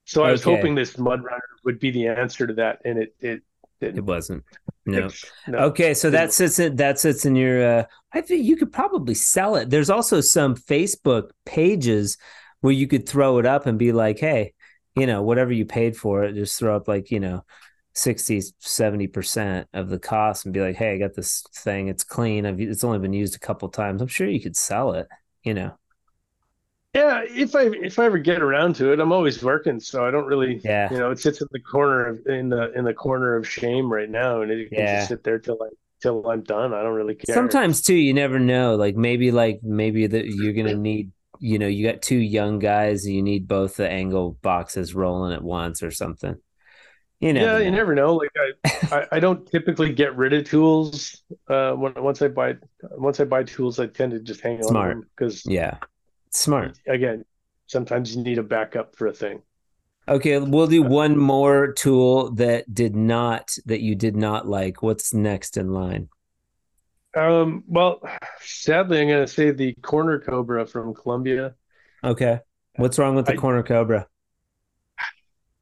So 0.05 0.23
I 0.23 0.31
was 0.31 0.43
Okay. 0.43 0.43
hoping 0.43 0.75
this 0.75 0.97
mud 0.97 1.23
runner 1.23 1.43
would 1.65 1.79
be 1.79 1.91
the 1.91 2.07
answer 2.09 2.47
to 2.47 2.53
that, 2.55 2.81
and 2.85 2.99
it 2.99 3.15
it 3.19 3.43
It 3.81 3.95
didn't. 3.95 4.05
wasn't. 4.05 4.43
No. 4.85 5.09
No. 5.47 5.57
Okay, 5.57 5.93
so 5.93 6.09
that 6.11 6.33
sits 6.33 6.59
in 6.59 6.75
that 6.77 6.99
sits 6.99 7.25
in 7.25 7.35
your 7.35 7.79
uh 7.79 7.83
I 8.13 8.21
think 8.21 8.45
you 8.45 8.55
could 8.55 8.71
probably 8.71 9.13
sell 9.15 9.55
it. 9.55 9.69
There's 9.69 9.89
also 9.89 10.21
some 10.21 10.55
Facebook 10.55 11.31
pages 11.45 12.17
where 12.61 12.73
you 12.73 12.87
could 12.87 13.07
throw 13.07 13.39
it 13.39 13.45
up 13.45 13.65
and 13.65 13.79
be 13.79 13.91
like, 13.91 14.19
"Hey, 14.19 14.53
you 14.95 15.07
know, 15.07 15.23
whatever 15.23 15.51
you 15.51 15.65
paid 15.65 15.97
for 15.97 16.23
it, 16.23 16.35
just 16.35 16.59
throw 16.59 16.75
up 16.75 16.87
like, 16.87 17.11
you 17.11 17.19
know, 17.19 17.43
60 17.93 18.41
70% 18.61 19.65
of 19.73 19.89
the 19.89 19.99
cost 19.99 20.45
and 20.45 20.53
be 20.53 20.61
like, 20.61 20.75
"Hey, 20.75 20.93
I 20.93 20.97
got 20.97 21.15
this 21.15 21.43
thing. 21.55 21.87
It's 21.87 22.03
clean. 22.03 22.45
I've 22.45 22.59
it's 22.59 22.83
only 22.83 22.99
been 22.99 23.13
used 23.13 23.35
a 23.35 23.39
couple 23.39 23.69
times. 23.69 24.01
I'm 24.01 24.07
sure 24.07 24.27
you 24.27 24.41
could 24.41 24.55
sell 24.55 24.93
it, 24.93 25.07
you 25.43 25.53
know." 25.53 25.73
Yeah, 26.93 27.21
if 27.25 27.55
I 27.55 27.69
if 27.71 27.99
I 27.99 28.05
ever 28.05 28.17
get 28.17 28.41
around 28.41 28.75
to 28.75 28.91
it, 28.91 28.99
I'm 28.99 29.13
always 29.13 29.41
working, 29.41 29.79
so 29.79 30.05
I 30.05 30.11
don't 30.11 30.25
really. 30.25 30.59
Yeah. 30.63 30.91
You 30.91 30.99
know, 30.99 31.11
it 31.11 31.19
sits 31.19 31.39
in 31.39 31.47
the 31.51 31.59
corner 31.61 32.05
of 32.05 32.25
in 32.27 32.49
the 32.49 32.73
in 32.73 32.83
the 32.83 32.93
corner 32.93 33.35
of 33.37 33.47
shame 33.47 33.91
right 33.91 34.09
now, 34.09 34.41
and 34.41 34.51
it 34.51 34.69
can 34.69 34.79
Yeah. 34.79 34.95
just 34.97 35.07
sit 35.09 35.23
there 35.23 35.39
till 35.39 35.57
I 35.63 35.67
till 36.01 36.27
I'm 36.29 36.43
done. 36.43 36.73
I 36.73 36.83
don't 36.83 36.93
really 36.93 37.15
care. 37.15 37.33
Sometimes 37.33 37.81
too, 37.81 37.95
you 37.95 38.13
never 38.13 38.39
know. 38.39 38.75
Like 38.75 38.97
maybe 38.97 39.31
like 39.31 39.61
maybe 39.63 40.05
that 40.07 40.25
you're 40.25 40.51
gonna 40.51 40.75
need, 40.75 41.11
you 41.39 41.59
know, 41.59 41.67
you 41.67 41.87
got 41.89 42.01
two 42.01 42.17
young 42.17 42.59
guys, 42.59 43.07
you 43.07 43.21
need 43.21 43.47
both 43.47 43.77
the 43.77 43.89
angle 43.89 44.31
boxes 44.41 44.93
rolling 44.93 45.31
at 45.33 45.41
once 45.43 45.81
or 45.83 45.91
something. 45.91 46.35
You 47.21 47.31
know. 47.33 47.57
yeah, 47.57 47.57
you 47.59 47.71
never 47.71 47.95
know. 47.95 48.15
Like 48.15 48.31
I, 48.35 48.95
I, 48.95 49.07
I 49.13 49.19
don't 49.21 49.49
typically 49.49 49.93
get 49.93 50.17
rid 50.17 50.33
of 50.33 50.43
tools. 50.43 51.21
Uh, 51.47 51.71
when 51.73 51.93
once 51.95 52.21
I 52.21 52.27
buy 52.27 52.55
once 52.81 53.21
I 53.21 53.23
buy 53.23 53.43
tools, 53.43 53.79
I 53.79 53.87
tend 53.87 54.11
to 54.11 54.19
just 54.19 54.41
hang 54.41 54.57
on 54.57 54.63
Smart. 54.63 54.95
them 54.97 55.09
because 55.15 55.45
Yeah. 55.45 55.77
Smart. 56.31 56.77
again, 56.87 57.25
sometimes 57.67 58.15
you 58.15 58.23
need 58.23 58.37
a 58.37 58.43
backup 58.43 58.95
for 58.95 59.07
a 59.07 59.13
thing. 59.13 59.41
Okay, 60.07 60.39
we'll 60.39 60.67
do 60.67 60.81
one 60.81 61.17
more 61.17 61.73
tool 61.73 62.31
that 62.31 62.73
did 62.73 62.95
not 62.95 63.55
that 63.65 63.81
you 63.81 63.95
did 63.95 64.15
not 64.15 64.47
like. 64.47 64.81
What's 64.81 65.13
next 65.13 65.57
in 65.57 65.71
line? 65.71 66.09
Um, 67.15 67.63
well, 67.67 68.01
sadly, 68.41 69.01
I'm 69.01 69.07
going 69.07 69.25
to 69.25 69.31
say 69.31 69.51
the 69.51 69.73
corner 69.75 70.19
cobra 70.19 70.65
from 70.65 70.93
Columbia. 70.93 71.55
Okay. 72.03 72.39
What's 72.77 72.97
wrong 72.97 73.15
with 73.15 73.25
the 73.25 73.33
I- 73.33 73.37
corner 73.37 73.63
cobra? 73.63 74.07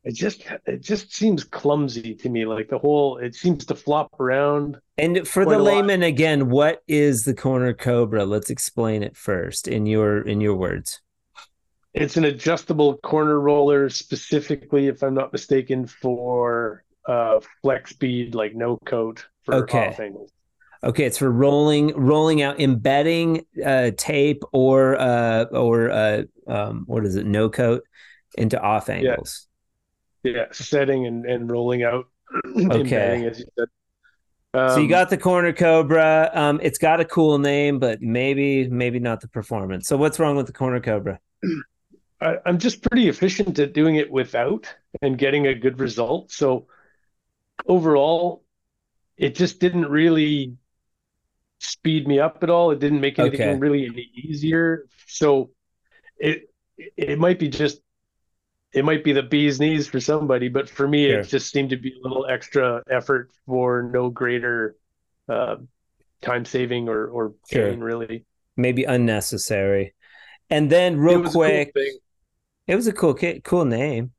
It 0.04 0.16
just 0.16 0.46
it 0.66 0.82
just 0.82 1.14
seems 1.14 1.44
clumsy 1.44 2.16
to 2.16 2.30
me. 2.30 2.46
Like 2.46 2.70
the 2.70 2.78
whole, 2.78 3.18
it 3.18 3.36
seems 3.36 3.66
to 3.66 3.76
flop 3.76 4.20
around. 4.20 4.78
And 4.98 5.28
for 5.28 5.46
the 5.46 5.58
a 5.58 5.60
lot. 5.60 5.64
layman 5.64 6.04
again, 6.04 6.50
what 6.50 6.82
is 6.88 7.24
the 7.24 7.34
corner 7.34 7.74
cobra? 7.74 8.26
Let's 8.26 8.50
explain 8.50 9.04
it 9.04 9.18
first 9.18 9.68
in 9.68 9.86
your 9.86 10.22
in 10.22 10.40
your 10.40 10.56
words. 10.56 11.02
It's 11.94 12.18
an 12.18 12.26
adjustable 12.26 12.98
corner 12.98 13.40
roller, 13.40 13.90
specifically, 13.90 14.88
if 14.88 15.02
I'm 15.04 15.16
not 15.16 15.34
mistaken, 15.34 15.88
for 15.88 16.84
uh, 17.06 17.40
flex 17.62 17.90
speed, 17.90 18.36
like 18.36 18.56
no 18.56 18.78
coat 18.86 19.26
for 19.44 19.56
Okay. 19.56 19.88
off 19.88 20.00
angles. 20.00 20.32
Okay, 20.82 21.04
it's 21.04 21.18
for 21.18 21.30
rolling 21.30 21.94
rolling 21.94 22.42
out 22.42 22.62
embedding 22.62 23.46
uh 23.66 23.92
tape 23.98 24.44
or 24.54 24.98
uh 24.98 25.44
or 25.52 25.92
uh 25.92 26.24
um 26.48 26.84
what 26.86 27.06
is 27.06 27.18
it, 27.18 27.26
no 27.26 27.50
coat 27.50 27.84
into 28.38 28.62
off 28.62 28.88
angles. 28.88 29.49
Yeah, 30.24 30.46
setting 30.52 31.06
and, 31.08 31.26
and 31.26 31.50
rolling 31.50 31.84
out. 31.84 32.08
Okay. 32.72 33.26
as 33.26 33.40
you 33.40 33.46
said. 33.58 33.68
so 34.68 34.80
you 34.80 34.88
Um, 34.88 34.90
got 34.90 35.10
the 35.10 35.18
corner 35.18 35.54
cobra. 35.54 36.30
Um 36.34 36.60
it's 36.62 36.78
got 36.78 37.00
a 37.00 37.06
cool 37.06 37.38
name, 37.40 37.80
but 37.80 38.02
maybe 38.02 38.68
maybe 38.70 39.00
not 39.00 39.22
the 39.22 39.28
performance. 39.28 39.88
So 39.88 39.98
what's 39.98 40.20
wrong 40.20 40.36
with 40.36 40.48
the 40.48 40.54
corner 40.54 40.80
cobra? 40.80 41.20
I, 42.22 42.38
I'm 42.46 42.58
just 42.58 42.82
pretty 42.84 43.08
efficient 43.10 43.60
at 43.60 43.74
doing 43.74 43.96
it 43.96 44.12
without 44.12 44.74
and 45.02 45.18
getting 45.18 45.48
a 45.48 45.56
good 45.56 45.80
result. 45.80 46.32
So 46.32 46.68
overall, 47.68 48.44
it 49.18 49.36
just 49.36 49.60
didn't 49.60 49.88
really 49.90 50.56
speed 51.60 52.08
me 52.08 52.20
up 52.20 52.44
at 52.44 52.50
all. 52.50 52.72
It 52.72 52.80
didn't 52.80 53.02
make 53.02 53.20
anything 53.20 53.60
Okay. 53.60 53.60
really 53.60 53.86
any 53.86 54.10
easier. 54.16 54.86
So 55.08 55.52
it 56.20 56.50
it 56.78 57.20
might 57.20 57.40
be 57.40 57.50
just 57.50 57.82
it 58.74 58.86
might 58.86 59.04
be 59.04 59.14
the 59.14 59.24
bee's 59.24 59.60
knees 59.60 59.88
for 59.88 60.00
somebody, 60.00 60.48
but 60.50 60.70
for 60.70 60.88
me, 60.88 61.10
Sure. 61.10 61.20
it 61.22 61.28
just 61.28 61.52
seemed 61.52 61.72
to 61.72 61.78
be 61.78 61.94
a 61.94 62.08
little 62.08 62.26
extra 62.28 62.84
effort 62.90 63.32
for 63.46 63.84
no 63.84 64.10
greater 64.10 64.76
uh, 65.28 65.56
time 66.22 66.46
saving 66.46 66.88
or 66.90 67.08
or 67.08 67.34
Sure. 67.52 67.70
pain 67.70 67.80
really. 67.82 68.26
Maybe 68.58 68.84
unnecessary. 68.84 69.94
And 70.50 70.70
then 70.70 70.98
real 70.98 71.22
was 71.22 71.32
a 71.32 71.34
cool 71.34 71.44
quick, 71.46 71.74
it 72.68 72.76
was 72.76 72.88
a 72.88 72.94
cool 72.94 73.14
cool 73.44 73.66
name. 73.66 74.12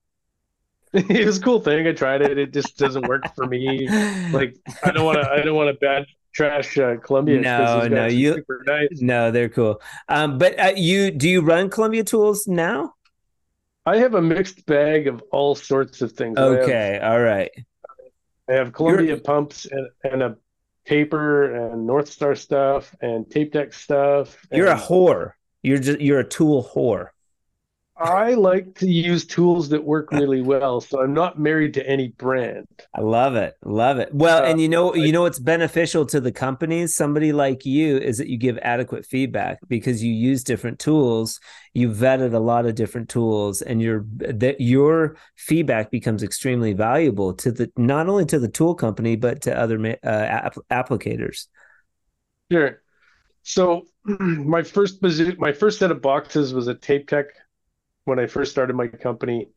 It 0.92 1.24
was 1.24 1.38
a 1.38 1.40
cool 1.40 1.60
thing. 1.60 1.86
I 1.86 1.92
tried 1.92 2.20
it. 2.22 2.36
It 2.36 2.52
just 2.52 2.76
doesn't 2.76 3.06
work 3.06 3.22
for 3.36 3.46
me. 3.46 3.86
Like 4.32 4.56
I 4.84 4.90
don't 4.90 5.04
want 5.04 5.18
to. 5.22 5.30
I 5.30 5.42
don't 5.42 5.54
want 5.56 5.68
to 5.72 5.78
bad 5.78 6.06
trash 6.32 6.76
uh, 6.78 6.96
Columbia. 6.96 7.40
No, 7.40 7.86
no, 7.86 8.06
you- 8.06 8.34
super 8.34 8.62
nice. 8.66 8.88
No, 9.00 9.30
they're 9.30 9.48
cool. 9.48 9.80
Um, 10.08 10.38
but 10.38 10.58
uh, 10.58 10.72
you 10.76 11.10
do 11.12 11.28
you 11.28 11.42
run 11.42 11.70
Columbia 11.70 12.02
tools 12.04 12.46
now? 12.48 12.94
I 13.86 13.96
have 13.96 14.14
a 14.14 14.22
mixed 14.22 14.66
bag 14.66 15.06
of 15.06 15.22
all 15.32 15.54
sorts 15.54 16.02
of 16.02 16.12
things. 16.12 16.36
I 16.38 16.42
have, 16.42 16.52
Okay, 16.52 17.00
all 17.02 17.20
right. 17.20 17.50
I 18.48 18.54
have 18.54 18.72
Columbia 18.72 19.16
pumps 19.16 19.66
and, 19.66 19.88
and 20.04 20.22
a 20.22 20.36
paper 20.84 21.54
and 21.54 21.86
North 21.86 22.08
Star 22.10 22.34
stuff 22.34 22.94
and 23.00 23.30
Tape 23.30 23.52
Tech 23.52 23.72
stuff. 23.72 24.36
You're 24.52 24.66
a 24.66 24.76
whore. 24.76 25.32
You're 25.62 25.78
just 25.78 26.00
you're 26.00 26.20
a 26.20 26.28
tool 26.28 26.68
whore. 26.74 27.08
I 28.00 28.32
like 28.34 28.76
to 28.76 28.86
use 28.86 29.26
tools 29.26 29.68
that 29.68 29.84
work 29.84 30.10
really 30.12 30.40
well, 30.40 30.80
so 30.80 31.02
I'm 31.02 31.12
not 31.12 31.38
married 31.38 31.74
to 31.74 31.86
any 31.86 32.08
brand. 32.08 32.66
I 32.94 33.02
love 33.02 33.36
it. 33.36 33.54
Love 33.64 33.98
it. 33.98 34.08
Well, 34.14 34.42
Uh, 34.42 34.48
and 34.48 34.60
you 34.60 34.68
know, 34.68 34.94
I- 34.94 34.96
you 34.96 35.12
know 35.12 35.22
what's 35.22 35.38
beneficial 35.38 36.06
to 36.06 36.20
the 36.20 36.32
companies, 36.32 36.94
somebody 36.94 37.32
like 37.32 37.66
you, 37.66 37.98
is 37.98 38.16
that 38.18 38.28
you 38.28 38.38
give 38.38 38.58
adequate 38.62 39.04
feedback 39.04 39.58
because 39.68 40.02
you 40.02 40.12
use 40.12 40.42
different 40.42 40.78
tools. 40.78 41.40
You 41.74 41.90
vetted 41.90 42.32
a 42.32 42.38
lot 42.38 42.64
of 42.66 42.74
different 42.74 43.08
tools, 43.10 43.60
and 43.60 43.82
your 43.82 44.06
that 44.18 44.60
your 44.60 45.16
feedback 45.36 45.90
becomes 45.90 46.22
extremely 46.22 46.72
valuable 46.72 47.34
to 47.34 47.52
the 47.52 47.70
not 47.76 48.08
only 48.08 48.24
to 48.26 48.38
the 48.38 48.48
tool 48.48 48.74
company 48.74 49.14
but 49.16 49.42
to 49.42 49.56
other 49.56 49.78
uh, 50.02 50.06
app- 50.06 50.56
applicators. 50.70 51.46
Sure. 52.50 52.82
So 53.42 53.86
my 54.04 54.62
first 54.62 55.02
my 55.38 55.52
first 55.52 55.78
set 55.78 55.90
of 55.90 56.00
boxes 56.02 56.52
was 56.54 56.66
a 56.66 56.74
Tape 56.74 57.06
Tech 57.08 57.26
when 58.04 58.18
I 58.18 58.26
first 58.26 58.50
started 58.52 58.74
my 58.76 58.88
company. 58.88 59.48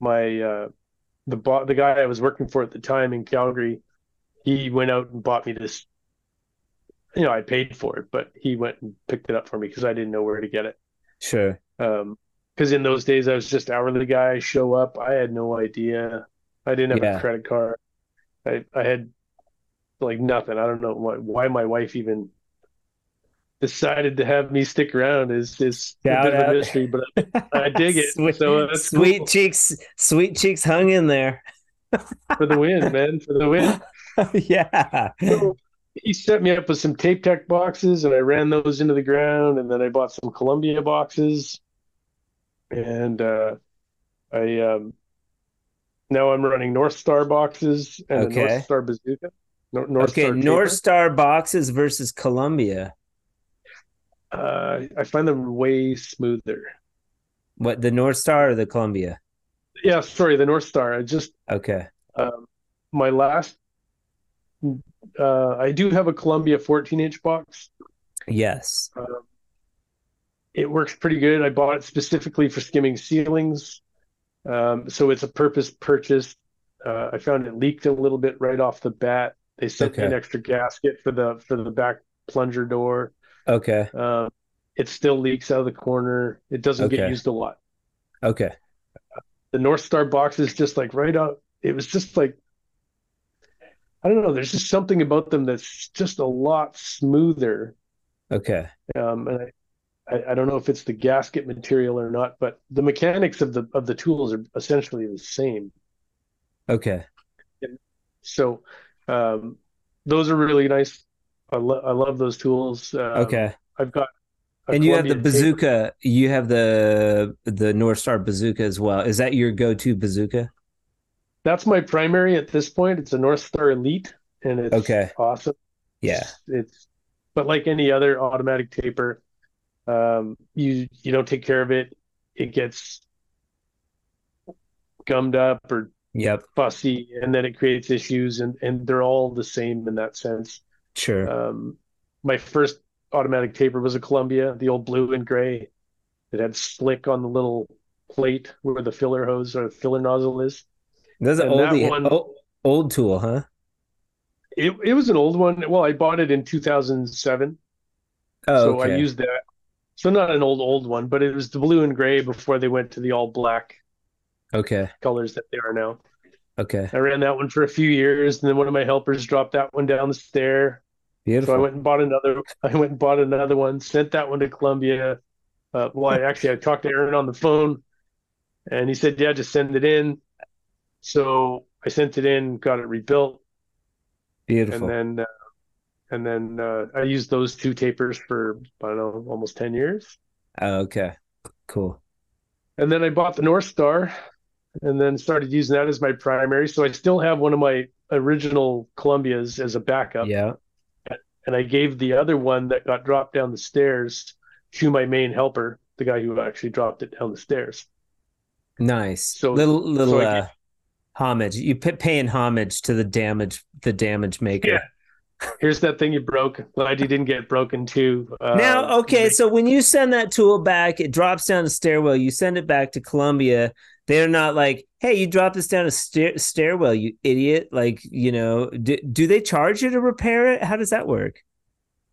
My 0.00 0.40
uh, 0.40 0.68
the 1.26 1.36
bo- 1.36 1.64
the 1.64 1.74
guy 1.74 2.00
I 2.00 2.06
was 2.06 2.20
working 2.20 2.48
for 2.48 2.62
at 2.62 2.70
the 2.70 2.78
time 2.78 3.12
in 3.12 3.24
Calgary, 3.24 3.80
he 4.44 4.70
went 4.70 4.90
out 4.90 5.10
and 5.10 5.22
bought 5.22 5.46
me 5.46 5.52
this. 5.52 5.86
You 7.16 7.22
know, 7.22 7.32
I 7.32 7.40
paid 7.42 7.76
for 7.76 7.98
it, 7.98 8.06
but 8.12 8.32
he 8.34 8.54
went 8.56 8.76
and 8.80 8.94
picked 9.08 9.28
it 9.30 9.36
up 9.36 9.48
for 9.48 9.58
me 9.58 9.68
because 9.68 9.84
I 9.84 9.92
didn't 9.92 10.12
know 10.12 10.22
where 10.22 10.40
to 10.40 10.48
get 10.48 10.66
it. 10.66 10.78
Sure. 11.20 11.58
Um, 11.78 12.16
because 12.54 12.72
in 12.72 12.82
those 12.82 13.04
days 13.04 13.28
I 13.28 13.34
was 13.34 13.48
just 13.48 13.70
hourly 13.70 14.04
guy, 14.06 14.40
show 14.40 14.74
up. 14.74 14.98
I 14.98 15.14
had 15.14 15.32
no 15.32 15.56
idea. 15.56 16.26
I 16.66 16.74
didn't 16.74 16.90
have 16.98 17.02
Yeah. 17.02 17.16
a 17.18 17.20
credit 17.20 17.46
card. 17.48 17.76
I 18.46 18.64
I 18.74 18.84
had 18.84 19.10
like 20.00 20.20
nothing. 20.20 20.58
I 20.58 20.66
don't 20.66 20.82
know 20.82 20.94
why 20.94 21.16
why 21.16 21.48
my 21.48 21.64
wife 21.64 21.96
even 21.96 22.30
decided 23.60 24.16
to 24.18 24.24
have 24.24 24.52
me 24.52 24.64
stick 24.64 24.94
around 24.94 25.30
is 25.32 25.60
is 25.60 25.96
a 26.04 26.08
Shout 26.08 26.24
bit 26.24 26.34
of 26.34 26.48
a 26.48 26.52
mystery, 26.52 26.86
but 26.86 27.00
I, 27.52 27.60
I 27.64 27.68
dig 27.70 27.96
it. 27.96 28.12
Sweet, 28.14 28.36
so 28.36 28.68
sweet 28.74 29.18
cool. 29.18 29.26
cheeks, 29.26 29.76
sweet 29.96 30.36
cheeks 30.36 30.62
hung 30.64 30.90
in 30.90 31.06
there. 31.08 31.42
for 32.36 32.46
the 32.46 32.58
win, 32.58 32.92
man, 32.92 33.20
for 33.20 33.34
the 33.34 33.48
win. 33.48 33.80
yeah. 34.34 35.10
So 35.20 35.56
he 35.94 36.12
set 36.12 36.42
me 36.42 36.52
up 36.52 36.68
with 36.68 36.78
some 36.78 36.94
tape 36.94 37.22
tech 37.22 37.48
boxes 37.48 38.04
and 38.04 38.14
I 38.14 38.18
ran 38.18 38.50
those 38.50 38.80
into 38.80 38.94
the 38.94 39.02
ground 39.02 39.58
and 39.58 39.70
then 39.70 39.82
I 39.82 39.88
bought 39.88 40.12
some 40.12 40.30
Columbia 40.32 40.80
boxes 40.82 41.60
and 42.70 43.20
uh 43.20 43.56
I 44.32 44.60
um 44.60 44.92
now 46.10 46.32
I'm 46.32 46.44
running 46.44 46.72
North 46.72 46.96
Star 46.96 47.24
boxes 47.24 48.00
and 48.08 48.24
a 48.24 48.26
Okay. 48.26 48.40
North 48.46 48.64
Star 48.64 48.82
bazooka. 48.82 49.30
Nor- 49.72 49.86
North 49.88 50.10
Okay, 50.10 50.22
Star 50.22 50.34
North. 50.34 50.72
Star 50.72 51.10
boxes 51.10 51.70
versus 51.70 52.12
Columbia. 52.12 52.94
Uh 54.32 54.80
I 54.96 55.04
find 55.04 55.26
them 55.26 55.54
way 55.56 55.94
smoother. 55.94 56.62
What 57.56 57.80
the 57.80 57.90
North 57.90 58.16
Star 58.18 58.50
or 58.50 58.54
the 58.54 58.66
Columbia? 58.66 59.20
Yeah, 59.82 60.00
sorry, 60.00 60.36
the 60.36 60.46
North 60.46 60.64
Star. 60.64 60.94
I 60.94 61.02
just 61.02 61.32
Okay. 61.50 61.86
um 62.14 62.46
my 62.92 63.10
last 63.10 63.56
uh 65.18 65.56
I 65.56 65.72
do 65.72 65.90
have 65.90 66.08
a 66.08 66.12
Columbia 66.12 66.58
14 66.58 67.00
inch 67.00 67.22
box. 67.22 67.70
Yes. 68.26 68.90
Um, 68.96 69.22
it 70.54 70.68
works 70.68 70.94
pretty 70.96 71.20
good. 71.20 71.42
I 71.42 71.50
bought 71.50 71.76
it 71.76 71.84
specifically 71.84 72.48
for 72.48 72.60
skimming 72.60 72.96
ceilings. 72.96 73.80
Um, 74.48 74.90
so 74.90 75.10
it's 75.10 75.22
a 75.22 75.28
purpose 75.28 75.70
purchase. 75.70 76.34
Uh, 76.84 77.10
I 77.12 77.18
found 77.18 77.46
it 77.46 77.54
leaked 77.56 77.86
a 77.86 77.92
little 77.92 78.18
bit 78.18 78.36
right 78.40 78.58
off 78.58 78.80
the 78.80 78.90
bat. 78.90 79.34
They 79.58 79.68
sent 79.68 79.96
me 79.96 80.04
an 80.04 80.12
extra 80.12 80.40
gasket 80.40 81.00
for 81.02 81.12
the 81.12 81.40
for 81.46 81.56
the 81.56 81.70
back 81.70 81.98
plunger 82.28 82.64
door. 82.64 83.12
Okay. 83.48 83.88
Um, 83.94 84.30
it 84.76 84.88
still 84.88 85.18
leaks 85.18 85.50
out 85.50 85.60
of 85.60 85.64
the 85.64 85.72
corner. 85.72 86.40
It 86.50 86.62
doesn't 86.62 86.88
get 86.88 87.08
used 87.08 87.26
a 87.26 87.32
lot. 87.32 87.58
Okay. 88.22 88.52
The 89.52 89.58
North 89.58 89.80
Star 89.80 90.04
box 90.04 90.38
is 90.38 90.54
just 90.54 90.76
like 90.76 90.94
right 90.94 91.16
out. 91.16 91.40
It 91.62 91.74
was 91.74 91.86
just 91.86 92.16
like 92.16 92.36
I 94.02 94.08
don't 94.08 94.22
know. 94.22 94.32
There's 94.32 94.52
just 94.52 94.68
something 94.68 95.02
about 95.02 95.30
them 95.30 95.44
that's 95.44 95.88
just 95.88 96.18
a 96.18 96.24
lot 96.24 96.76
smoother. 96.76 97.74
Okay. 98.30 98.68
Um, 98.94 99.26
and 99.26 99.50
I, 100.08 100.14
I, 100.14 100.30
I 100.30 100.34
don't 100.34 100.46
know 100.46 100.56
if 100.56 100.68
it's 100.68 100.84
the 100.84 100.92
gasket 100.92 101.46
material 101.46 101.98
or 101.98 102.10
not, 102.10 102.36
but 102.38 102.60
the 102.70 102.82
mechanics 102.82 103.40
of 103.40 103.52
the 103.52 103.68
of 103.74 103.86
the 103.86 103.94
tools 103.94 104.32
are 104.32 104.44
essentially 104.54 105.06
the 105.06 105.18
same. 105.18 105.72
Okay. 106.68 107.04
So 108.22 108.62
um, 109.08 109.56
those 110.06 110.30
are 110.30 110.36
really 110.36 110.68
nice. 110.68 111.04
I, 111.50 111.56
lo- 111.56 111.82
I 111.84 111.92
love 111.92 112.18
those 112.18 112.36
tools. 112.36 112.94
Um, 112.94 113.00
Okay. 113.00 113.54
I've 113.78 113.92
got 113.92 114.08
And 114.68 114.84
you 114.84 114.94
have 114.94 115.08
the 115.08 115.14
bazooka. 115.14 115.92
You 116.02 116.28
have 116.28 116.48
the 116.48 117.36
the 117.44 117.72
North 117.72 117.98
Star 117.98 118.18
bazooka 118.18 118.62
as 118.62 118.78
well. 118.78 119.00
Is 119.00 119.16
that 119.18 119.34
your 119.34 119.52
go-to 119.52 119.94
bazooka? 119.94 120.50
That's 121.44 121.66
my 121.66 121.80
primary 121.80 122.36
at 122.36 122.48
this 122.48 122.68
point. 122.68 122.98
It's 122.98 123.12
a 123.12 123.18
North 123.18 123.40
Star 123.40 123.70
Elite, 123.70 124.12
and 124.42 124.60
it's 124.60 124.74
Okay. 124.74 125.10
awesome. 125.16 125.54
Yeah. 126.02 126.18
It's, 126.20 126.42
it's 126.48 126.88
but 127.34 127.46
like 127.46 127.66
any 127.66 127.90
other 127.92 128.20
automatic 128.20 128.70
taper, 128.70 129.22
um, 129.86 130.36
you 130.54 130.88
you 131.02 131.12
don't 131.12 131.26
take 131.26 131.44
care 131.44 131.62
of 131.62 131.70
it, 131.70 131.96
it 132.34 132.52
gets 132.52 133.00
gummed 135.06 135.36
up 135.36 135.60
or 135.72 135.90
Yep. 136.14 136.42
fussy, 136.56 137.10
and 137.22 137.32
then 137.34 137.44
it 137.44 137.56
creates 137.56 137.90
issues, 137.90 138.40
and 138.40 138.56
and 138.60 138.86
they're 138.86 139.02
all 139.02 139.30
the 139.32 139.44
same 139.44 139.86
in 139.86 139.94
that 139.94 140.16
sense. 140.16 140.60
Sure. 140.98 141.30
Um, 141.30 141.76
my 142.22 142.36
first 142.36 142.80
automatic 143.12 143.54
taper 143.54 143.80
was 143.80 143.94
a 143.94 144.00
Columbia, 144.00 144.54
the 144.54 144.68
old 144.68 144.84
blue 144.84 145.14
and 145.14 145.24
gray. 145.26 145.68
It 146.32 146.40
had 146.40 146.56
slick 146.56 147.08
on 147.08 147.22
the 147.22 147.28
little 147.28 147.66
plate 148.10 148.52
where 148.62 148.82
the 148.82 148.92
filler 148.92 149.24
hose 149.24 149.54
or 149.56 149.70
filler 149.70 150.00
nozzle 150.00 150.40
is. 150.40 150.64
That's 151.20 151.40
an 151.40 151.50
and 151.52 151.60
that 151.60 151.90
one- 151.90 152.06
old, 152.06 152.34
old 152.64 152.90
tool, 152.90 153.18
huh? 153.18 153.42
It 154.56 154.74
it 154.84 154.94
was 154.94 155.08
an 155.08 155.16
old 155.16 155.36
one. 155.36 155.62
Well, 155.68 155.84
I 155.84 155.92
bought 155.92 156.18
it 156.20 156.30
in 156.32 156.44
2007, 156.44 157.58
Oh, 158.48 158.64
so 158.64 158.80
I 158.80 158.96
used 158.96 159.18
that. 159.18 159.42
So 159.94 160.10
not 160.10 160.30
an 160.30 160.42
old 160.42 160.60
old 160.60 160.86
one, 160.86 161.06
but 161.06 161.22
it 161.22 161.34
was 161.34 161.50
the 161.50 161.58
blue 161.60 161.82
and 161.84 161.94
gray 161.94 162.20
before 162.22 162.58
they 162.58 162.68
went 162.68 162.90
to 162.92 163.00
the 163.00 163.12
all 163.12 163.30
black 163.30 163.76
Okay. 164.52 164.88
colors 165.00 165.34
that 165.34 165.44
they 165.52 165.58
are 165.58 165.72
now. 165.72 165.98
Okay. 166.58 166.88
I 166.92 166.98
ran 166.98 167.20
that 167.20 167.36
one 167.36 167.48
for 167.48 167.62
a 167.62 167.68
few 167.68 167.88
years, 167.88 168.42
and 168.42 168.48
then 168.48 168.56
one 168.56 168.66
of 168.66 168.72
my 168.72 168.84
helpers 168.84 169.24
dropped 169.26 169.52
that 169.52 169.72
one 169.72 169.86
down 169.86 170.08
the 170.08 170.14
stair. 170.14 170.82
So 171.44 171.54
I 171.54 171.58
went 171.58 171.74
and 171.74 171.84
bought 171.84 172.00
another. 172.00 172.42
I 172.62 172.76
went 172.76 172.92
and 172.92 172.98
bought 172.98 173.18
another 173.18 173.56
one. 173.56 173.80
Sent 173.80 174.12
that 174.12 174.28
one 174.28 174.40
to 174.40 174.48
Columbia. 174.48 175.18
Uh, 175.74 175.88
well, 175.94 176.12
I 176.20 176.24
actually 176.24 176.50
I 176.50 176.56
talked 176.56 176.82
to 176.82 176.88
Aaron 176.88 177.14
on 177.14 177.26
the 177.26 177.34
phone, 177.34 177.82
and 178.70 178.88
he 178.88 178.94
said, 178.94 179.20
"Yeah, 179.20 179.32
just 179.32 179.52
send 179.52 179.76
it 179.76 179.84
in." 179.84 180.20
So 181.00 181.66
I 181.84 181.90
sent 181.90 182.18
it 182.18 182.26
in, 182.26 182.58
got 182.58 182.80
it 182.80 182.86
rebuilt, 182.86 183.40
Beautiful. 184.46 184.88
and 184.88 185.18
then 185.18 185.24
uh, 185.24 185.28
and 186.10 186.26
then 186.26 186.60
uh, 186.60 186.86
I 186.94 187.02
used 187.02 187.30
those 187.30 187.56
two 187.56 187.74
tapers 187.74 188.18
for 188.18 188.60
I 188.82 188.88
don't 188.88 188.96
know 188.96 189.24
almost 189.28 189.56
ten 189.56 189.74
years. 189.74 190.18
Oh, 190.60 190.80
okay. 190.80 191.14
Cool. 191.66 192.00
And 192.76 192.90
then 192.90 193.02
I 193.02 193.10
bought 193.10 193.36
the 193.36 193.42
North 193.42 193.64
Star, 193.64 194.12
and 194.82 195.00
then 195.00 195.18
started 195.18 195.52
using 195.52 195.76
that 195.76 195.88
as 195.88 196.00
my 196.00 196.12
primary. 196.12 196.68
So 196.68 196.84
I 196.84 196.92
still 196.92 197.20
have 197.20 197.38
one 197.38 197.52
of 197.52 197.58
my 197.58 197.86
original 198.10 198.88
Columbias 198.96 199.58
as 199.58 199.74
a 199.74 199.80
backup. 199.80 200.28
Yeah. 200.28 200.54
And 201.48 201.56
I 201.56 201.62
gave 201.62 201.98
the 201.98 202.12
other 202.12 202.36
one 202.36 202.68
that 202.68 202.84
got 202.84 203.04
dropped 203.06 203.32
down 203.32 203.50
the 203.52 203.56
stairs 203.56 204.34
to 204.72 204.90
my 204.90 205.06
main 205.06 205.32
helper, 205.32 205.78
the 205.96 206.04
guy 206.04 206.20
who 206.20 206.38
actually 206.38 206.68
dropped 206.68 207.02
it 207.02 207.18
down 207.18 207.30
the 207.30 207.38
stairs. 207.38 207.86
Nice. 208.78 209.24
So- 209.38 209.54
little 209.54 209.80
little 209.80 210.20
so 210.20 210.20
uh 210.20 210.40
get- 210.42 210.50
homage. 211.14 211.56
You 211.56 211.74
p- 211.74 211.92
paying 211.92 212.28
homage 212.28 212.82
to 212.82 212.92
the 212.92 213.02
damage 213.02 213.64
the 213.80 213.94
damage 213.94 214.42
maker. 214.42 214.68
Yeah. 214.68 215.48
Here's 215.58 215.80
that 215.80 215.98
thing 215.98 216.12
you 216.12 216.20
broke. 216.20 216.60
Glad 216.74 217.00
you 217.00 217.06
didn't 217.06 217.24
get 217.26 217.48
broken 217.48 217.86
too. 217.86 218.36
Uh, 218.42 218.56
Now, 218.56 218.98
okay, 218.98 219.30
so 219.30 219.48
when 219.48 219.66
you 219.66 219.80
send 219.80 220.12
that 220.12 220.30
tool 220.32 220.58
back, 220.58 221.00
it 221.00 221.12
drops 221.12 221.46
down 221.46 221.64
the 221.64 221.70
stairwell. 221.70 222.16
You 222.16 222.30
send 222.30 222.58
it 222.58 222.66
back 222.66 222.92
to 222.92 223.00
Columbia. 223.00 223.72
They're 224.08 224.26
not 224.26 224.54
like, 224.56 224.86
"Hey, 224.98 225.14
you 225.14 225.26
dropped 225.28 225.54
this 225.54 225.68
down 225.68 225.86
a 225.86 225.90
stair- 225.92 226.36
stairwell, 226.38 226.94
you 226.94 227.14
idiot!" 227.22 227.68
Like, 227.70 228.00
you 228.04 228.32
know, 228.32 228.68
do, 228.70 228.96
do 228.96 229.26
they 229.28 229.40
charge 229.40 229.82
you 229.82 229.90
to 229.90 230.00
repair 230.00 230.52
it? 230.54 230.62
How 230.64 230.76
does 230.76 230.90
that 230.90 231.06
work? 231.06 231.44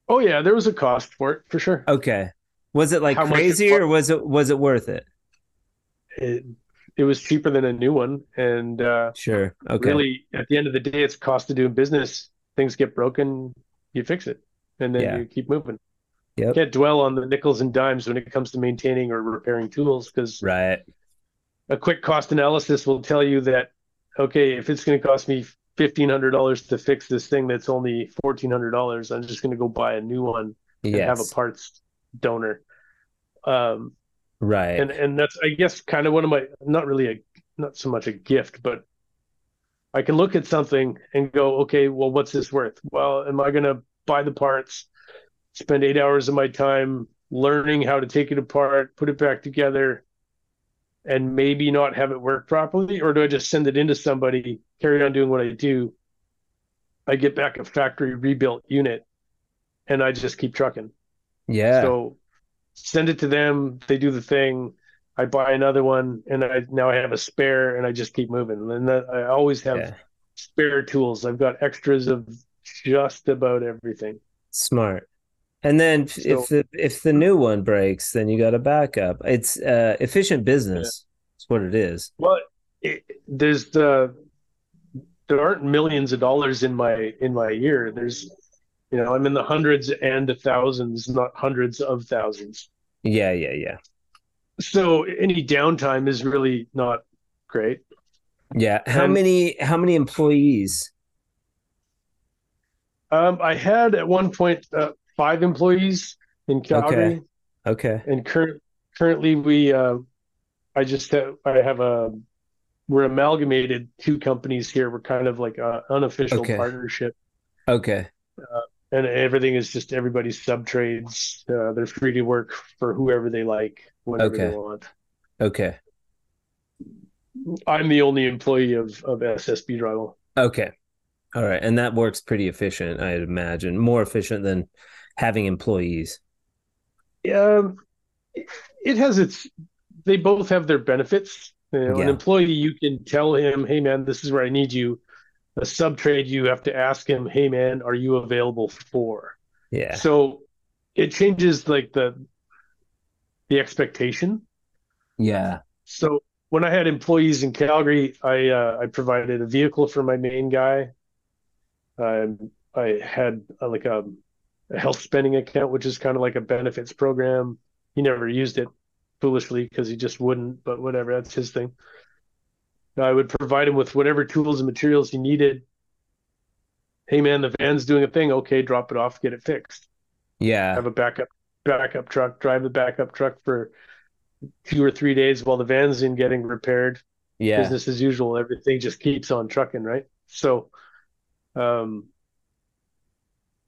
oh 0.07 0.19
yeah, 0.19 0.43
there 0.43 0.53
was 0.53 0.67
a 0.67 0.73
cost 0.73 1.15
for 1.15 1.31
it 1.31 1.41
for 1.49 1.57
sure. 1.57 1.83
Okay, 1.87 2.29
was 2.73 2.91
it 2.91 3.01
like 3.01 3.17
How 3.17 3.25
it 3.25 3.31
crazy, 3.31 3.71
or 3.71 3.87
was 3.87 4.11
it 4.11 4.23
was 4.23 4.51
it 4.51 4.59
worth 4.59 4.87
it? 4.89 5.03
It, 6.17 6.45
it 6.97 7.03
was 7.03 7.19
cheaper 7.21 7.49
than 7.49 7.65
a 7.65 7.73
new 7.73 7.91
one, 7.91 8.21
and 8.37 8.81
uh, 8.81 9.11
Sure. 9.15 9.55
Okay. 9.69 9.89
really, 9.89 10.27
at 10.33 10.47
the 10.47 10.57
end 10.57 10.67
of 10.67 10.73
the 10.73 10.79
day, 10.79 11.03
it's 11.03 11.15
cost 11.15 11.49
of 11.49 11.55
doing 11.55 11.73
business. 11.73 12.29
Things 12.55 12.75
get 12.75 12.93
broken, 12.95 13.53
you 13.93 14.03
fix 14.03 14.27
it, 14.27 14.39
and 14.79 14.93
then 14.95 15.01
Yeah. 15.01 15.17
you 15.17 15.25
keep 15.25 15.49
moving. 15.49 15.77
Yep. 16.37 16.55
Can't 16.55 16.71
dwell 16.71 16.99
on 17.01 17.15
the 17.15 17.25
nickels 17.25 17.61
and 17.61 17.73
dimes 17.73 18.07
when 18.07 18.17
it 18.17 18.29
comes 18.31 18.51
to 18.51 18.59
maintaining 18.59 19.11
or 19.11 19.21
repairing 19.23 19.69
tools 19.69 20.11
because 20.11 20.41
Right. 20.43 20.79
A 21.69 21.77
quick 21.77 22.01
cost 22.01 22.31
analysis 22.31 22.85
will 22.85 23.01
tell 23.01 23.23
you 23.23 23.41
that 23.41 23.71
okay, 24.17 24.53
if 24.53 24.69
it's 24.69 24.83
going 24.83 24.99
to 24.99 25.05
cost 25.05 25.27
me 25.27 25.45
fifteen 25.77 26.09
hundred 26.09 26.31
dollars 26.31 26.67
to 26.67 26.77
fix 26.77 27.07
this 27.07 27.27
thing 27.27 27.47
that's 27.47 27.69
only 27.69 28.11
fourteen 28.21 28.51
hundred 28.51 28.71
dollars, 28.71 29.11
I'm 29.11 29.23
just 29.23 29.41
going 29.41 29.51
to 29.51 29.57
go 29.57 29.67
buy 29.67 29.95
a 29.95 30.01
new 30.01 30.23
one 30.23 30.55
and 30.83 30.95
have 30.95 31.19
a 31.19 31.33
parts 31.33 31.81
donor. 32.17 32.61
Um, 33.43 33.93
right. 34.39 34.79
and 34.79 34.91
and 34.91 35.19
that's 35.19 35.37
I 35.43 35.49
guess 35.49 35.81
kind 35.81 36.07
of 36.07 36.13
one 36.13 36.23
of 36.23 36.29
my 36.29 36.45
not 36.61 36.85
really 36.85 37.07
a 37.07 37.23
not 37.57 37.77
so 37.77 37.89
much 37.89 38.07
a 38.07 38.11
gift, 38.11 38.61
but 38.61 38.85
I 39.93 40.01
can 40.01 40.17
look 40.17 40.35
at 40.35 40.45
something 40.45 40.97
and 41.13 41.31
go, 41.31 41.59
okay, 41.61 41.87
well, 41.87 42.11
what's 42.11 42.33
this 42.33 42.51
worth? 42.51 42.79
Well, 42.83 43.23
am 43.25 43.39
I 43.39 43.51
going 43.51 43.63
to 43.63 43.81
buy 44.05 44.23
the 44.23 44.31
parts, 44.31 44.87
spend 45.53 45.85
eight 45.85 45.97
hours 45.97 46.27
of 46.27 46.35
my 46.35 46.49
time 46.49 47.07
learning 47.31 47.81
how 47.81 48.01
to 48.01 48.07
take 48.07 48.31
it 48.31 48.37
apart, 48.37 48.97
put 48.97 49.07
it 49.07 49.17
back 49.17 49.41
together, 49.41 50.03
and 51.05 51.35
maybe 51.35 51.71
not 51.71 51.95
have 51.95 52.11
it 52.11 52.19
work 52.19 52.47
properly, 52.47 53.01
or 53.01 53.13
do 53.13 53.23
I 53.23 53.27
just 53.27 53.49
send 53.49 53.67
it 53.67 53.77
into 53.77 53.95
somebody, 53.95 54.59
carry 54.81 55.03
on 55.03 55.13
doing 55.13 55.29
what 55.29 55.41
I 55.41 55.49
do? 55.49 55.93
I 57.07 57.15
get 57.15 57.35
back 57.35 57.57
a 57.57 57.63
factory 57.63 58.15
rebuilt 58.15 58.63
unit, 58.67 59.05
and 59.87 60.03
I 60.03 60.11
just 60.11 60.37
keep 60.37 60.55
trucking. 60.55 60.91
yeah. 61.47 61.81
So 61.81 62.17
send 62.73 63.09
it 63.09 63.19
to 63.19 63.27
them. 63.27 63.79
They 63.87 63.97
do 63.97 64.11
the 64.11 64.21
thing. 64.21 64.73
I 65.17 65.25
buy 65.25 65.51
another 65.51 65.83
one, 65.83 66.23
and 66.27 66.43
I 66.43 66.65
now 66.69 66.89
I 66.89 66.95
have 66.95 67.11
a 67.11 67.17
spare, 67.17 67.77
and 67.77 67.85
I 67.85 67.91
just 67.91 68.13
keep 68.13 68.29
moving. 68.29 68.69
And 68.71 68.87
that, 68.89 69.05
I 69.13 69.23
always 69.25 69.61
have 69.61 69.77
yeah. 69.77 69.93
spare 70.33 70.81
tools. 70.81 71.25
I've 71.25 71.37
got 71.37 71.61
extras 71.61 72.07
of 72.07 72.27
just 72.63 73.29
about 73.29 73.63
everything. 73.63 74.19
Smart. 74.51 75.07
And 75.65 75.79
then 75.79 76.07
So- 76.07 76.21
if 76.41 76.47
the 76.49 76.67
if 76.73 77.01
the 77.01 77.11
new 77.11 77.35
one 77.35 77.63
breaks, 77.63 78.11
then 78.11 78.29
you 78.29 78.37
got 78.37 78.53
a 78.53 78.59
backup. 78.59 79.17
It's 79.25 79.59
uh, 79.59 79.97
efficient 79.99 80.45
business. 80.45 81.05
That's 81.35 81.49
what 81.49 81.61
it 81.63 81.73
is. 81.73 82.11
Well, 82.19 82.37
it, 82.81 83.03
there's 83.27 83.71
the 83.71 84.13
there 85.27 85.41
aren't 85.41 85.63
millions 85.63 86.13
of 86.13 86.19
dollars 86.19 86.61
in 86.61 86.75
my 86.75 87.13
in 87.19 87.33
my 87.33 87.49
year. 87.49 87.91
There's 87.91 88.29
you 88.91 88.99
know 88.99 89.15
I'm 89.15 89.25
in 89.25 89.33
the 89.33 89.43
hundreds 89.43 89.89
and 89.89 90.29
the 90.29 90.35
thousands, 90.35 91.09
not 91.09 91.31
hundreds 91.33 91.81
of 91.81 92.03
thousands. 92.05 92.69
Yeah, 93.01 93.31
yeah, 93.31 93.53
yeah. 93.53 93.77
So 94.59 95.03
any 95.03 95.43
downtime 95.43 96.07
is 96.07 96.23
really 96.23 96.67
not 96.75 96.99
great. 97.47 97.79
Yeah. 98.55 98.81
How 98.85 99.05
And- 99.05 99.13
many 99.15 99.55
how 99.59 99.77
many 99.77 99.95
employees? 99.95 100.91
Um, 103.11 103.39
I 103.41 103.55
had 103.55 103.95
at 103.95 104.07
one 104.07 104.29
point 104.31 104.65
uh, 104.73 104.91
five 105.15 105.43
employees 105.43 106.17
in 106.47 106.61
Calgary, 106.61 107.21
Okay. 107.65 107.97
okay. 107.97 108.03
and 108.07 108.25
current 108.25 108.61
currently 108.97 109.35
we 109.35 109.73
uh, 109.73 109.97
I 110.75 110.83
just 110.83 111.11
have, 111.11 111.35
I 111.45 111.57
have 111.57 111.79
a 111.79 112.11
we're 112.87 113.03
amalgamated 113.03 113.89
two 113.99 114.19
companies 114.19 114.69
here. 114.69 114.89
We're 114.89 115.01
kind 115.01 115.27
of 115.27 115.39
like 115.39 115.57
a 115.57 115.83
unofficial 115.89 116.41
Okay. 116.41 116.55
partnership, 116.55 117.15
Okay. 117.67 118.07
and 118.91 119.07
everything 119.07 119.55
is 119.55 119.71
just 119.73 119.91
everybody's 119.93 120.43
sub 120.43 120.67
trades. 120.67 121.43
Uh, 121.49 121.73
they're 121.73 121.87
free 121.87 122.13
to 122.13 122.21
work 122.21 122.53
for 122.79 122.93
whoever 122.93 123.29
they 123.29 123.43
like, 123.43 123.91
whenever 124.03 124.35
Okay. 124.35 124.47
they 124.49 124.55
want. 124.55 124.85
Okay. 125.41 125.77
I'm 127.67 127.89
the 127.89 128.01
only 128.01 128.25
employee 128.27 128.73
of 128.73 129.03
of 129.03 129.21
SSB 129.21 129.79
Drywall. 129.79 130.15
Okay. 130.37 130.71
All 131.33 131.43
right. 131.43 131.61
And 131.61 131.77
that 131.79 131.93
works 131.93 132.21
pretty 132.21 132.47
efficient, 132.47 133.01
I'd 133.01 133.21
imagine. 133.21 133.77
More 133.77 134.01
efficient 134.01 134.43
than 134.43 134.69
having 135.15 135.45
employees. 135.45 136.19
Um, 137.33 137.77
it, 138.83 138.97
has 138.97 139.17
its. 139.17 139.47
They 140.05 140.17
both 140.17 140.49
have 140.49 140.67
their 140.67 140.77
benefits. 140.77 141.53
You 141.71 141.79
know, 141.79 141.99
an 141.99 142.09
employee, 142.09 142.51
you 142.51 142.75
can 142.75 143.03
tell 143.03 143.35
him, 143.35 143.65
"Hey, 143.65 143.79
man, 143.79 144.05
this 144.05 144.23
is 144.23 144.31
where 144.31 144.43
I 144.43 144.49
need 144.49 144.71
you." 144.71 145.01
A 145.57 145.65
sub 145.65 145.97
trade, 145.97 146.27
you 146.27 146.45
have 146.45 146.63
to 146.63 146.75
ask 146.75 147.09
him, 147.09 147.25
"Hey, 147.25 147.49
man, 147.49 147.81
are 147.81 147.93
you 147.93 148.17
available 148.17 148.69
for?" 148.69 149.37
Yeah. 149.71 149.95
So 149.95 150.41
it 150.93 151.11
changes 151.11 151.67
like 151.67 151.91
the 151.93 152.25
the 153.49 153.59
expectation. 153.59 154.43
Yeah. 155.17 155.59
So 155.85 156.23
when 156.49 156.63
I 156.63 156.69
had 156.69 156.87
employees 156.87 157.43
in 157.43 157.53
Calgary, 157.53 158.15
I 158.23 158.49
uh, 158.49 158.77
I 158.81 158.85
provided 158.87 159.41
a 159.41 159.45
vehicle 159.45 159.87
for 159.87 160.03
my 160.03 160.17
main 160.17 160.49
guy. 160.49 160.91
Um, 161.97 162.51
I 162.73 162.99
had 163.01 163.43
uh, 163.61 163.69
like 163.69 163.85
a, 163.85 164.03
a 164.71 164.79
health 164.79 164.99
spending 165.01 165.35
account, 165.35 165.71
which 165.71 165.85
is 165.85 165.97
kind 165.97 166.15
of 166.15 166.21
like 166.21 166.35
a 166.35 166.41
benefits 166.41 166.93
program. 166.93 167.57
He 167.93 168.01
never 168.01 168.27
used 168.27 168.57
it 168.57 168.67
foolishly 169.21 169.63
because 169.63 169.87
he 169.87 169.95
just 169.95 170.19
wouldn't, 170.19 170.63
but 170.63 170.81
whatever, 170.81 171.13
that's 171.15 171.33
his 171.33 171.51
thing. 171.51 171.71
I 172.97 173.11
would 173.11 173.29
provide 173.29 173.67
him 173.67 173.75
with 173.75 173.93
whatever 173.93 174.23
tools 174.23 174.59
and 174.59 174.67
materials 174.67 175.11
he 175.11 175.17
needed. 175.17 175.63
Hey 177.07 177.21
man, 177.21 177.41
the 177.41 177.53
van's 177.59 177.85
doing 177.85 178.03
a 178.03 178.07
thing. 178.07 178.31
Okay, 178.31 178.61
drop 178.61 178.91
it 178.91 178.97
off, 178.97 179.21
get 179.21 179.33
it 179.33 179.43
fixed. 179.43 179.87
Yeah. 180.39 180.73
Have 180.73 180.85
a 180.85 180.91
backup 180.91 181.27
backup 181.63 182.09
truck, 182.09 182.39
drive 182.39 182.63
the 182.63 182.69
backup 182.69 183.13
truck 183.13 183.43
for 183.43 183.71
two 184.65 184.83
or 184.83 184.91
three 184.91 185.13
days 185.13 185.43
while 185.43 185.57
the 185.57 185.63
van's 185.63 186.03
in 186.03 186.15
getting 186.15 186.43
repaired 186.43 187.01
Yeah. 187.39 187.61
business 187.61 187.87
as 187.87 188.01
usual. 188.01 188.37
Everything 188.37 188.79
just 188.79 188.99
keeps 188.99 189.31
on 189.31 189.47
trucking, 189.47 189.83
right? 189.83 190.05
So, 190.27 190.69
um, 191.55 192.09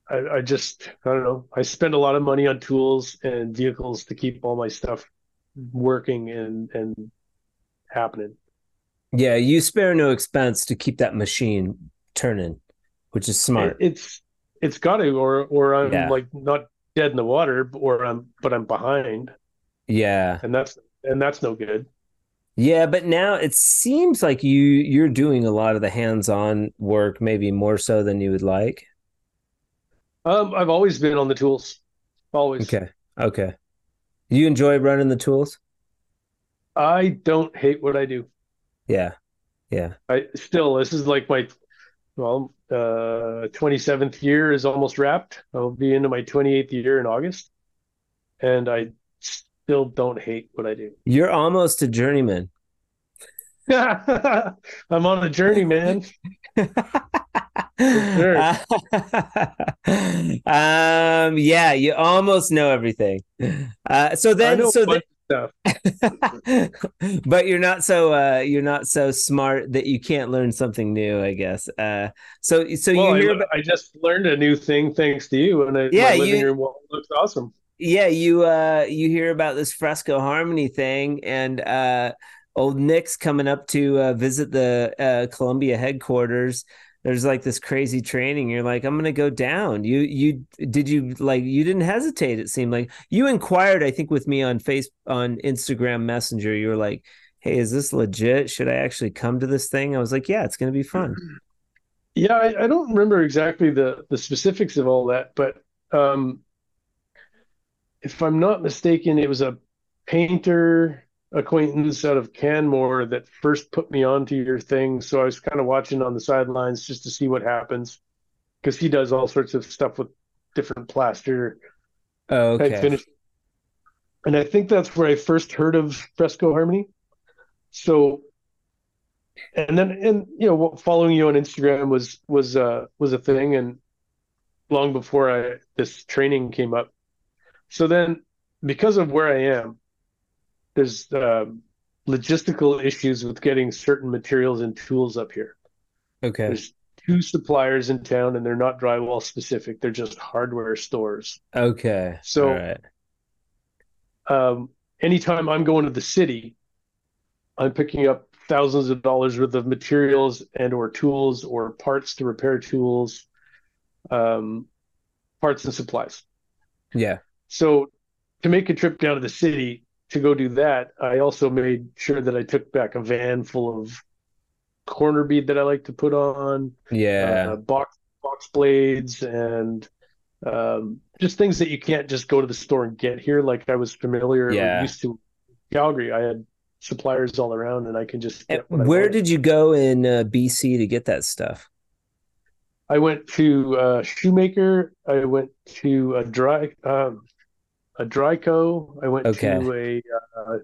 I, 0.09 0.37
I 0.37 0.41
just, 0.41 0.89
I 1.05 1.09
don't 1.09 1.23
know. 1.23 1.45
I 1.55 1.61
spend 1.63 1.93
a 1.93 1.97
lot 1.97 2.15
of 2.15 2.21
money 2.23 2.47
on 2.47 2.59
tools 2.59 3.17
and 3.23 3.55
vehicles 3.55 4.05
to 4.05 4.15
keep 4.15 4.43
all 4.45 4.55
my 4.55 4.67
stuff 4.69 5.05
working 5.73 6.29
and 6.29 6.69
and 6.73 7.11
happening. 7.89 8.35
Yeah. 9.11 9.35
You 9.35 9.61
spare 9.61 9.95
no 9.95 10.11
expense 10.11 10.65
to 10.65 10.75
keep 10.75 10.99
that 10.99 11.15
machine 11.15 11.89
turning, 12.13 12.59
which 13.11 13.27
is 13.29 13.39
smart. 13.41 13.77
It- 13.79 13.87
it's 13.91 14.21
it's 14.61 14.77
got 14.79 14.97
to, 14.97 15.19
or 15.19 15.45
or 15.45 15.75
I'm 15.75 15.93
Yeah. 15.93 16.09
like 16.09 16.27
not 16.33 16.65
dead 16.95 17.11
in 17.11 17.17
the 17.17 17.25
water, 17.25 17.69
or 17.73 18.03
I'm 18.05 18.27
but 18.41 18.53
I'm 18.53 18.65
behind, 18.65 19.31
yeah. 19.87 20.39
and 20.41 20.53
that's 20.53 20.77
and 21.03 21.21
that's 21.21 21.41
no 21.43 21.53
good. 21.53 21.85
Yeah, 22.55 22.87
but 22.87 23.05
now 23.05 23.35
it 23.35 23.53
seems 23.53 24.23
like 24.23 24.43
you 24.43 24.59
you're 24.61 25.09
doing 25.09 25.45
a 25.45 25.51
lot 25.51 25.75
of 25.75 25.81
the 25.81 25.91
hands-on 25.91 26.73
work, 26.79 27.21
maybe 27.21 27.51
more 27.51 27.77
so 27.77 28.01
than 28.01 28.19
you 28.19 28.31
would 28.31 28.41
like. 28.41 28.87
Um, 30.27 30.53
I've 30.53 30.67
always 30.67 30.99
been 30.99 31.17
on 31.17 31.29
the 31.29 31.35
tools. 31.35 31.79
Always. 32.33 32.73
Okay. 32.73 32.89
Okay. 33.17 33.53
You 34.27 34.45
enjoy 34.45 34.77
running 34.77 35.07
the 35.07 35.15
tools? 35.15 35.57
I 36.75 37.07
don't 37.07 37.55
hate 37.55 37.81
what 37.81 37.95
I 37.95 38.05
do. 38.05 38.25
Yeah. 38.87 39.13
Yeah. 39.69 39.93
I 40.09 40.25
still 40.35 40.75
this 40.75 40.91
is 40.91 41.07
like 41.07 41.29
my 41.29 41.47
well, 42.17 42.53
uh 42.69 43.47
27th 43.53 44.21
year 44.21 44.51
is 44.51 44.65
almost 44.65 44.97
wrapped. 44.97 45.43
I'll 45.53 45.71
be 45.71 45.93
into 45.93 46.09
my 46.09 46.23
28th 46.23 46.73
year 46.73 46.99
in 46.99 47.05
August. 47.05 47.49
And 48.41 48.67
I 48.67 48.87
still 49.21 49.85
don't 49.85 50.21
hate 50.21 50.49
what 50.53 50.67
I 50.67 50.73
do. 50.73 50.91
You're 51.05 51.31
almost 51.31 51.81
a 51.81 51.87
journeyman. 51.87 52.49
I'm 53.71 54.55
on 55.05 55.23
a 55.23 55.29
journey, 55.29 55.63
man. 55.63 56.03
Sure. 57.79 58.37
um 60.45 61.37
yeah 61.37 61.73
you 61.73 61.93
almost 61.93 62.51
know 62.51 62.69
everything 62.71 63.21
uh 63.89 64.15
so 64.15 64.33
then 64.33 64.65
so 64.71 64.83
a 64.83 64.85
bunch 64.85 65.03
of 65.03 65.51
stuff. 65.69 66.71
but 67.25 67.47
you're 67.47 67.59
not 67.59 67.83
so 67.83 68.13
uh 68.13 68.39
you're 68.39 68.61
not 68.61 68.87
so 68.87 69.11
smart 69.11 69.71
that 69.73 69.85
you 69.85 69.99
can't 69.99 70.31
learn 70.31 70.51
something 70.51 70.93
new 70.93 71.21
i 71.21 71.33
guess 71.33 71.69
uh 71.77 72.07
so 72.41 72.67
so 72.75 72.93
Well, 72.93 73.17
you 73.21 73.31
I, 73.31 73.35
about 73.35 73.47
I 73.53 73.61
just 73.61 73.95
learned 74.01 74.25
a 74.27 74.37
new 74.37 74.55
thing 74.55 74.93
thanks 74.93 75.27
to 75.29 75.37
you, 75.37 75.67
and 75.67 75.77
I, 75.77 75.89
Yeah, 75.91 76.03
my 76.11 76.15
living 76.15 76.39
you- 76.39 76.45
room 76.47 76.57
wall 76.57 76.75
looks 76.89 77.07
awesome. 77.11 77.53
yeah 77.77 78.07
you 78.07 78.43
uh 78.45 78.85
you 78.89 79.09
hear 79.09 79.31
about 79.31 79.55
this 79.55 79.73
fresco 79.73 80.19
harmony 80.19 80.67
thing 80.67 81.23
and 81.23 81.61
uh 81.61 82.13
old 82.55 82.77
nick's 82.79 83.17
coming 83.17 83.47
up 83.47 83.67
to 83.67 83.99
uh 83.99 84.13
visit 84.13 84.49
the 84.51 84.93
uh 84.97 85.27
columbia 85.35 85.77
headquarters 85.77 86.65
there's 87.03 87.25
like 87.25 87.43
this 87.43 87.59
crazy 87.59 88.01
training 88.01 88.49
you're 88.49 88.63
like 88.63 88.83
i'm 88.83 88.97
gonna 88.97 89.11
go 89.11 89.29
down. 89.29 89.83
You 89.83 89.99
you 89.99 90.45
did 90.69 90.89
you 90.89 91.13
like 91.19 91.43
you 91.43 91.63
didn't 91.63 91.81
hesitate 91.81 92.39
it 92.39 92.49
seemed 92.49 92.71
like? 92.71 92.91
You 93.09 93.27
inquired 93.27 93.83
i 93.83 93.91
think 93.91 94.11
with 94.11 94.27
me 94.27 94.43
on 94.43 94.59
face 94.59 94.89
on 95.05 95.37
instagram 95.43 96.01
messenger. 96.01 96.53
You 96.53 96.69
were 96.69 96.75
like 96.77 97.03
hey 97.39 97.57
is 97.57 97.71
this 97.71 97.93
legit? 97.93 98.49
Should 98.49 98.67
i 98.67 98.75
actually 98.75 99.11
come 99.11 99.39
to 99.39 99.47
this 99.47 99.69
thing? 99.69 99.95
I 99.95 99.99
was 99.99 100.11
like 100.11 100.27
yeah 100.27 100.43
it's 100.43 100.57
gonna 100.57 100.71
be 100.71 100.83
fun. 100.83 101.15
Yeah, 102.17 102.33
I, 102.33 102.63
I 102.63 102.67
don't 102.67 102.89
remember 102.89 103.21
exactly 103.21 103.69
the 103.69 104.03
the 104.09 104.17
specifics 104.17 104.77
of 104.77 104.87
all 104.87 105.05
that, 105.07 105.33
but 105.35 105.61
um, 105.91 106.39
if 108.01 108.21
I'm 108.23 108.39
not 108.39 108.63
mistaken, 108.63 109.19
it 109.19 109.29
was 109.29 109.41
a 109.41 109.57
painter 110.07 111.06
acquaintance 111.31 112.05
out 112.05 112.17
of 112.17 112.33
Canmore 112.33 113.05
that 113.07 113.27
first 113.27 113.71
put 113.71 113.91
me 113.91 114.03
onto 114.03 114.35
your 114.35 114.59
thing. 114.59 115.01
So 115.01 115.21
I 115.21 115.25
was 115.25 115.39
kind 115.39 115.59
of 115.59 115.65
watching 115.65 116.01
on 116.01 116.13
the 116.13 116.21
sidelines 116.21 116.85
just 116.85 117.03
to 117.03 117.09
see 117.09 117.27
what 117.27 117.41
happens, 117.41 117.99
because 118.61 118.77
he 118.77 118.89
does 118.89 119.11
all 119.11 119.27
sorts 119.27 119.53
of 119.53 119.65
stuff 119.65 119.97
with 119.99 120.07
different 120.55 120.89
plaster 120.89 121.59
oh, 122.29 122.53
okay 122.53 122.81
finish. 122.81 123.05
And 124.25 124.35
I 124.35 124.43
think 124.43 124.69
that's 124.69 124.95
where 124.95 125.07
I 125.07 125.15
first 125.15 125.53
heard 125.53 125.75
of 125.75 125.95
Fresco 126.15 126.51
Harmony. 126.51 126.87
So, 127.71 128.21
and 129.55 129.77
then 129.77 129.91
and 129.91 130.27
you 130.37 130.47
know 130.47 130.75
following 130.75 131.15
you 131.15 131.27
on 131.27 131.35
Instagram 131.35 131.89
was 131.89 132.19
was 132.27 132.55
uh 132.57 132.85
was 132.97 133.13
a 133.13 133.19
thing, 133.19 133.55
and 133.55 133.77
long 134.69 134.93
before 134.93 135.29
I 135.29 135.57
this 135.75 136.03
training 136.03 136.51
came 136.51 136.73
up. 136.73 136.91
So 137.69 137.87
then, 137.87 138.23
because 138.63 138.97
of 138.97 139.11
where 139.11 139.27
I 139.27 139.59
am, 139.59 139.77
there's 140.77 141.11
um, 141.11 141.63
logistical 142.07 142.83
issues 142.83 143.25
with 143.25 143.41
getting 143.41 143.71
certain 143.71 144.09
materials 144.11 144.61
and 144.61 144.77
tools 144.77 145.17
up 145.17 145.31
here. 145.31 145.55
okay 146.23 146.47
There's 146.47 146.73
two 147.05 147.21
suppliers 147.21 147.89
in 147.89 148.03
town, 148.03 148.35
and 148.35 148.45
they're 148.45 148.55
not 148.55 148.79
drywall 148.79 149.21
specific; 149.21 149.81
they're 149.81 149.91
just 149.91 150.17
hardware 150.19 150.75
stores. 150.75 151.39
okay 151.55 152.19
So- 152.23 152.49
right 152.51 152.79
um, 154.29 154.69
anytime 155.01 155.47
I'm 155.49 155.63
going 155.63 155.85
to 155.85 155.91
the 155.91 156.01
city, 156.01 156.55
I'm 157.57 157.71
picking 157.71 158.07
up 158.07 158.27
thousands 158.49 158.89
of 158.89 159.01
dollars 159.01 159.39
worth 159.39 159.55
of 159.55 159.65
materials 159.65 160.43
and 160.53 160.73
or 160.73 160.89
tools 160.91 161.43
or 161.43 161.71
parts 161.71 162.15
to 162.17 162.25
repair 162.25 162.59
tools, 162.59 163.25
um, 164.11 164.67
parts 165.41 165.65
and 165.65 165.73
supplies. 165.73 166.23
yeah 166.93 167.17
So 167.47 167.89
to 168.43 168.49
make 168.49 168.69
a 168.69 168.73
trip 168.75 168.99
down 168.99 169.15
to 169.15 169.21
the 169.21 169.29
city 169.29 169.85
to 170.09 170.19
go 170.19 170.33
do 170.33 170.49
that, 170.49 170.89
I 171.01 171.19
also 171.19 171.49
made 171.49 171.89
sure 171.95 172.21
that 172.21 172.35
I 172.35 172.43
took 172.43 172.71
back 172.71 172.95
a 172.95 173.01
van 173.01 173.43
full 173.43 173.81
of 173.81 174.03
corner 174.85 175.23
bead 175.23 175.47
that 175.47 175.57
I 175.57 175.63
like 175.63 175.85
to 175.85 175.93
put 175.93 176.13
on, 176.13 176.73
yeah 176.91 177.49
uh, 177.51 177.55
box 177.57 177.97
box 178.23 178.47
blades 178.47 179.21
and 179.21 179.87
um, 180.45 181.01
just 181.19 181.37
things 181.37 181.59
that 181.59 181.69
you 181.69 181.79
can't 181.79 182.09
just 182.09 182.27
go 182.27 182.41
to 182.41 182.47
the 182.47 182.53
store 182.53 182.85
and 182.85 182.97
get 182.97 183.19
here. 183.19 183.41
Like 183.41 183.69
I 183.69 183.75
was 183.75 183.93
familiar, 183.93 184.51
Yeah. 184.51 184.81
used 184.81 185.01
to 185.01 185.19
Calgary. 185.71 186.11
I 186.11 186.21
had 186.21 186.45
suppliers 186.79 187.39
all 187.39 187.53
around, 187.53 187.87
and 187.87 187.97
I 187.97 188.05
can 188.05 188.21
just 188.21 188.47
get 188.47 188.69
what 188.69 188.81
I 188.81 188.85
where 188.85 189.09
did 189.09 189.27
you 189.27 189.37
go 189.37 189.73
in 189.73 190.05
uh, 190.05 190.23
bc 190.23 190.77
to 190.77 190.87
get 190.87 191.05
that 191.05 191.23
stuff 191.23 191.69
I 192.89 192.99
went 192.99 193.27
to 193.33 193.77
uh, 193.77 194.03
Shoemaker. 194.03 194.93
I 195.05 195.25
went 195.25 195.49
to 195.81 196.15
a 196.15 196.23
dry 196.23 196.69
um, 196.85 197.25
a 197.99 198.05
Dryco. 198.05 198.97
I 199.03 199.07
went 199.07 199.27
Okay. 199.27 199.59
to 199.59 199.73
a 199.73 200.03
uh, 200.39 200.57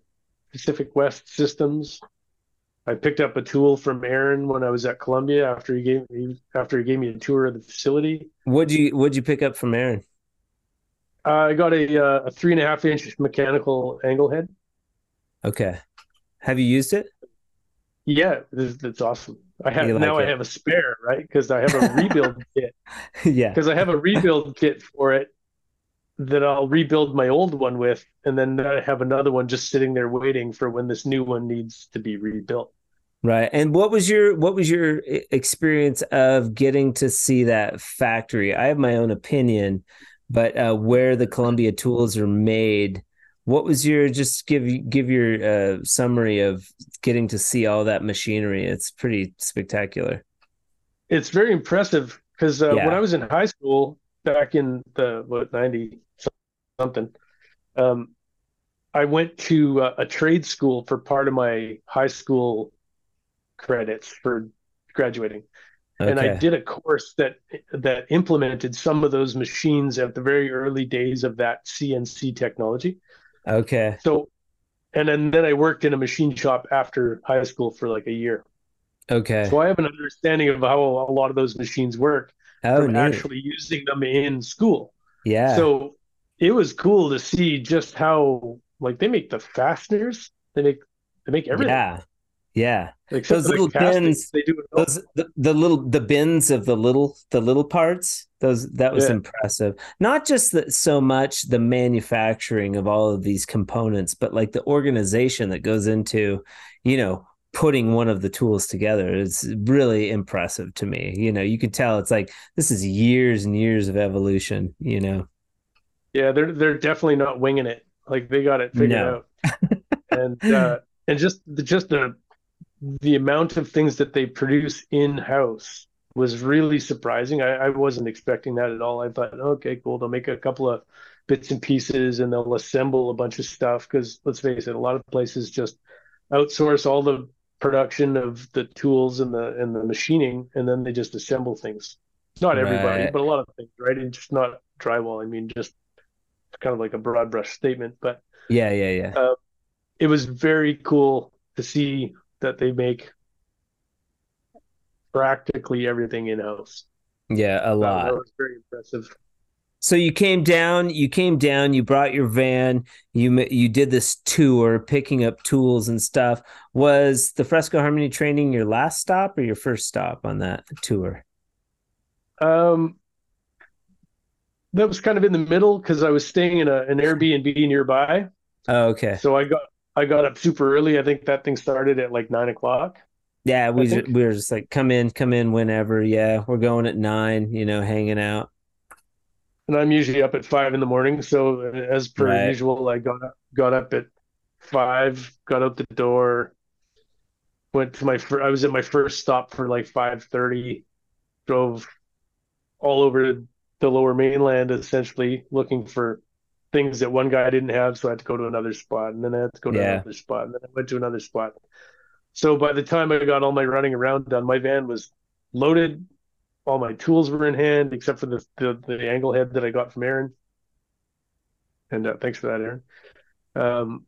Pacific 0.51 0.95
West 0.95 1.29
Systems. 1.34 1.99
I 2.86 2.95
picked 2.95 3.21
up 3.21 3.38
a 3.38 3.41
tool 3.41 3.77
from 3.77 4.03
Aaron 4.03 4.47
when 4.47 4.63
I 4.63 4.69
was 4.69 4.86
at 4.86 4.99
Columbia 4.99 5.49
after 5.49 5.75
he 5.75 5.84
gave 5.84 6.09
me 6.09 6.39
after 6.53 6.77
he 6.79 6.84
gave 6.84 6.99
me 6.99 7.09
a 7.09 7.17
tour 7.19 7.45
of 7.45 7.53
the 7.53 7.61
facility. 7.61 8.29
what'd 8.45 8.71
you 8.71 8.95
what'd 8.95 9.15
you 9.15 9.21
pick 9.23 9.41
up 9.41 9.55
from 9.55 9.73
aaron 9.73 10.03
Uh, 11.25 11.31
I 11.31 11.53
got 11.53 11.73
a 11.73 12.03
uh, 12.05 12.19
a 12.25 12.31
three 12.31 12.51
and 12.51 12.61
a 12.61 12.65
half 12.65 12.84
inch 12.86 13.17
mechanical 13.17 13.99
angle 14.03 14.29
head. 14.29 14.49
okay 15.43 15.79
have 16.39 16.59
you 16.59 16.65
used 16.65 16.93
it 16.93 17.07
Yeah, 18.05 18.41
this, 18.51 18.75
that's 18.77 19.01
awesome. 19.01 19.38
I 19.63 19.71
have 19.71 19.88
like 19.89 19.99
now 20.01 20.17
I 20.17 20.25
have 20.25 20.41
a 20.41 20.45
spare, 20.45 20.97
right? 21.05 21.21
Because 21.21 21.49
I 21.51 21.61
have 21.61 21.73
a 21.73 21.93
rebuild 21.93 22.43
kit. 22.57 22.75
yeah 23.23 23.49
Because 23.53 23.69
I 23.69 23.75
have 23.75 23.88
a 23.89 23.95
rebuild 23.97 24.57
kit 24.57 24.84
for 24.84 25.13
it 25.13 25.29
that 26.28 26.43
I'll 26.43 26.67
rebuild 26.67 27.15
my 27.15 27.30
old 27.30 27.53
one 27.53 27.78
with, 27.78 28.05
and 28.26 28.38
then 28.38 28.59
I 28.59 28.82
have 28.82 29.01
another 29.01 29.32
one 29.32 29.47
just 29.47 29.69
sitting 29.69 29.93
there 29.93 30.09
waiting 30.09 30.51
for 30.53 30.69
when 30.69 30.88
this 30.88 31.05
new 31.05 31.24
one 31.24 31.47
needs 31.47 31.88
to 31.93 31.99
be 31.99 32.17
rebuilt. 32.17 32.74
Right. 33.21 33.49
And 33.53 33.74
what 33.74 33.89
was 33.89 34.09
your 34.09 34.36
what 34.36 34.53
was 34.53 34.69
your 34.69 35.01
experience 35.32 36.01
of 36.03 36.53
getting 36.53 36.93
to 36.95 37.09
see 37.09 37.45
that 37.45 37.80
factory? 37.80 38.53
I 38.53 38.65
have 38.67 38.78
my 38.78 38.97
own 38.97 39.11
opinion, 39.11 39.84
but 40.30 40.57
uh, 40.57 40.76
where 40.76 41.15
the 41.15 41.28
Columbia 41.28 41.71
tools 41.71 42.17
are 42.17 42.28
made, 42.28 43.01
what 43.45 43.63
was 43.63 43.88
your 43.88 44.09
just 44.09 44.45
give 44.45 44.89
give 44.89 45.09
your 45.09 45.43
uh, 45.43 45.78
summary 45.84 46.41
of 46.41 46.67
getting 47.01 47.30
to 47.30 47.39
see 47.39 47.65
all 47.65 47.86
that 47.86 48.03
machinery? 48.03 48.65
It's 48.65 48.91
pretty 48.91 49.34
spectacular. 49.38 50.26
It's 51.07 51.30
very 51.30 51.53
impressive 51.53 52.19
because 52.34 52.61
uh, 52.61 52.76
Yeah. 52.76 52.86
when 52.88 52.93
I 52.93 52.99
was 52.99 53.13
in 53.13 53.21
high 53.21 53.45
school 53.45 53.99
back 54.24 54.55
in 54.55 54.84
the 54.95 55.24
what 55.26 55.51
90 55.53 55.99
something, 56.80 57.09
um, 57.76 58.15
I 58.93 59.05
went 59.05 59.38
to 59.39 59.82
uh, 59.82 59.95
a 59.97 60.05
trade 60.05 60.45
school 60.45 60.86
for 60.88 60.97
part 60.97 61.28
of 61.28 61.34
my 61.34 61.80
high 61.86 62.07
school 62.07 62.71
credits 63.57 64.07
for 64.07 64.49
graduating. 64.93 65.43
and 65.99 66.19
I 66.19 66.36
did 66.36 66.53
a 66.53 66.61
course 66.61 67.13
that 67.17 67.38
that 67.71 68.05
implemented 68.09 68.76
some 68.76 69.03
of 69.03 69.11
those 69.11 69.36
machines 69.36 69.97
at 69.99 70.13
the 70.15 70.21
very 70.21 70.51
early 70.51 70.86
days 70.86 71.24
of 71.24 71.38
that 71.38 71.65
CNC 71.65 72.36
technology. 72.36 72.99
Okay. 73.47 73.97
So, 74.01 74.30
and 74.93 75.07
then, 75.07 75.32
then 75.32 75.45
I 75.45 75.53
worked 75.53 75.86
in 75.86 75.93
a 75.93 75.97
machine 75.97 76.36
shop 76.36 76.67
after 76.71 77.21
high 77.26 77.43
school 77.43 77.71
for 77.71 77.88
like 77.88 78.07
a 78.07 78.11
year. 78.11 78.43
Okay. 79.09 79.47
So 79.49 79.59
I 79.59 79.67
have 79.67 79.80
an 79.80 79.86
understanding 79.86 80.49
of 80.49 80.61
how 80.61 80.82
a 80.82 81.11
lot 81.11 81.30
of 81.30 81.36
those 81.36 81.57
machines 81.57 81.97
work 81.97 82.34
Oh, 82.64 82.84
from 82.84 82.93
neat. 82.93 82.99
actually 82.99 83.39
using 83.43 83.84
them 83.86 84.03
in 84.03 84.41
school. 84.41 84.93
Yeah. 85.26 85.55
So 85.55 85.95
it 86.39 86.51
was 86.51 86.74
cool 86.74 87.09
to 87.11 87.20
see 87.20 87.59
just 87.59 87.93
how 87.95 88.59
like 88.80 88.99
they 88.99 89.07
make 89.07 89.30
the 89.30 89.39
fasteners, 89.39 90.32
they 90.55 90.61
make 90.64 90.80
they 91.26 91.32
make 91.32 91.47
everything. 91.47 91.70
Yeah. 91.74 92.01
Yeah. 92.55 92.91
Like 93.09 93.26
Those 93.28 93.45
the 93.45 93.49
little 93.49 93.70
castings, 93.70 94.30
pins, 94.30 94.32
they 94.32 94.41
do 94.43 94.61
those 94.76 94.99
the, 95.16 95.28
the 95.38 95.53
little 95.53 95.89
the 95.89 96.01
bins 96.01 96.51
of 96.51 96.66
the 96.66 96.76
little 96.78 97.18
the 97.32 97.41
little 97.41 97.64
parts 97.64 98.28
those 98.41 98.70
that 98.74 98.93
was 98.93 99.05
Yeah. 99.05 99.16
impressive 99.16 99.76
not 99.99 100.26
just 100.26 100.51
that 100.51 100.74
so 100.74 100.99
much 101.01 101.43
the 101.43 101.59
manufacturing 101.59 102.76
of 102.76 102.88
all 102.88 103.09
of 103.09 103.24
these 103.24 103.45
components 103.45 104.14
but 104.16 104.34
like 104.34 104.51
the 104.51 104.66
organization 104.66 105.49
that 105.49 105.59
goes 105.59 105.88
into 105.88 106.43
you 106.84 106.97
know 106.97 107.28
putting 107.54 107.93
one 107.93 108.10
of 108.10 108.22
the 108.22 108.30
tools 108.30 108.68
together 108.68 109.14
it's 109.16 109.45
really 109.66 110.10
impressive 110.10 110.74
to 110.74 110.86
me 110.86 111.14
you 111.18 111.32
know 111.32 111.41
you 111.41 111.60
can 111.60 111.72
tell 111.72 111.99
it's 111.99 112.12
like 112.12 112.32
this 112.56 112.72
is 112.72 112.86
years 112.86 113.45
and 113.45 113.58
years 113.58 113.88
of 113.88 113.97
evolution 113.97 114.76
you 114.80 114.99
know 114.99 115.28
Yeah, 116.14 116.32
they're 116.32 116.51
they're 116.51 116.78
definitely 116.78 117.16
not 117.16 117.39
winging 117.39 117.66
it. 117.66 117.86
Like 118.08 118.30
they 118.30 118.43
got 118.43 118.62
it 118.62 118.76
figured 118.76 119.01
No. 119.01 119.04
out. 119.04 119.28
And 120.12 120.41
uh, 120.51 120.80
and 121.08 121.20
just 121.20 121.41
the, 121.47 121.64
just 121.64 121.89
the 121.89 122.16
the 123.01 123.16
amount 123.16 123.58
of 123.58 123.72
things 123.72 123.97
that 123.97 124.14
they 124.14 124.26
produce 124.28 124.86
in 124.91 125.18
house 125.18 125.88
was 126.16 126.41
really 126.41 126.80
surprising. 126.80 127.41
I, 127.41 127.56
I 127.56 127.70
wasn't 127.70 128.08
expecting 128.10 128.56
that 128.56 128.72
at 128.72 128.82
all. 128.82 129.01
I 129.01 129.10
thought, 129.10 129.34
okay, 129.34 129.78
cool. 129.78 129.99
They'll 129.99 130.10
make 130.10 130.28
a 130.30 130.38
couple 130.38 130.70
of 130.70 130.84
bits 131.28 131.51
and 131.51 131.62
pieces 131.62 132.20
and 132.20 132.34
they'll 132.34 132.56
assemble 132.56 133.10
a 133.12 133.14
bunch 133.16 133.39
of 133.39 133.45
stuff 133.45 133.88
because 133.89 134.20
let's 134.26 134.41
face 134.41 134.68
it, 134.68 134.76
a 134.76 134.80
lot 134.80 134.95
of 134.95 135.06
places 135.08 135.51
just 135.51 135.78
outsource 136.34 136.86
all 136.86 137.04
the 137.04 137.30
production 137.64 138.18
of 138.18 138.51
the 138.51 138.66
tools 138.66 139.22
and 139.22 139.34
the 139.34 139.55
and 139.57 139.74
the 139.74 139.86
machining 139.86 140.49
and 140.53 140.68
then 140.68 140.84
they 140.84 140.91
just 140.91 141.16
assemble 141.16 141.55
things. 141.55 141.97
Not 142.41 142.57
everybody, 142.57 143.03
right. 143.03 143.14
but 143.14 143.22
a 143.22 143.24
lot 143.24 143.39
of 143.39 143.47
things, 143.55 143.70
right? 143.80 143.97
And 143.97 144.11
just 144.11 144.34
not 144.34 144.59
drywall. 144.80 145.24
I 145.24 145.28
mean, 145.28 145.47
just 145.47 145.74
kind 146.59 146.74
of 146.74 146.80
like 146.80 146.93
a 146.93 146.97
broad 146.97 147.32
brush 147.32 147.51
statement, 147.51 147.95
but 148.01 148.22
yeah, 148.49 148.72
yeah, 148.72 148.89
yeah. 148.89 149.14
Uh, 149.16 149.36
it 149.97 150.07
was 150.07 150.26
very 150.26 150.76
cool 150.76 151.32
to 151.55 151.64
see 151.64 152.14
that 152.41 152.57
they 152.57 152.74
make 152.74 153.11
practically 155.14 155.88
everything 155.88 156.28
in 156.28 156.39
house. 156.39 156.84
Yeah, 157.30 157.61
a 157.64 157.74
lot. 157.74 158.05
that 158.05 158.14
was 158.14 158.32
very 158.38 158.55
impressive. 158.55 159.16
So 159.84 159.97
you 159.97 160.13
came 160.13 160.45
down, 160.45 160.91
you 160.91 161.09
came 161.09 161.38
down, 161.38 161.73
you 161.73 161.84
brought 161.84 162.13
your 162.13 162.27
van, 162.27 162.86
you 163.11 163.38
you 163.51 163.67
did 163.67 163.91
this 163.91 164.15
tour 164.23 164.79
picking 164.79 165.25
up 165.25 165.43
tools 165.43 165.89
and 165.89 166.01
stuff. 166.01 166.41
Was 166.71 167.34
the 167.34 167.43
Fresco 167.43 167.81
Harmony 167.81 168.07
training 168.07 168.53
your 168.53 168.63
last 168.63 169.01
stop 169.01 169.38
or 169.38 169.41
your 169.41 169.55
first 169.55 169.86
stop 169.86 170.25
on 170.25 170.38
that 170.38 170.63
tour? 170.81 171.25
Um 172.39 172.95
that 174.71 174.88
was 174.88 175.01
kind 175.01 175.17
of 175.17 175.25
in 175.25 175.34
the 175.34 175.38
middle 175.38 175.79
because 175.79 176.01
I 176.01 176.11
was 176.11 176.25
staying 176.25 176.59
in 176.59 176.69
a, 176.69 176.84
an 176.84 176.99
Airbnb 176.99 177.53
nearby. 177.67 178.29
Oh, 178.69 178.86
okay. 178.91 179.17
So 179.19 179.36
I 179.36 179.43
got 179.43 179.63
I 179.97 180.05
got 180.05 180.23
up 180.23 180.38
super 180.38 180.77
early. 180.77 180.97
I 180.97 181.03
think 181.03 181.25
that 181.25 181.43
thing 181.43 181.57
started 181.57 181.99
at 181.99 182.09
like 182.09 182.31
nine 182.31 182.47
o'clock. 182.47 182.99
Yeah, 183.43 183.71
we 183.71 183.88
just, 183.88 184.07
we 184.07 184.23
were 184.23 184.31
just 184.31 184.49
like, 184.49 184.69
come 184.69 184.91
in, 184.91 185.11
come 185.11 185.34
in 185.34 185.51
whenever. 185.51 186.01
Yeah, 186.01 186.45
we're 186.47 186.55
going 186.55 186.86
at 186.86 186.95
nine. 186.95 187.51
You 187.51 187.65
know, 187.65 187.81
hanging 187.81 188.17
out. 188.17 188.49
And 189.68 189.78
I'm 189.78 189.91
usually 189.91 190.22
up 190.22 190.36
at 190.36 190.45
five 190.45 190.74
in 190.74 190.80
the 190.80 190.86
morning. 190.86 191.22
So 191.22 191.61
uh, 191.61 191.72
as 191.72 192.07
per 192.07 192.28
right. 192.28 192.47
usual, 192.47 192.89
I 192.89 192.97
got 192.97 193.24
up, 193.24 193.34
got 193.55 193.74
up 193.74 193.93
at 193.93 194.07
five, 194.59 195.32
got 195.45 195.64
out 195.64 195.78
the 195.78 195.86
door, 195.93 196.53
went 197.74 197.93
to 197.95 198.05
my. 198.05 198.18
Fir- 198.18 198.43
I 198.43 198.49
was 198.49 198.64
at 198.64 198.72
my 198.72 198.82
first 198.82 199.20
stop 199.20 199.53
for 199.53 199.68
like 199.70 199.88
five 199.88 200.24
thirty. 200.26 200.86
Drove 201.47 201.88
all 202.80 203.01
over 203.01 203.43
the 203.80 203.89
lower 203.89 204.14
mainland, 204.14 204.72
essentially 204.72 205.45
looking 205.51 205.86
for 205.86 206.22
things 206.72 206.99
that 206.99 207.11
one 207.11 207.30
guy 207.30 207.49
didn't 207.49 207.70
have, 207.70 207.97
so 207.97 208.09
I 208.09 208.11
had 208.11 208.20
to 208.20 208.26
go 208.26 208.36
to 208.36 208.47
another 208.47 208.74
spot, 208.74 209.14
and 209.14 209.24
then 209.24 209.36
I 209.36 209.41
had 209.41 209.53
to 209.53 209.61
go 209.61 209.72
to 209.72 209.78
yeah. 209.78 209.93
another 209.93 210.14
spot, 210.14 210.45
and 210.45 210.53
then 210.53 210.61
I 210.64 210.68
went 210.76 210.89
to 210.89 210.97
another 210.97 211.20
spot. 211.20 211.53
So 212.34 212.57
by 212.57 212.74
the 212.74 212.84
time 212.84 213.11
I 213.11 213.24
got 213.26 213.43
all 213.43 213.51
my 213.51 213.64
running 213.64 213.93
around 213.93 214.26
done, 214.26 214.45
my 214.45 214.57
van 214.57 214.88
was 214.88 215.11
loaded. 215.53 216.05
All 216.66 216.80
my 216.80 216.93
tools 216.93 217.30
were 217.30 217.47
in 217.47 217.53
hand, 217.53 217.93
except 217.93 218.20
for 218.20 218.26
the 218.26 218.45
the, 218.57 218.80
the 218.88 219.09
angle 219.09 219.34
head 219.34 219.53
that 219.53 219.66
I 219.66 219.70
got 219.72 219.91
from 219.91 220.03
Aaron. 220.03 220.34
And 221.91 222.07
uh, 222.07 222.16
thanks 222.20 222.39
for 222.39 222.47
that, 222.47 222.61
Aaron. 222.61 222.84
Um, 223.55 224.05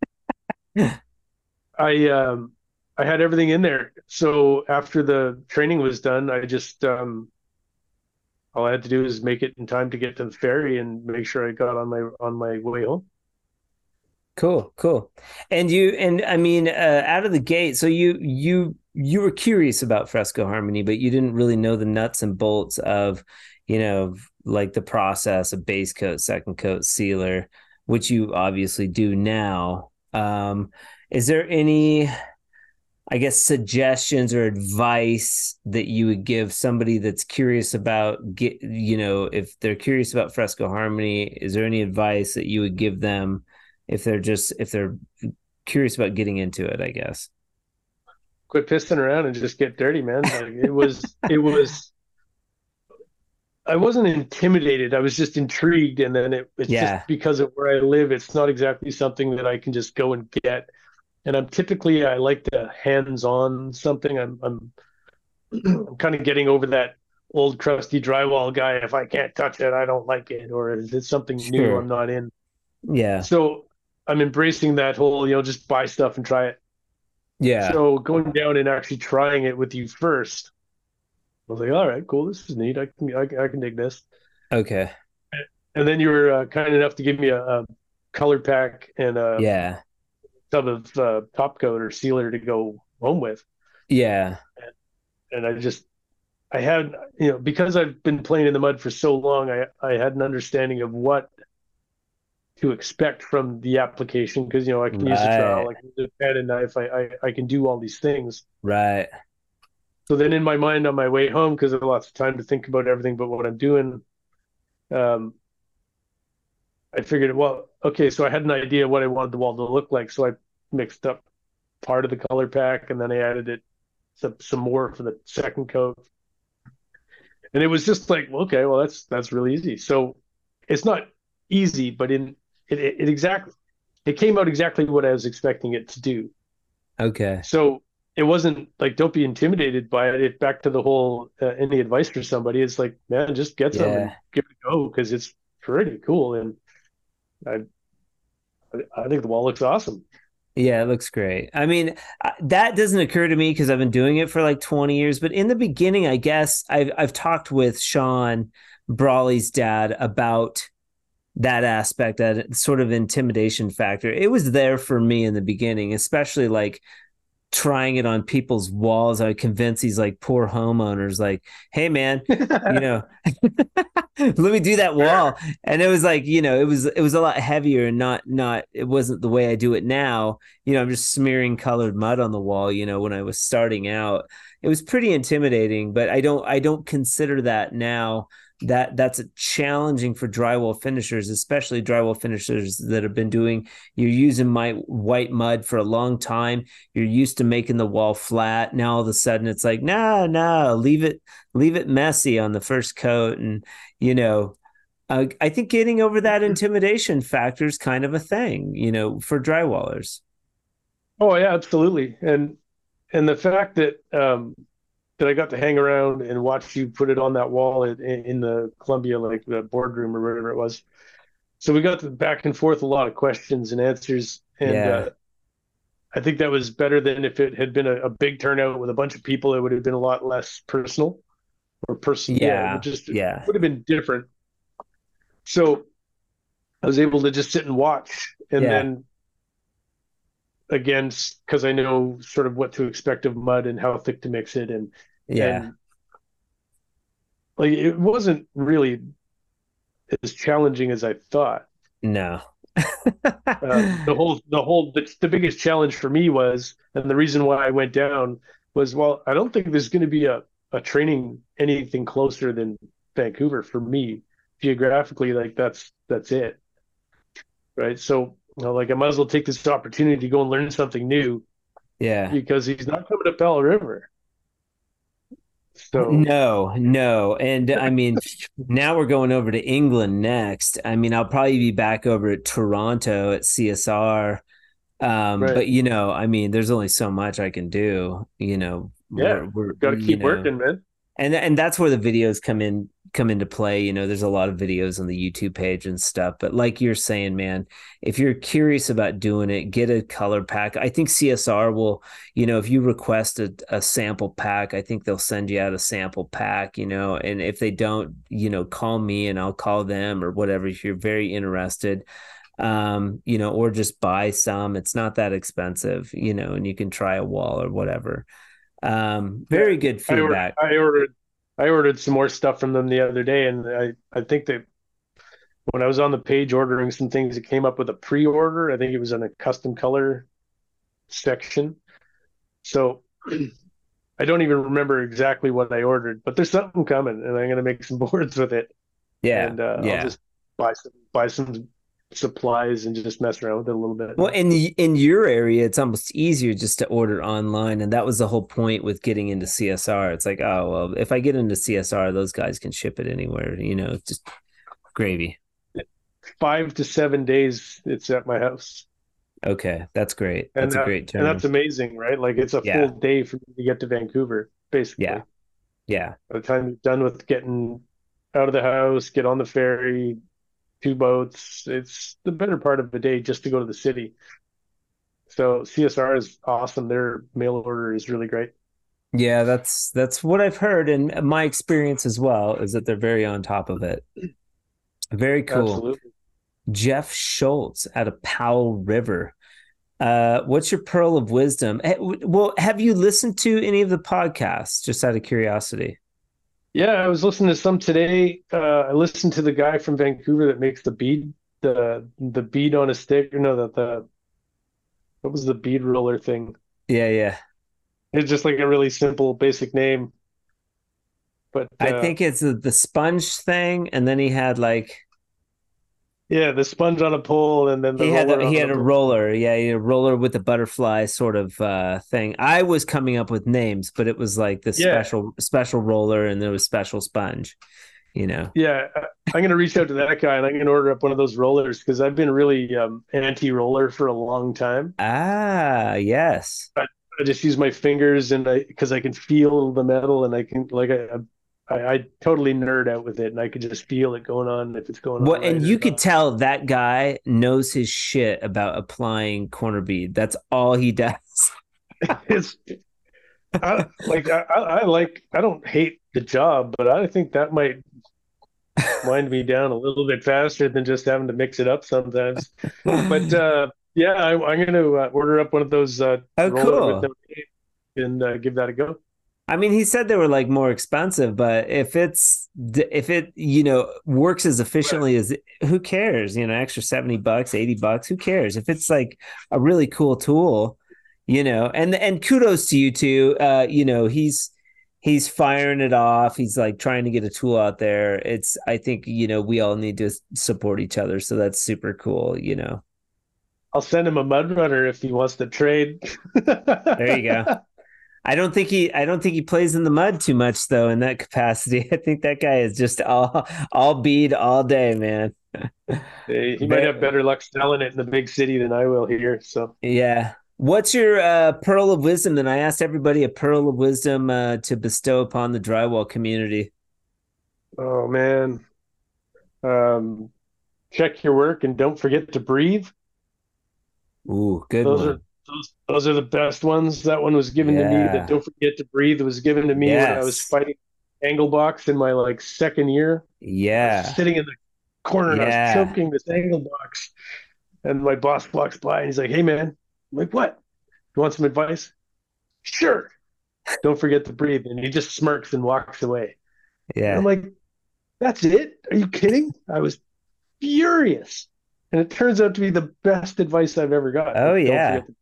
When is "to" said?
8.84-8.89, 9.91-9.97, 10.18-10.26, 62.45-62.72, 86.95-87.03, 92.31-92.39, 102.62-102.72, 112.38-112.43, 119.56-119.64, 135.89-136.01, 140.63-140.70, 153.28-153.36, 197.39-197.43, 215.51-215.57, 237.22-237.32, 242.74-242.86, 244.24-244.30, 260.01-260.07, 270.18-270.28, 273.26-273.34, 279.51-279.60, 346.80-346.88, 356.76-356.84, 363.57-363.63, 363.82-363.88, 373.43-373.49, 373.57-373.65, 393.39-393.65, 397.47-397.55, 399.34-399.41, 429.89-429.93, 461.28-461.34, 464.74-464.97, 482.70-482.78, 487.06-487.12, 490.00-490.10, 495.36-495.48, 514.57-514.78, 522.32-522.39, 527.84-527.89, 528.78-528.86, 529.68-529.76, 544.26-544.34, 552.56-552.62, 555.02-555.16